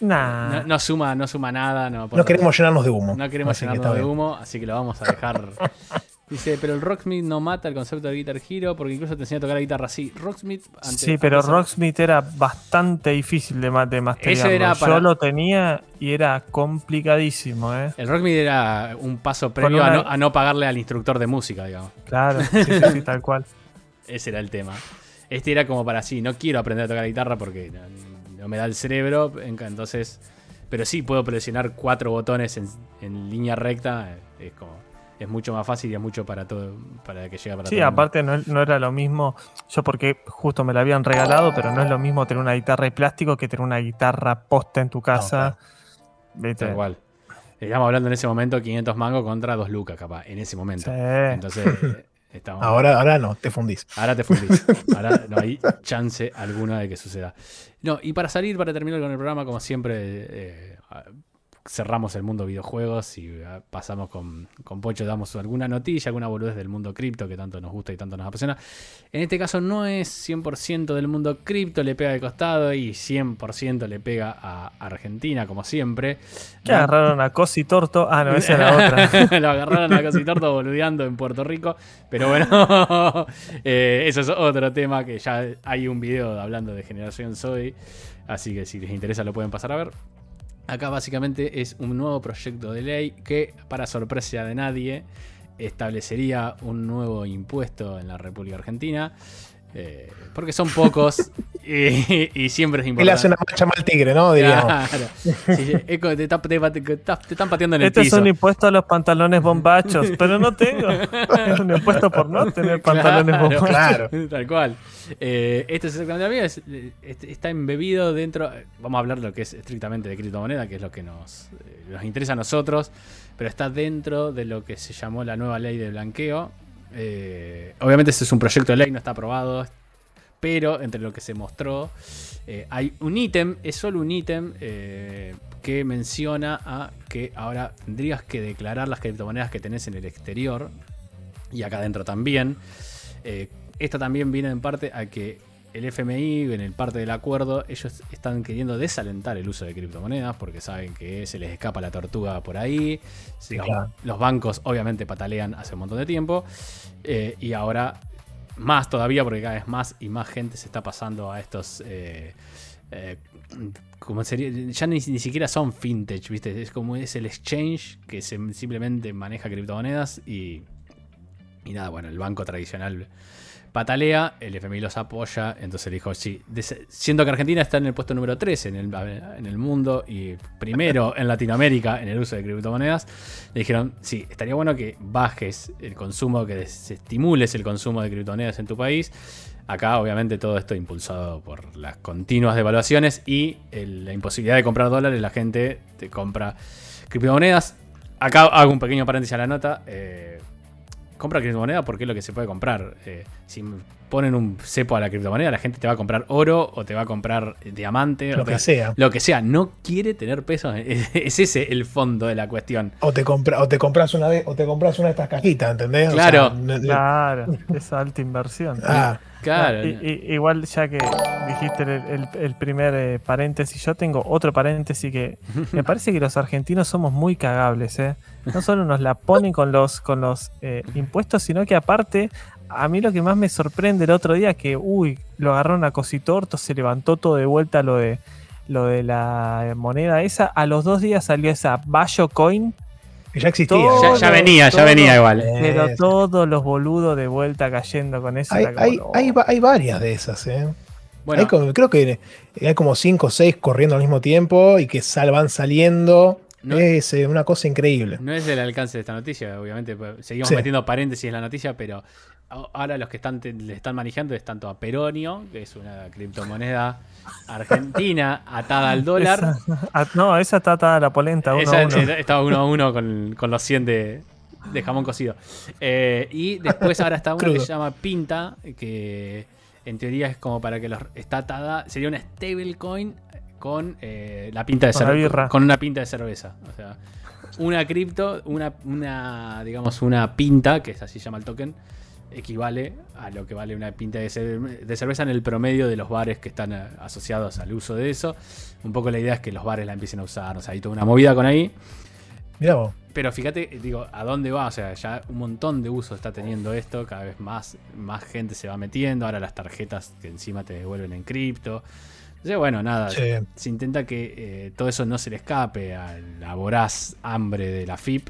[0.02, 0.50] Nah.
[0.50, 1.89] no, no suma, no suma nada.
[1.89, 3.16] No, No queremos llenarnos de humo.
[3.18, 5.50] no queremos Así llenarnos de humo, así que lo vamos a dejar.
[6.30, 9.38] Dice, pero el Rocksmith no mata el concepto de Guitar Hero porque incluso te enseña
[9.38, 10.12] a tocar la guitarra así.
[10.14, 10.66] Rocksmith.
[10.82, 14.52] Sí, pero antes- Rocksmith era bastante difícil de, de masterizarlo.
[14.54, 17.93] era para- Yo lo tenía y era complicadísimo, ¿eh?
[17.95, 21.28] El Rocksmith era un paso previo una- a, no, a no pagarle al instructor de
[21.28, 21.91] música, digamos.
[22.06, 23.45] Claro, sí, sí, sí, tal cual.
[24.06, 24.74] Ese era el tema.
[25.30, 27.72] Este era como para sí, no quiero aprender a tocar la guitarra porque
[28.48, 30.20] no, no me da el cerebro, en- entonces...
[30.70, 32.68] Pero sí puedo presionar cuatro botones en,
[33.02, 34.86] en línea recta, es como...
[35.20, 37.86] Es mucho más fácil y es mucho para todo, para que llegue para Sí, todo
[37.86, 38.02] mundo.
[38.02, 39.36] aparte no, no era lo mismo,
[39.68, 42.84] yo porque justo me la habían regalado, pero no es lo mismo tener una guitarra
[42.84, 45.58] de plástico que tener una guitarra posta en tu casa.
[46.36, 46.66] ¿Viste?
[46.68, 46.98] Tal cual.
[47.60, 50.91] Estamos hablando en ese momento 500 mangos contra 2 lucas, capaz, en ese momento.
[50.91, 51.00] Sí.
[51.34, 51.66] Entonces,
[52.32, 52.64] estamos...
[52.64, 53.88] Ahora, ahora no, te fundís.
[53.96, 54.66] Ahora te fundís.
[54.96, 57.34] Ahora no hay chance alguna de que suceda.
[57.82, 60.78] No, y para salir, para terminar con el programa, como siempre, eh,
[61.68, 66.55] cerramos el mundo videojuegos y eh, pasamos con, con Pocho, damos alguna noticia, alguna boludez
[66.55, 68.57] del mundo cripto que tanto nos gusta y tanto nos apasiona.
[69.11, 73.88] En este caso no es 100% del mundo cripto, le pega de costado y 100%
[73.88, 76.18] le pega a Argentina, como siempre.
[76.63, 78.07] Que agarraron a Cosi Torto.
[78.09, 79.39] Ah, no, esa era otra.
[79.39, 81.76] Lo agarraron a Cositorto boludeando en Puerto Rico.
[82.09, 82.47] Pero bueno,
[83.63, 87.76] eh, eso es otro tema que ya hay un video hablando de Generación Soy.
[88.28, 90.16] Así que si les interesa lo pueden pasar a ver.
[90.68, 95.03] Acá básicamente es un nuevo proyecto de ley que, para sorpresa de nadie,
[95.57, 99.13] establecería un nuevo impuesto en la República Argentina.
[99.74, 101.32] Eh, porque son pocos
[101.63, 103.01] y, siempre es importante.
[103.01, 104.32] Él hace una marcha mal tigre, ¿no?
[104.34, 104.65] Diríamos.
[104.89, 105.05] Claro.
[105.57, 108.18] Sí, es te, está- te- te- te- te están pateando en el Este es piso.
[108.18, 110.88] un impuesto a los pantalones bombachos, pero no tengo.
[111.47, 113.43] Es un impuesto por no tener pantalones Claro.
[113.49, 113.70] bombachos.
[113.70, 114.09] Claro.
[114.30, 114.76] Tal cual.
[115.20, 116.45] Eh, esto es exactamente lo mismo.
[116.45, 118.49] es- este- está embebido dentro.
[118.80, 121.45] Vamos a hablar de lo que es estrictamente de criptomoneda, que es lo que nos,
[121.45, 122.91] eh, nos interesa a nosotros.
[123.38, 126.51] Pero está dentro de lo que se llamó la nueva ley de blanqueo.
[126.94, 129.66] Eh, obviamente, este es un proyecto de ley, no está aprobado.
[130.40, 131.90] Pero entre lo que se mostró,
[132.46, 135.34] eh, hay un ítem, es solo un ítem eh,
[135.64, 140.70] que menciona a que ahora tendrías que declarar las criptomonedas que tenés en el exterior
[141.52, 142.56] y acá adentro también.
[143.80, 145.40] Esto también viene en parte a que
[145.78, 150.36] el FMI, en el parte del acuerdo, ellos están queriendo desalentar el uso de criptomonedas
[150.36, 153.00] porque saben que se les escapa la tortuga por ahí.
[153.48, 153.92] Claro.
[154.04, 156.46] Los bancos obviamente patalean hace un montón de tiempo
[157.04, 158.00] eh, y ahora
[158.58, 161.82] más todavía porque cada vez más y más gente se está pasando a estos...
[161.86, 162.34] eh,
[162.92, 163.18] eh,
[164.00, 166.62] como sería, ya ni, ni siquiera son fintech, ¿viste?
[166.62, 170.64] Es como es el exchange que se, simplemente maneja criptomonedas y,
[171.66, 173.08] y nada, bueno, el banco tradicional
[173.78, 176.42] patalea, el FMI los apoya, entonces dijo, sí,
[176.88, 178.92] siendo que Argentina está en el puesto número 13 en el,
[179.38, 183.06] en el mundo y primero en Latinoamérica en el uso de criptomonedas,
[183.54, 188.58] le dijeron, sí, estaría bueno que bajes el consumo, que desestimules el consumo de criptomonedas
[188.58, 189.12] en tu país.
[189.68, 194.90] Acá, obviamente, todo esto impulsado por las continuas devaluaciones y el- la imposibilidad de comprar
[194.90, 195.22] dólares.
[195.22, 196.56] La gente te compra
[197.10, 197.76] criptomonedas.
[198.20, 199.84] Acá hago un pequeño paréntesis a la nota.
[199.86, 200.40] eh,
[201.18, 202.95] compra criptomoneda porque es lo que se puede comprar.
[203.05, 203.26] Eh,
[204.10, 206.93] ponen un cepo a la criptomoneda, la gente te va a comprar oro o te
[206.93, 208.34] va a comprar eh, diamante.
[208.34, 208.93] o Lo te que sea.
[208.95, 209.41] Lo que sea.
[209.41, 210.76] No quiere tener pesos.
[210.78, 212.91] Es, es ese el fondo de la cuestión.
[213.01, 215.72] O te, compra, o te compras una de, o te compras una de estas cajitas,
[215.72, 216.10] ¿entendés?
[216.10, 216.49] O Claro.
[216.49, 217.45] sea, no- no- Claro,
[217.76, 218.80] esa alta inversión.
[218.84, 219.88] ah, Claro.
[219.88, 220.97] Igual ya que
[221.47, 225.38] dijiste el, el- el primer eh, paréntesis, yo tengo otro paréntesis que
[225.72, 228.16] me parece que los argentinos somos muy cagables, ¿eh?
[228.53, 232.30] No solo nos la ponen con los, con los eh, impuestos, sino que aparte,
[232.70, 235.91] a mí lo que más me sorprende el otro día que, uy, lo agarraron a
[235.91, 238.20] Cositorto, se levantó todo de vuelta lo de
[238.68, 242.74] lo de la moneda esa, a los dos días salió esa Bayo Coin,
[243.32, 243.78] que ya existía.
[243.78, 245.41] Todo- ya, ya venía, ya venía igual.
[245.61, 248.53] Pero todos los boludos de vuelta cayendo con eso.
[248.55, 249.11] Hay, como,
[249.47, 250.68] hay, varias de esas, ¿eh?
[251.26, 252.20] Bueno, Hay como- creo que
[252.61, 256.41] hay como 5 o 6 corriendo al mismo tiempo y que sal, van saliendo.
[256.63, 258.18] No- es eh, una cosa increíble.
[258.20, 259.95] No es del alcance de esta noticia, obviamente.
[259.95, 260.55] pues, Seguimos Sí.
[260.55, 262.03] metiendo paréntesis en la noticia, pero
[262.50, 267.00] ahora los que están le están manejando es tanto a Peronio, que es una criptomoneda
[267.48, 269.39] argentina atada al dólar.
[269.93, 271.54] Esa- no, esa está atada a la polenta.
[271.54, 271.98] Uno Esa a uno.
[272.14, 274.22] estaba uno a uno con, con los 100 de,
[274.72, 275.36] de jamón cocido.
[275.80, 279.45] Eh, y después ahora está una que se llama Pinta, que
[279.86, 281.00] en teoría es como para que los.
[281.16, 281.88] Está atada.
[281.89, 283.16] Sería una stablecoin
[283.60, 285.48] con eh, la pinta de Con cerveza.
[285.50, 286.54] Con una pinta de cerveza.
[286.72, 286.95] O sea,
[287.60, 291.74] una cripto, una, una, digamos, una pinta, que es así se llama el token,
[292.32, 295.96] equivale a lo que vale una pinta de, cer- de cerveza en el promedio de
[295.96, 298.36] los bares que están eh, asociados al uso de eso.
[298.84, 300.58] Un poco la idea es que los bares la empiecen a usar.
[300.58, 301.72] O sea, hay toda una movida con ahí.
[302.60, 302.94] Mirá vos.
[303.14, 304.68] Pero fíjate, digo, ¿a dónde va?
[304.68, 308.54] O sea, ya un montón de uso está teniendo esto, cada vez más, más gente
[308.54, 311.78] se va metiendo, ahora las tarjetas que encima te devuelven en cripto.
[312.44, 313.22] O sea, bueno, nada, Sí.
[313.56, 314.34] se intenta que
[314.68, 318.30] eh, todo eso no se le escape a la voraz hambre de la FIP.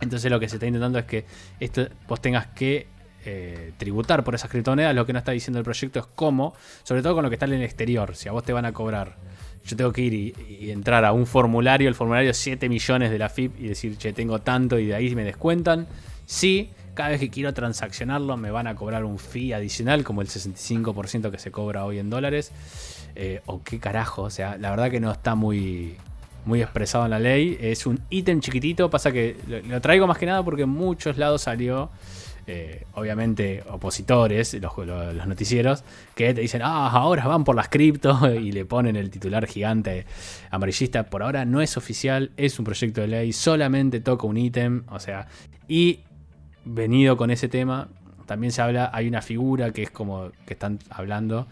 [0.00, 1.26] Entonces lo que se está intentando es que
[1.60, 2.86] esto vos tengas que
[3.24, 4.94] eh, tributar por esas criptomonedas.
[4.94, 7.46] Lo que no está diciendo el proyecto es cómo, sobre todo con lo que está
[7.46, 8.16] en el exterior.
[8.16, 9.16] Si a vos te van a cobrar,
[9.64, 13.28] yo tengo que ir y, entrar a un formulario, el formulario 7 millones de la
[13.28, 15.86] FIP y decir, che, tengo tanto y de ahí me descuentan.
[16.26, 20.28] Sí, cada vez que quiero transaccionarlo me van a cobrar un fee adicional, como el
[20.28, 22.52] 65% que se cobra hoy en dólares.
[23.16, 25.96] Eh, o qué carajo, o sea, la verdad que no está muy,
[26.44, 27.58] muy expresado en la ley.
[27.60, 31.18] Es un ítem chiquitito, pasa que lo, lo traigo más que nada porque en muchos
[31.18, 31.90] lados salió,
[32.52, 35.84] eh, obviamente, opositores, los, los- noticieros,
[36.16, 40.04] que te dicen, ah, ahora van por las cripto y le ponen el titular gigante
[40.50, 41.04] amarillista.
[41.04, 44.98] Por ahora no es oficial, es un proyecto de ley, solamente toca un ítem, o
[44.98, 45.28] sea,
[45.68, 46.00] y
[46.64, 47.88] venido con ese tema,
[48.26, 51.46] también se habla, hay una figura que es como que están hablando,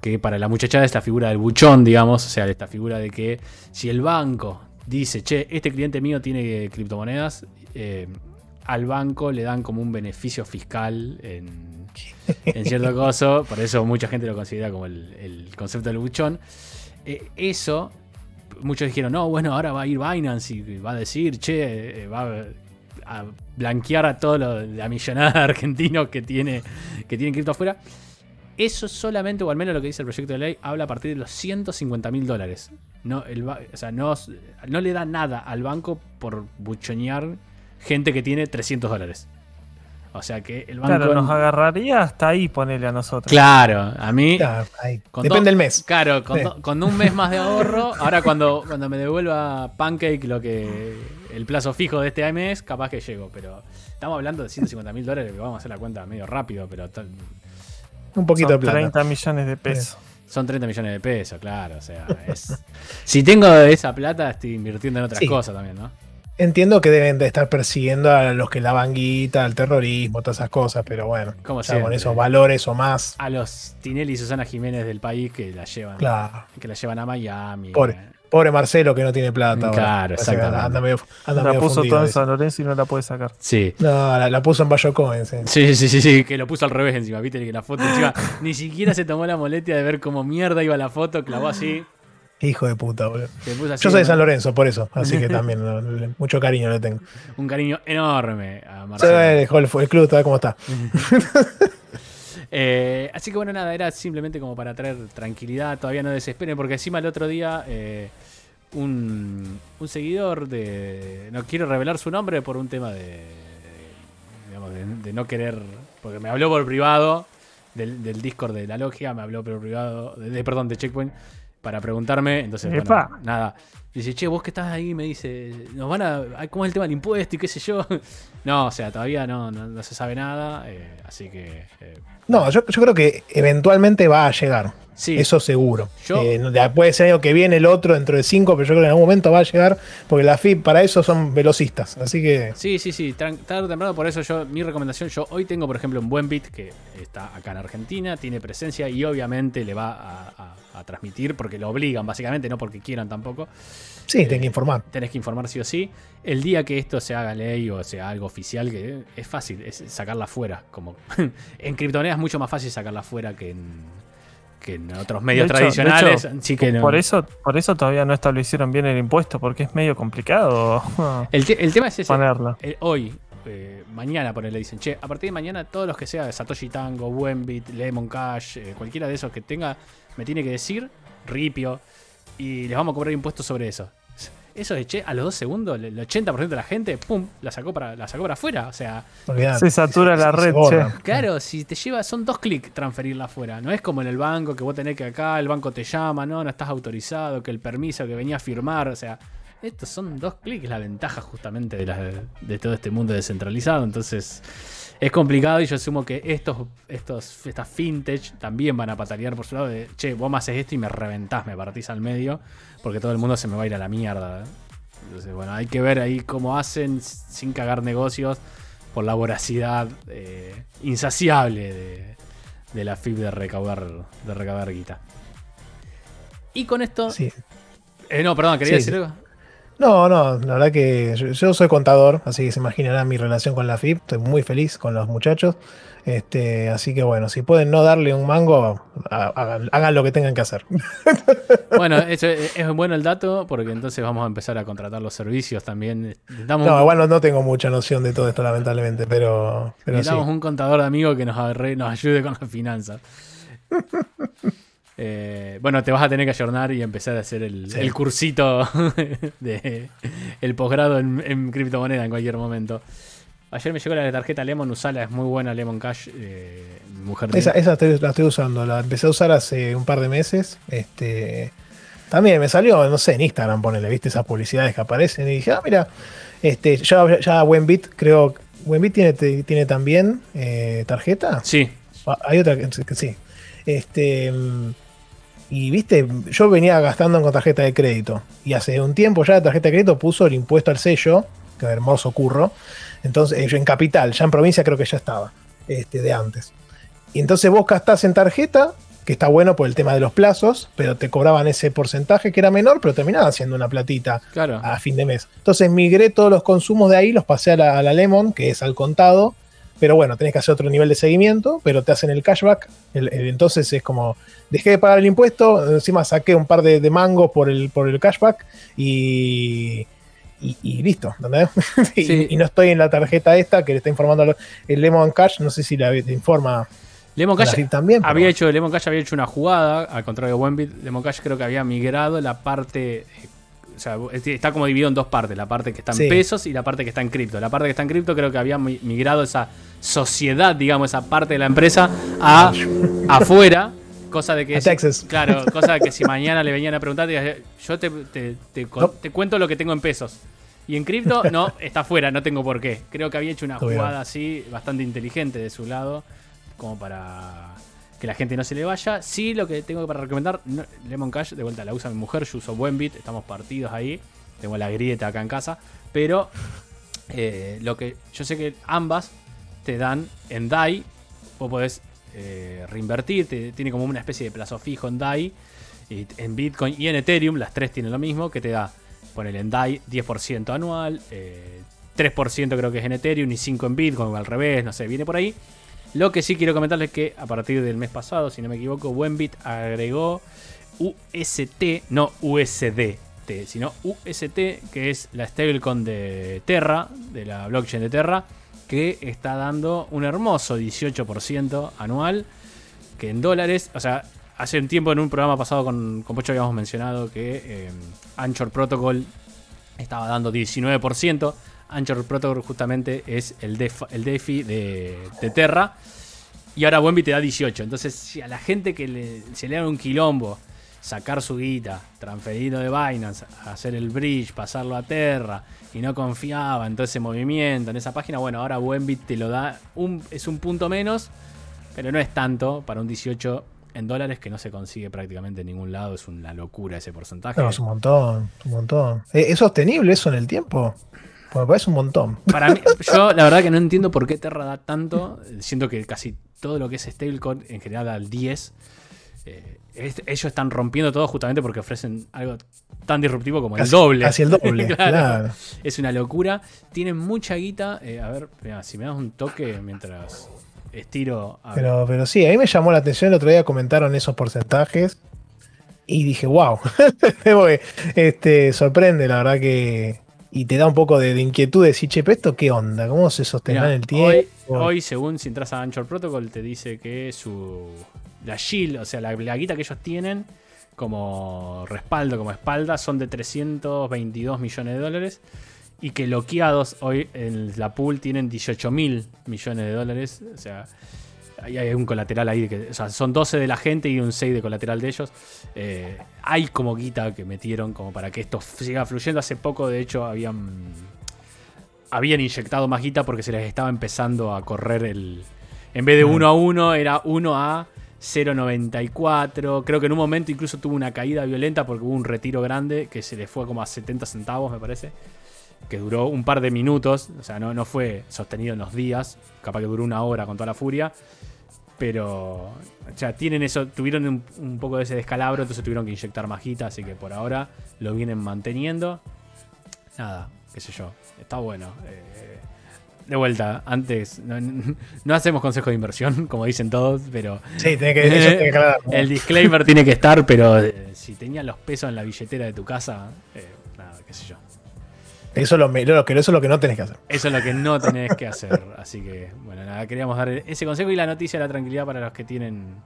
[0.00, 3.10] que para la muchachada es la figura del buchón, digamos, o sea, esta figura de
[3.10, 3.40] que
[3.72, 8.08] si el banco dice, che, este cliente mío tiene criptomonedas, eh,
[8.64, 11.86] al banco le dan como un beneficio fiscal en,
[12.44, 16.38] en cierto coso, por eso mucha gente lo considera como el, el concepto del buchón.
[17.04, 17.90] Eh, eso,
[18.60, 22.06] muchos dijeron, no, bueno, ahora va a ir Binance y va a decir, che, eh,
[22.06, 22.44] va
[23.06, 23.24] a, a
[23.56, 26.62] blanquear a toda la millonada de argentinos que tiene,
[27.08, 27.76] que tienen cripto afuera.
[28.56, 31.12] Eso solamente, o al menos lo que dice el proyecto de ley, habla a partir
[31.12, 32.70] de los 150 mil dólares.
[33.04, 34.12] No, el, o sea, no,
[34.68, 37.38] no le da nada al banco por buchonear
[37.80, 39.28] gente que tiene 300 dólares.
[40.12, 40.96] O sea que el banco.
[40.96, 43.30] Claro, nos agarraría hasta ahí ponerle a nosotros.
[43.30, 44.38] Claro, a mí.
[44.38, 45.00] Claro, ahí.
[45.10, 45.84] Con Depende del mes.
[45.86, 46.42] Claro, con, Sí.
[46.44, 47.92] do- con un mes más de ahorro.
[47.96, 50.96] Ahora, cuando, cuando me devuelva Pancake lo que
[51.32, 53.30] el plazo fijo de este mes, capaz que llego.
[53.32, 56.66] Pero estamos hablando de 150 mil dólares, que vamos a hacer la cuenta medio rápido,
[56.68, 57.08] pero tal-
[58.16, 58.78] Un poquito Son de plata.
[58.78, 59.96] 30 millones de pesos.
[60.26, 61.76] son 30 millones de pesos, claro.
[61.78, 62.60] O sea, es.
[63.04, 65.26] si tengo esa plata, estoy invirtiendo en otras Sí.
[65.28, 65.88] cosas también, ¿no?
[66.40, 70.48] Entiendo que deben de estar persiguiendo a los que lavan guita, al terrorismo, todas esas
[70.48, 73.14] cosas, pero bueno, Como con esos valores o más.
[73.18, 76.44] A los Tinelli y Susana Jiménez del país que la llevan, Claro.
[76.58, 77.72] que la llevan a Miami.
[77.72, 77.98] Pobre.
[78.30, 79.70] Pobre Marcelo que no tiene plata.
[79.72, 80.56] Claro, exactamente.
[80.64, 82.08] Anda medio, anda La medio puso todo en.
[82.08, 83.32] San Lorenzo y no la puede sacar.
[83.38, 83.74] Sí.
[83.80, 85.36] No, la, la puso en Bayo Cohen, sí.
[85.44, 88.14] Sí, sí, sí, sí, que lo puso al revés encima, viste que la foto encima
[88.40, 91.84] ni siquiera se tomó la molestia de ver cómo mierda iba la foto, clavó así,
[92.42, 93.28] Hijo de puta, boludo.
[93.74, 93.84] así.
[93.84, 94.04] Yo soy de.
[94.06, 94.88] San Lorenzo, por eso.
[94.92, 95.80] Así que también no,
[96.18, 97.00] mucho cariño le tengo.
[97.36, 99.18] Un cariño enorme a Marcelo.
[99.18, 100.56] dejó el, el club, todavía cómo está.
[102.52, 106.72] Eh, así que bueno, nada, era simplemente como para traer tranquilidad, todavía no desesperen, porque
[106.74, 108.08] encima el otro día eh,
[108.72, 111.28] un, un seguidor de...
[111.32, 113.20] No quiero revelar su nombre por un tema de...
[114.48, 115.58] digamos, de, de no querer...
[116.02, 117.26] Porque me habló por privado
[117.74, 121.12] del, del Discord de la logia, me habló por privado, de, de- perdón, de Checkpoint,
[121.60, 122.84] para preguntarme, entonces, bueno,
[123.22, 123.54] nada.
[123.92, 126.46] Dice, che, vos que estás ahí, me dice, nos van a...
[126.48, 127.86] ¿Cómo es el tema del impuesto y qué sé yo?
[128.44, 131.66] No, o sea, todavía no, no, no se sabe nada, eh, así que...
[131.80, 131.98] eh,
[132.28, 134.72] No, yo, yo creo que eventualmente va a llegar.
[135.00, 135.16] Sí.
[135.16, 135.88] Eso seguro.
[136.06, 138.80] Yo- Eh, puede ser año que viene, el otro, dentro de cinco, pero yo creo
[138.80, 139.78] que en algún momento va a llegar,
[140.08, 141.96] porque la FIP para eso son velocistas.
[141.96, 145.46] Así que Sí, sí, sí, tarde o temprano, por eso yo, mi recomendación, yo hoy
[145.46, 146.70] tengo, por ejemplo, un buen bit que
[147.00, 151.58] está acá en Argentina, tiene presencia y obviamente le va a, a- a transmitir porque
[151.58, 153.48] lo obligan, básicamente, no porque quieran tampoco.
[154.06, 154.82] sí, tienen que informar.
[154.90, 155.88] Tenés que informar sí o sí.
[156.22, 159.82] El día que esto se haga ley o sea algo oficial, que es fácil, es
[159.88, 160.62] sacarla fuera.
[160.70, 160.94] Como
[161.58, 163.58] en criptomonedas es mucho más fácil sacarla fuera que en,
[164.60, 166.24] que en otros medios hecho- tradicionales.
[166.24, 166.80] hecho, sí que no.
[166.80, 170.82] Por eso, por eso todavía no establecieron bien el impuesto, porque es medio complicado
[171.32, 172.12] el, te- el tema es ese.
[172.12, 172.56] ponerlo.
[172.60, 173.14] Eh, hoy,
[173.46, 177.10] eh, mañana, ponele, dicen, che, a partir de mañana todos los que sea Satoshi Tango,
[177.10, 179.76] Buenbit, Lemon Cash, eh, cualquiera de esos que tenga,
[180.16, 180.90] me tiene que decir,
[181.26, 181.80] Ripio,
[182.38, 183.90] y les vamos a cobrar impuestos sobre eso.
[184.54, 187.72] Eso de che, a los dos segundos, el 80% de la gente, pum, la sacó
[187.72, 188.68] para, la sacó para afuera.
[188.68, 189.60] O sea, Olvidate.
[189.60, 190.94] Se satura la red, borra.
[191.02, 193.60] claro, si te lleva, son dos clics transferirla afuera.
[193.60, 196.26] No es como en el banco, que vos tenés que acá, el banco te llama,
[196.26, 199.18] no, no estás autorizado, que el permiso que venía a firmar, o sea,
[199.62, 203.84] estos son dos clics, la ventaja justamente de, la- de todo este mundo descentralizado.
[203.84, 204.42] Entonces,
[205.00, 209.46] es complicado y yo asumo que estos, estos, estas fintech también van a patalear por
[209.46, 212.40] su lado de, che, vos me haces esto y me reventás, me partís al medio,
[212.82, 214.44] porque todo el mundo se me va a ir a la mierda.
[215.06, 218.38] Entonces, bueno, hay que ver ahí cómo hacen sin cagar negocios
[218.92, 222.16] por la voracidad eh, insaciable de,
[222.74, 223.86] de la FIP de recaudar,
[224.26, 225.00] de recaudar guita.
[226.52, 227.10] Y con esto.
[227.10, 227.32] Sí.
[228.10, 229.12] eh, no, perdón, quería Sí, decir algo.
[229.80, 233.54] No, no, la verdad que yo, yo soy contador, así que se imaginarán mi relación
[233.54, 233.96] con la FIP.
[233.98, 235.56] Estoy muy feliz con los muchachos.
[236.04, 240.12] Este, así que bueno, si pueden no darle un mango, ha- hagan, hagan lo que
[240.12, 240.64] tengan que hacer.
[241.76, 245.14] Bueno, eso es, es bueno el dato, porque entonces vamos a empezar a contratar los
[245.14, 246.14] servicios también.
[246.46, 249.98] No, un, igual no, no tengo mucha noción de todo esto, lamentablemente, pero, pero sí.
[250.00, 253.00] necesitamos un contador de amigos que nos, arre- nos ayude con las finanzas.
[255.02, 257.80] Eh, bueno, te vas a tener que ayornar y empezar a hacer el, Sí.
[257.80, 258.68] el cursito
[259.40, 259.88] de
[260.42, 262.82] el posgrado en, en criptomoneda en cualquier momento.
[263.50, 266.08] Ayer me llegó la tarjeta Lemon, usala, es muy buena Lemon Cash.
[266.14, 266.62] eh,
[267.02, 270.08] mujer Esa, esa estoy- la estoy usando, la empecé a usar hace un par de
[270.10, 270.58] meses.
[270.68, 271.50] Este,
[272.10, 275.50] también me salió, no sé, en Instagram, ponele, viste esas publicidades que aparecen y dije,
[275.52, 275.88] ah, mira,
[276.42, 278.34] este, ya, ya Buenbit, creo,
[278.66, 281.40] Buenbit tiene, tiene también eh, tarjeta.
[281.42, 281.70] Sí,
[282.06, 283.14] Ah, Hay otra que, sí.
[283.66, 284.32] Este,
[285.50, 288.22] y viste, yo venía gastando con tarjeta de crédito.
[288.44, 291.26] Y hace un tiempo ya la tarjeta de crédito puso el impuesto al sello,
[291.58, 292.52] que hermoso curro.
[293.02, 295.32] Entonces, eh, yo en capital, ya en provincia creo que ya estaba,
[295.66, 296.52] este, de antes.
[297.12, 298.74] Y entonces vos gastás en tarjeta,
[299.04, 302.38] que está bueno por el tema de los plazos, pero te cobraban ese porcentaje que
[302.38, 304.60] era menor, pero terminaba siendo una platita claro.
[304.62, 305.26] a fin de mes.
[305.38, 308.50] Entonces migré todos los consumos de ahí, los pasé a la, a la Lemon, que
[308.50, 309.34] es al contado,
[309.80, 312.68] pero bueno, tenés que hacer otro nivel de seguimiento, pero te hacen el cashback.
[312.92, 314.16] entonces es como,
[314.50, 317.98] dejé de pagar el impuesto, encima saqué un par de, mangos por el, por el
[317.98, 318.44] cashback
[318.76, 319.86] y,
[320.40, 321.14] y, listo,
[321.96, 324.36] y, no estoy en la tarjeta esta que le está informando
[324.68, 326.68] el Lemon Cash, no sé si la, te informa.
[327.16, 330.84] Lemon Cash también, había hecho, Lemon Cash había hecho una jugada, al contrario de Wenbit,
[330.84, 333.06] Lemon Cash creo que había migrado la parte
[333.80, 336.52] o sea, está como dividido en dos partes, la parte que está en pesos y
[336.52, 337.40] la parte que está en cripto.
[337.40, 339.48] La parte que está en cripto creo que había migrado esa
[339.80, 341.88] sociedad, digamos, esa parte de la empresa
[342.20, 342.52] a
[343.08, 343.72] afuera.
[344.10, 344.60] Cosa de que.
[344.60, 347.90] Si, claro, cosa de que si mañana le venían a preguntar, yo te,
[348.52, 350.18] te, cuento lo que tengo en pesos.
[350.68, 352.82] Y en cripto, no, está afuera, no tengo por qué.
[352.90, 356.04] Creo que había hecho una jugada así, bastante inteligente de su lado,
[356.58, 357.49] como para
[358.00, 359.02] que la gente no se le vaya.
[359.02, 360.40] Sí, lo que tengo para recomendar,
[360.88, 364.00] Lemon Cash, de vuelta la usa mi mujer, yo uso Buenbit, estamos partidos ahí,
[364.40, 365.58] tengo la grieta acá en casa,
[365.92, 366.30] pero
[367.10, 369.10] eh, lo que yo sé que ambas
[369.64, 370.82] te dan en DAI,
[371.38, 371.82] vos podés
[372.14, 375.32] eh, reinvertir, tiene como una especie de plazo fijo en DAI,
[375.90, 378.72] en Bitcoin y en Ethereum, las tres tienen lo mismo, que te da,
[379.14, 383.76] poner en DAI 10% anual, 3% eh, creo que es en Ethereum y 5% en
[383.76, 385.34] Bitcoin, o al revés, no sé, viene por ahí.
[385.94, 388.56] Lo que sí quiero comentarles es que a partir del mes pasado, si no me
[388.56, 390.20] equivoco, Buenbit agregó
[390.78, 394.34] UST, no USDT, sino UST,
[394.72, 398.24] que es la stablecoin de Terra, de la blockchain de Terra,
[398.68, 402.24] que está dando un hermoso 18% anual,
[402.98, 404.04] que en dólares, o sea,
[404.38, 407.70] hace un tiempo en un programa pasado con, con Pocho habíamos mencionado que eh,
[408.16, 409.04] Anchor Protocol
[409.76, 411.34] estaba dando 19%.
[411.70, 413.60] Anchor Protocol justamente es el,
[413.90, 415.74] el DeFi de, Terra.
[416.56, 417.62] Y ahora Buenbit te da 18.
[417.62, 420.38] Entonces, si a la gente que le, se le da un quilombo
[420.80, 425.44] sacar su guita, transferirlo de Binance, hacer el bridge, pasarlo a Terra,
[425.74, 429.28] y no confiaba en todo ese movimiento, en esa página, bueno, ahora Buenbit te lo
[429.28, 431.10] da, un, es un punto menos,
[431.74, 433.44] pero no es tanto para un 18
[433.74, 437.46] en dólares que no se consigue prácticamente en ningún lado, es una locura ese porcentaje.
[437.46, 439.02] es un montón, un montón.
[439.12, 440.74] ¿Es sostenible eso en el tiempo?
[441.32, 442.16] Pues me parece un montón.
[442.30, 442.60] Para mí,
[442.92, 445.20] yo la verdad que no entiendo por qué Terra da tanto.
[445.38, 448.52] Siento que casi todo lo que es stablecoin en general da al 10.
[449.26, 452.36] Eh, ellos están rompiendo todo justamente porque ofrecen algo
[452.86, 454.04] tan disruptivo como el doble.
[454.04, 455.30] Casi el doble, claro,
[455.62, 456.42] Es una locura.
[456.72, 457.78] Tienen mucha guita.
[457.82, 458.28] Eh, a ver,
[458.62, 460.28] si me das un toque mientras
[460.72, 461.40] estiro.
[461.54, 463.08] pero, pero sí, a mí me llamó la atención.
[463.08, 464.98] El otro día comentaron esos porcentajes.
[465.86, 466.58] Y dije, wow.
[467.96, 470.00] este, sorprende, la verdad que
[470.32, 472.88] y te da un poco de, inquietud de decir, che, ¿esto qué onda?
[472.88, 474.28] ¿Cómo se sostendrá en el tiempo?
[474.48, 477.68] Hoy, según si entras a Anchor Protocol, te dice que su.
[478.24, 480.26] La Shield, o sea, la, guita que ellos tienen
[480.76, 485.20] como respaldo, como espalda, son de 322 millones de dólares.
[485.82, 490.22] Y que loqueados hoy en la pool tienen 18 mil millones de dólares.
[490.34, 490.66] O sea,
[491.42, 494.34] hay un colateral ahí, que, o sea, son 12 de la gente y un 6
[494.34, 495.12] de colateral de ellos.
[495.54, 499.20] Eh, hay como guita que metieron como para que esto siga fluyendo.
[499.20, 500.72] Hace poco, de hecho, habían,
[501.90, 505.22] habían inyectado más guita porque se les estaba empezando a correr el...
[505.72, 507.66] En vez de 1 a 1, era 1 a
[508.00, 509.64] 0.94.
[509.64, 512.88] Creo que en un momento incluso tuvo una caída violenta porque hubo un retiro grande
[512.90, 514.90] que se le fue como a 70 centavos, me parece.
[515.68, 517.10] Que duró un par de minutos.
[517.18, 519.18] O sea, no, no fue sostenido en los días.
[519.42, 520.92] Capaz que duró una hora con toda la furia.
[521.80, 522.52] Pero, o
[522.94, 526.84] sea, tienen eso, tuvieron un, poco de ese descalabro, entonces tuvieron que inyectar majita, así
[526.84, 527.48] que por ahora
[527.78, 529.00] lo vienen manteniendo.
[529.96, 531.72] Nada, qué sé yo, está bueno.
[531.86, 532.38] Eh,
[533.06, 537.40] de vuelta, antes, no, hacemos consejo de inversión, como dicen todos, pero.
[537.56, 538.52] Sí, tiene que,
[538.92, 542.52] El disclaimer tiene que estar, pero eh, si tenías los pesos en la billetera de
[542.52, 543.46] tu casa, eh,
[543.78, 544.36] nada, qué sé yo.
[545.34, 546.96] Eso es lo, que, eso es lo que no tenés que hacer.
[547.08, 548.60] Eso es lo que no tenés que hacer.
[548.76, 552.00] Así que, bueno, nada, queríamos dar ese consejo y la noticia de la tranquilidad para
[552.00, 552.76] los que tienen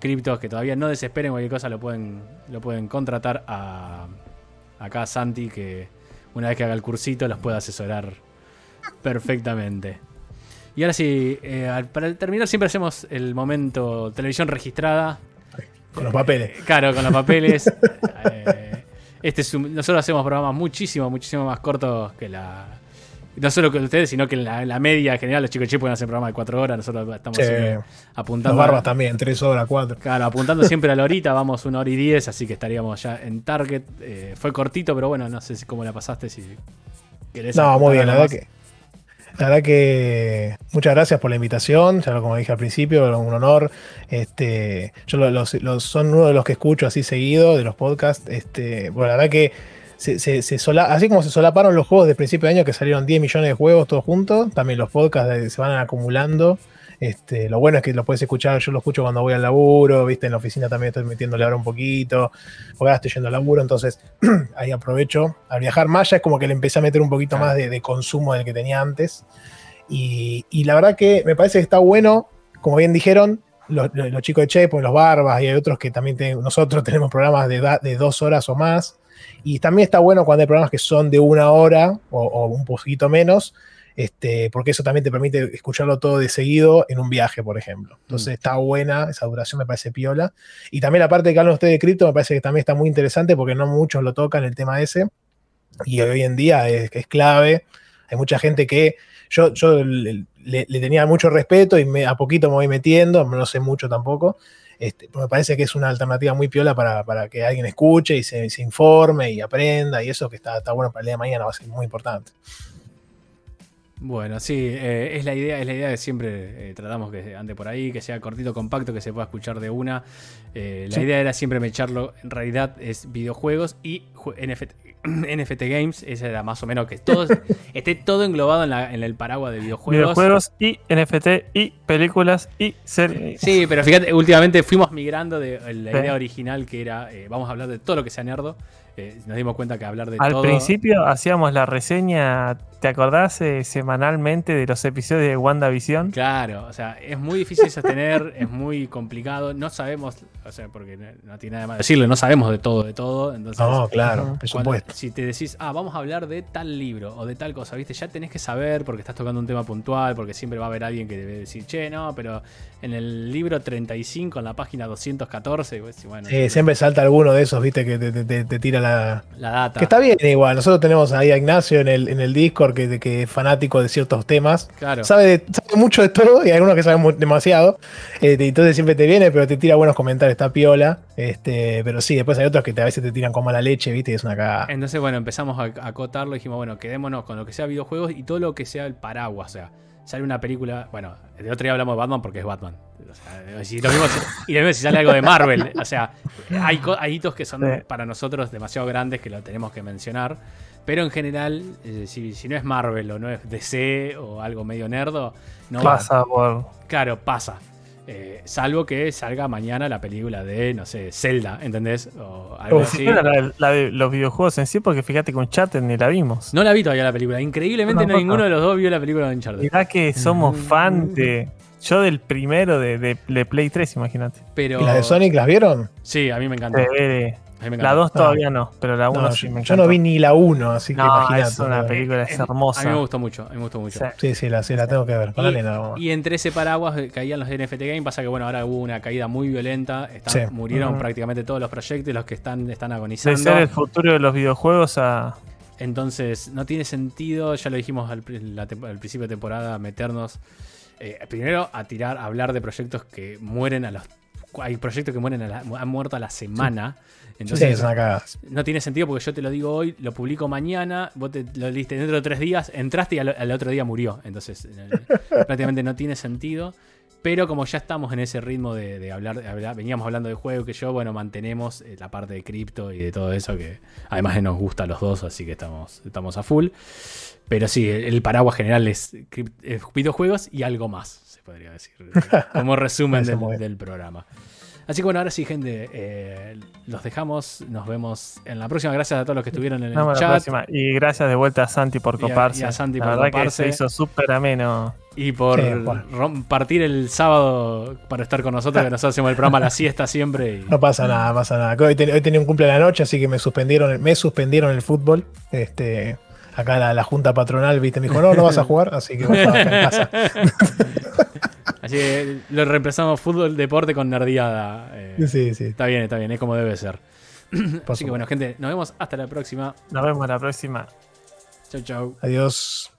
[0.00, 4.06] criptos que todavía no desesperen cualquier cosa, lo pueden, lo pueden contratar a
[4.78, 5.88] acá a Santi, que
[6.34, 8.12] una vez que haga el cursito los puede asesorar
[9.02, 9.98] perfectamente.
[10.76, 15.18] Y ahora sí, eh, para terminar siempre hacemos el momento televisión registrada.
[15.92, 16.52] Con los papeles.
[16.64, 17.66] Claro, con los papeles.
[18.30, 18.84] eh,
[19.22, 22.66] este nosotros hacemos programas muchísimo, muchísimo más cortos que la.
[23.36, 25.92] No solo que ustedes, sino que en la, media en general, los chicos chicos pueden
[25.92, 26.76] hacer programas de cuatro horas.
[26.76, 27.38] Nosotros estamos
[28.16, 28.56] apuntando.
[28.56, 29.96] Los barbas también, tres horas, cuatro.
[29.96, 33.20] Claro, apuntando siempre a la horita, vamos una hora y diez, así que estaríamos ya
[33.22, 33.82] en target.
[34.00, 36.28] Eh, fue cortito, pero bueno, no sé cómo la pasaste.
[36.28, 36.42] Si
[37.32, 37.54] querés.
[37.54, 38.57] No, muy bien, la verdad que
[39.38, 43.32] la verdad que muchas gracias por la invitación, ya lo como dije al principio, un
[43.34, 43.70] honor.
[44.10, 48.28] Este, yo los, son uno de los que escucho así seguido de los podcasts.
[48.28, 49.52] Este, bueno, la verdad que
[49.96, 52.72] se, se- se sola- así como se solaparon los juegos de principio de año que
[52.72, 56.58] salieron 10 millones de juegos todos juntos, también los podcasts se van acumulando.
[57.00, 60.04] Este, lo bueno es que lo puedes escuchar, yo lo escucho cuando voy al laburo,
[60.04, 62.32] viste, en la oficina también estoy metiéndole ahora un poquito,
[62.80, 64.00] ahora estoy yendo al laburo, entonces
[64.56, 65.36] ahí aprovecho.
[65.48, 67.68] Al viajar más ya es como que le empecé a meter un poquito más de,
[67.68, 69.24] de consumo del que tenía antes.
[69.88, 72.28] Y, y la verdad que me parece que está bueno,
[72.60, 73.90] como bien dijeron, los,
[74.22, 77.78] chicos de Chepo, los Barbas, y hay otros que también nosotros tenemos programas de, da-
[77.82, 78.98] de dos horas o más.
[79.44, 82.64] Y también está bueno cuando hay programas que son de una hora o, o un
[82.64, 83.54] poquito menos,
[83.98, 87.98] este, porque eso también te permite escucharlo todo de seguido en un viaje, por ejemplo.
[88.02, 90.32] Entonces está buena, esa duración me parece piola.
[90.70, 92.86] Y también la parte que hablan ustedes de cripto me parece que también está muy
[92.88, 95.08] interesante porque no muchos lo tocan el tema ese.
[95.84, 97.64] Y hoy en día es, es clave.
[98.08, 98.94] Hay mucha gente que
[99.30, 103.46] yo, yo le, le- tenía mucho respeto y me- a poquito me voy metiendo, no
[103.46, 104.38] sé mucho tampoco.
[104.78, 108.22] Este, me parece que es una alternativa muy piola para, para que alguien escuche y
[108.22, 111.18] se, se informe y aprenda y eso que está, está bueno para el día de
[111.18, 112.30] mañana, va a ser muy importante.
[114.00, 117.54] Bueno, sí, eh, es la idea, es la idea que siempre eh, tratamos que ande
[117.56, 120.04] por ahí, que sea cortito, compacto, que se pueda escuchar de una.
[120.54, 121.00] Eh, la Sí.
[121.02, 124.04] idea era siempre mecharlo, en realidad es videojuegos y
[124.40, 124.72] NFT,
[125.04, 127.26] NFT Games, esa era más o menos que todo,
[127.74, 130.14] esté todo englobado en, la- en el paraguas de videojuegos.
[130.14, 133.40] Videojuegos y NFT y películas y series.
[133.40, 135.98] Sí, pero fíjate, últimamente fuimos migrando de la Sí.
[135.98, 138.56] idea original que era, eh, vamos a hablar de todo lo que sea nerdo.
[138.96, 140.42] Eh, nos dimos cuenta que hablar de Al todo...
[140.42, 143.40] principio hacíamos la reseña, ¿te acordás?
[143.40, 146.10] Eh, semanalmente de los episodios de WandaVision.
[146.12, 150.96] Claro, o sea, es muy difícil sostener, es muy complicado, no sabemos, o sea, porque
[150.96, 153.58] no, no tiene nada más decirle, no sabemos de todo, de todo, entonces...
[153.60, 154.92] No, claro, por supuesto.
[154.94, 157.94] si te decís, ah, vamos a hablar de tal libro o de tal cosa, ¿viste?
[157.94, 160.84] Ya tenés que saber porque estás tocando un tema puntual, porque siempre va a haber
[160.84, 162.42] alguien que debe decir, che, no, pero
[162.80, 167.02] en el libro 35, en la página 214, y vos decís, bueno, Sí, siempre salta
[167.02, 169.24] alguno de esos, viste, que te, te- te- te tira la.
[169.36, 169.78] la data.
[169.80, 170.54] Que está bien igual.
[170.54, 173.88] Nosotros tenemos ahí a Ignacio en el, en el Discord que, que es fanático de
[173.88, 174.68] ciertos temas.
[174.78, 175.04] Claro.
[175.04, 177.78] Sabe, de- sabe mucho de todo y hay algunos que saben demasiado.
[178.20, 180.98] Eh, y entonces siempre te viene, pero te tira buenos comentarios, está piola.
[181.16, 183.90] Este, pero sí, después hay otros que te- a veces te tiran como la leche,
[183.92, 184.66] viste, y es una cagada.
[184.68, 188.10] Entonces, bueno, empezamos a a acotarlo y dijimos, bueno, quedémonos con lo que sea videojuegos
[188.12, 189.50] y todo lo que sea el paraguas.
[189.50, 189.70] O sea,
[190.04, 190.88] sale una película.
[190.92, 192.74] Bueno, el otro día hablamos de Batman porque es Batman.
[193.10, 195.72] O sea, si lo mismo, si- y lo mismo si sale algo de Marvel.
[195.80, 196.10] O sea,
[196.60, 197.82] hay, hay hitos que son Sí.
[197.86, 200.36] para nosotros demasiado grandes que lo tenemos que mencionar.
[200.88, 204.64] Pero en general, eh, si, si no es Marvel o no es DC o algo
[204.64, 205.34] medio nerdo,
[205.68, 205.82] no.
[205.82, 206.64] Pasa por.
[206.86, 207.58] Claro, pasa.
[208.06, 212.08] Eh, salvo que salga mañana la película de, no sé, Zelda, ¿entendés?
[212.18, 213.04] O algo así.
[213.04, 216.54] la, la de los videojuegos en sí, porque fíjate que Uncharted ni la vimos.
[216.54, 217.38] No la vi todavía la película.
[217.38, 218.44] Increíblemente No, no, no, ninguno no.
[218.44, 219.60] de los dos vio la película de Uncharted.
[219.62, 221.50] Mirá que somos fan de.
[221.82, 224.40] Yo del primero de, de- de Play 3, imagínate.
[224.54, 224.80] Pero...
[224.80, 225.90] ¿Y las de Sonic las vieron?
[226.02, 226.78] Sí, a mí me encantó.
[226.78, 227.96] Me La encantó.
[227.96, 229.82] 2 todavía no, pero la 1 No, sí yo, me yo encantó.
[229.82, 231.42] no vi ni la 1, así que No, imagínate.
[231.48, 232.80] es una película, es hermosa.
[232.80, 233.98] A mí me gustó mucho, a mí me gustó mucho.
[233.98, 234.04] Sí.
[234.18, 235.32] Sí, sí, la, sí, la tengo que ver.
[235.34, 236.00] Con la Y, nena, vamos.
[236.00, 238.02] y entre ese paraguas caían los NFT Game.
[238.02, 240.04] Pasa que bueno, ahora hubo una caída muy violenta.
[240.12, 240.54] Están- Sí.
[240.54, 243.38] Murieron prácticamente todos los proyectos, los que están, están de agonizando.
[243.38, 245.34] ser el futuro de los videojuegos a.
[245.78, 248.22] Entonces, no tiene sentido, ya lo dijimos al,
[248.54, 250.38] la principio de temporada, meternos
[251.00, 254.02] eh, primero a tirar, a hablar de proyectos que mueren a los.
[254.60, 256.96] Hay proyectos que mueren a la- han muerto a la semana.
[256.98, 257.04] Sí,
[257.38, 258.24] Entonces, es una cagada.
[258.50, 261.70] no tiene sentido porque yo te lo digo hoy, lo publico mañana, vos te lo
[261.70, 264.20] leíste dentro de tres días, entraste y al, al otro día murió.
[264.24, 264.88] Entonces, eh,
[265.46, 266.74] prácticamente no tiene sentido.
[267.20, 270.36] Pero como ya estamos en ese ritmo de, de hablar, de hablar- veníamos hablando de
[270.36, 273.80] juego que yo, bueno, mantenemos eh, la parte de cripto y de todo eso que
[274.08, 276.68] además nos gusta a los dos, así que estamos, estamos a full.
[277.48, 279.14] Pero sí, el, el paraguas general es,
[279.62, 281.92] es videojuegos y algo más, se podría decir,
[282.52, 283.24] como resumen
[283.58, 284.24] del programa.
[284.88, 286.56] Así que bueno, ahora sí, gente, eh,
[286.86, 288.90] los dejamos, nos vemos en la próxima.
[288.94, 290.42] Gracias a todos los que estuvieron en el la chat.
[290.68, 292.60] Y gracias de vuelta a Santi por Y a- coparse.
[292.62, 293.64] y a Santi la por verdad coparse.
[293.64, 294.94] que se hizo súper ameno.
[295.14, 295.66] Y por Sí,
[296.48, 300.06] partir el sábado para estar con nosotros, que nosotros hacemos el programa a la siesta
[300.06, 300.54] siempre.
[300.60, 301.76] y- No pasa nada, pasa nada.
[301.84, 304.70] Hoy, ten- hoy tenía un cumple a la noche, así que me suspendieron, me suspendieron
[304.70, 305.24] el fútbol.
[305.52, 306.16] Este,
[306.56, 309.26] acá la, la junta patronal, viste, me dijo, no, no vas a jugar, así que
[309.26, 310.10] vas a estar en casa.
[311.88, 314.90] Así que lo reemplazamos fútbol, deporte con nerdiada.
[314.94, 315.16] eh.
[315.26, 315.64] Sí, sí.
[315.64, 316.98] Está bien, está bien, es como debe ser.
[317.86, 319.74] por Así que bueno, gente, nos vemos hasta la próxima.
[319.90, 320.86] Nos vemos la próxima.
[321.70, 322.16] Chau, chau.
[322.20, 322.92] Adiós.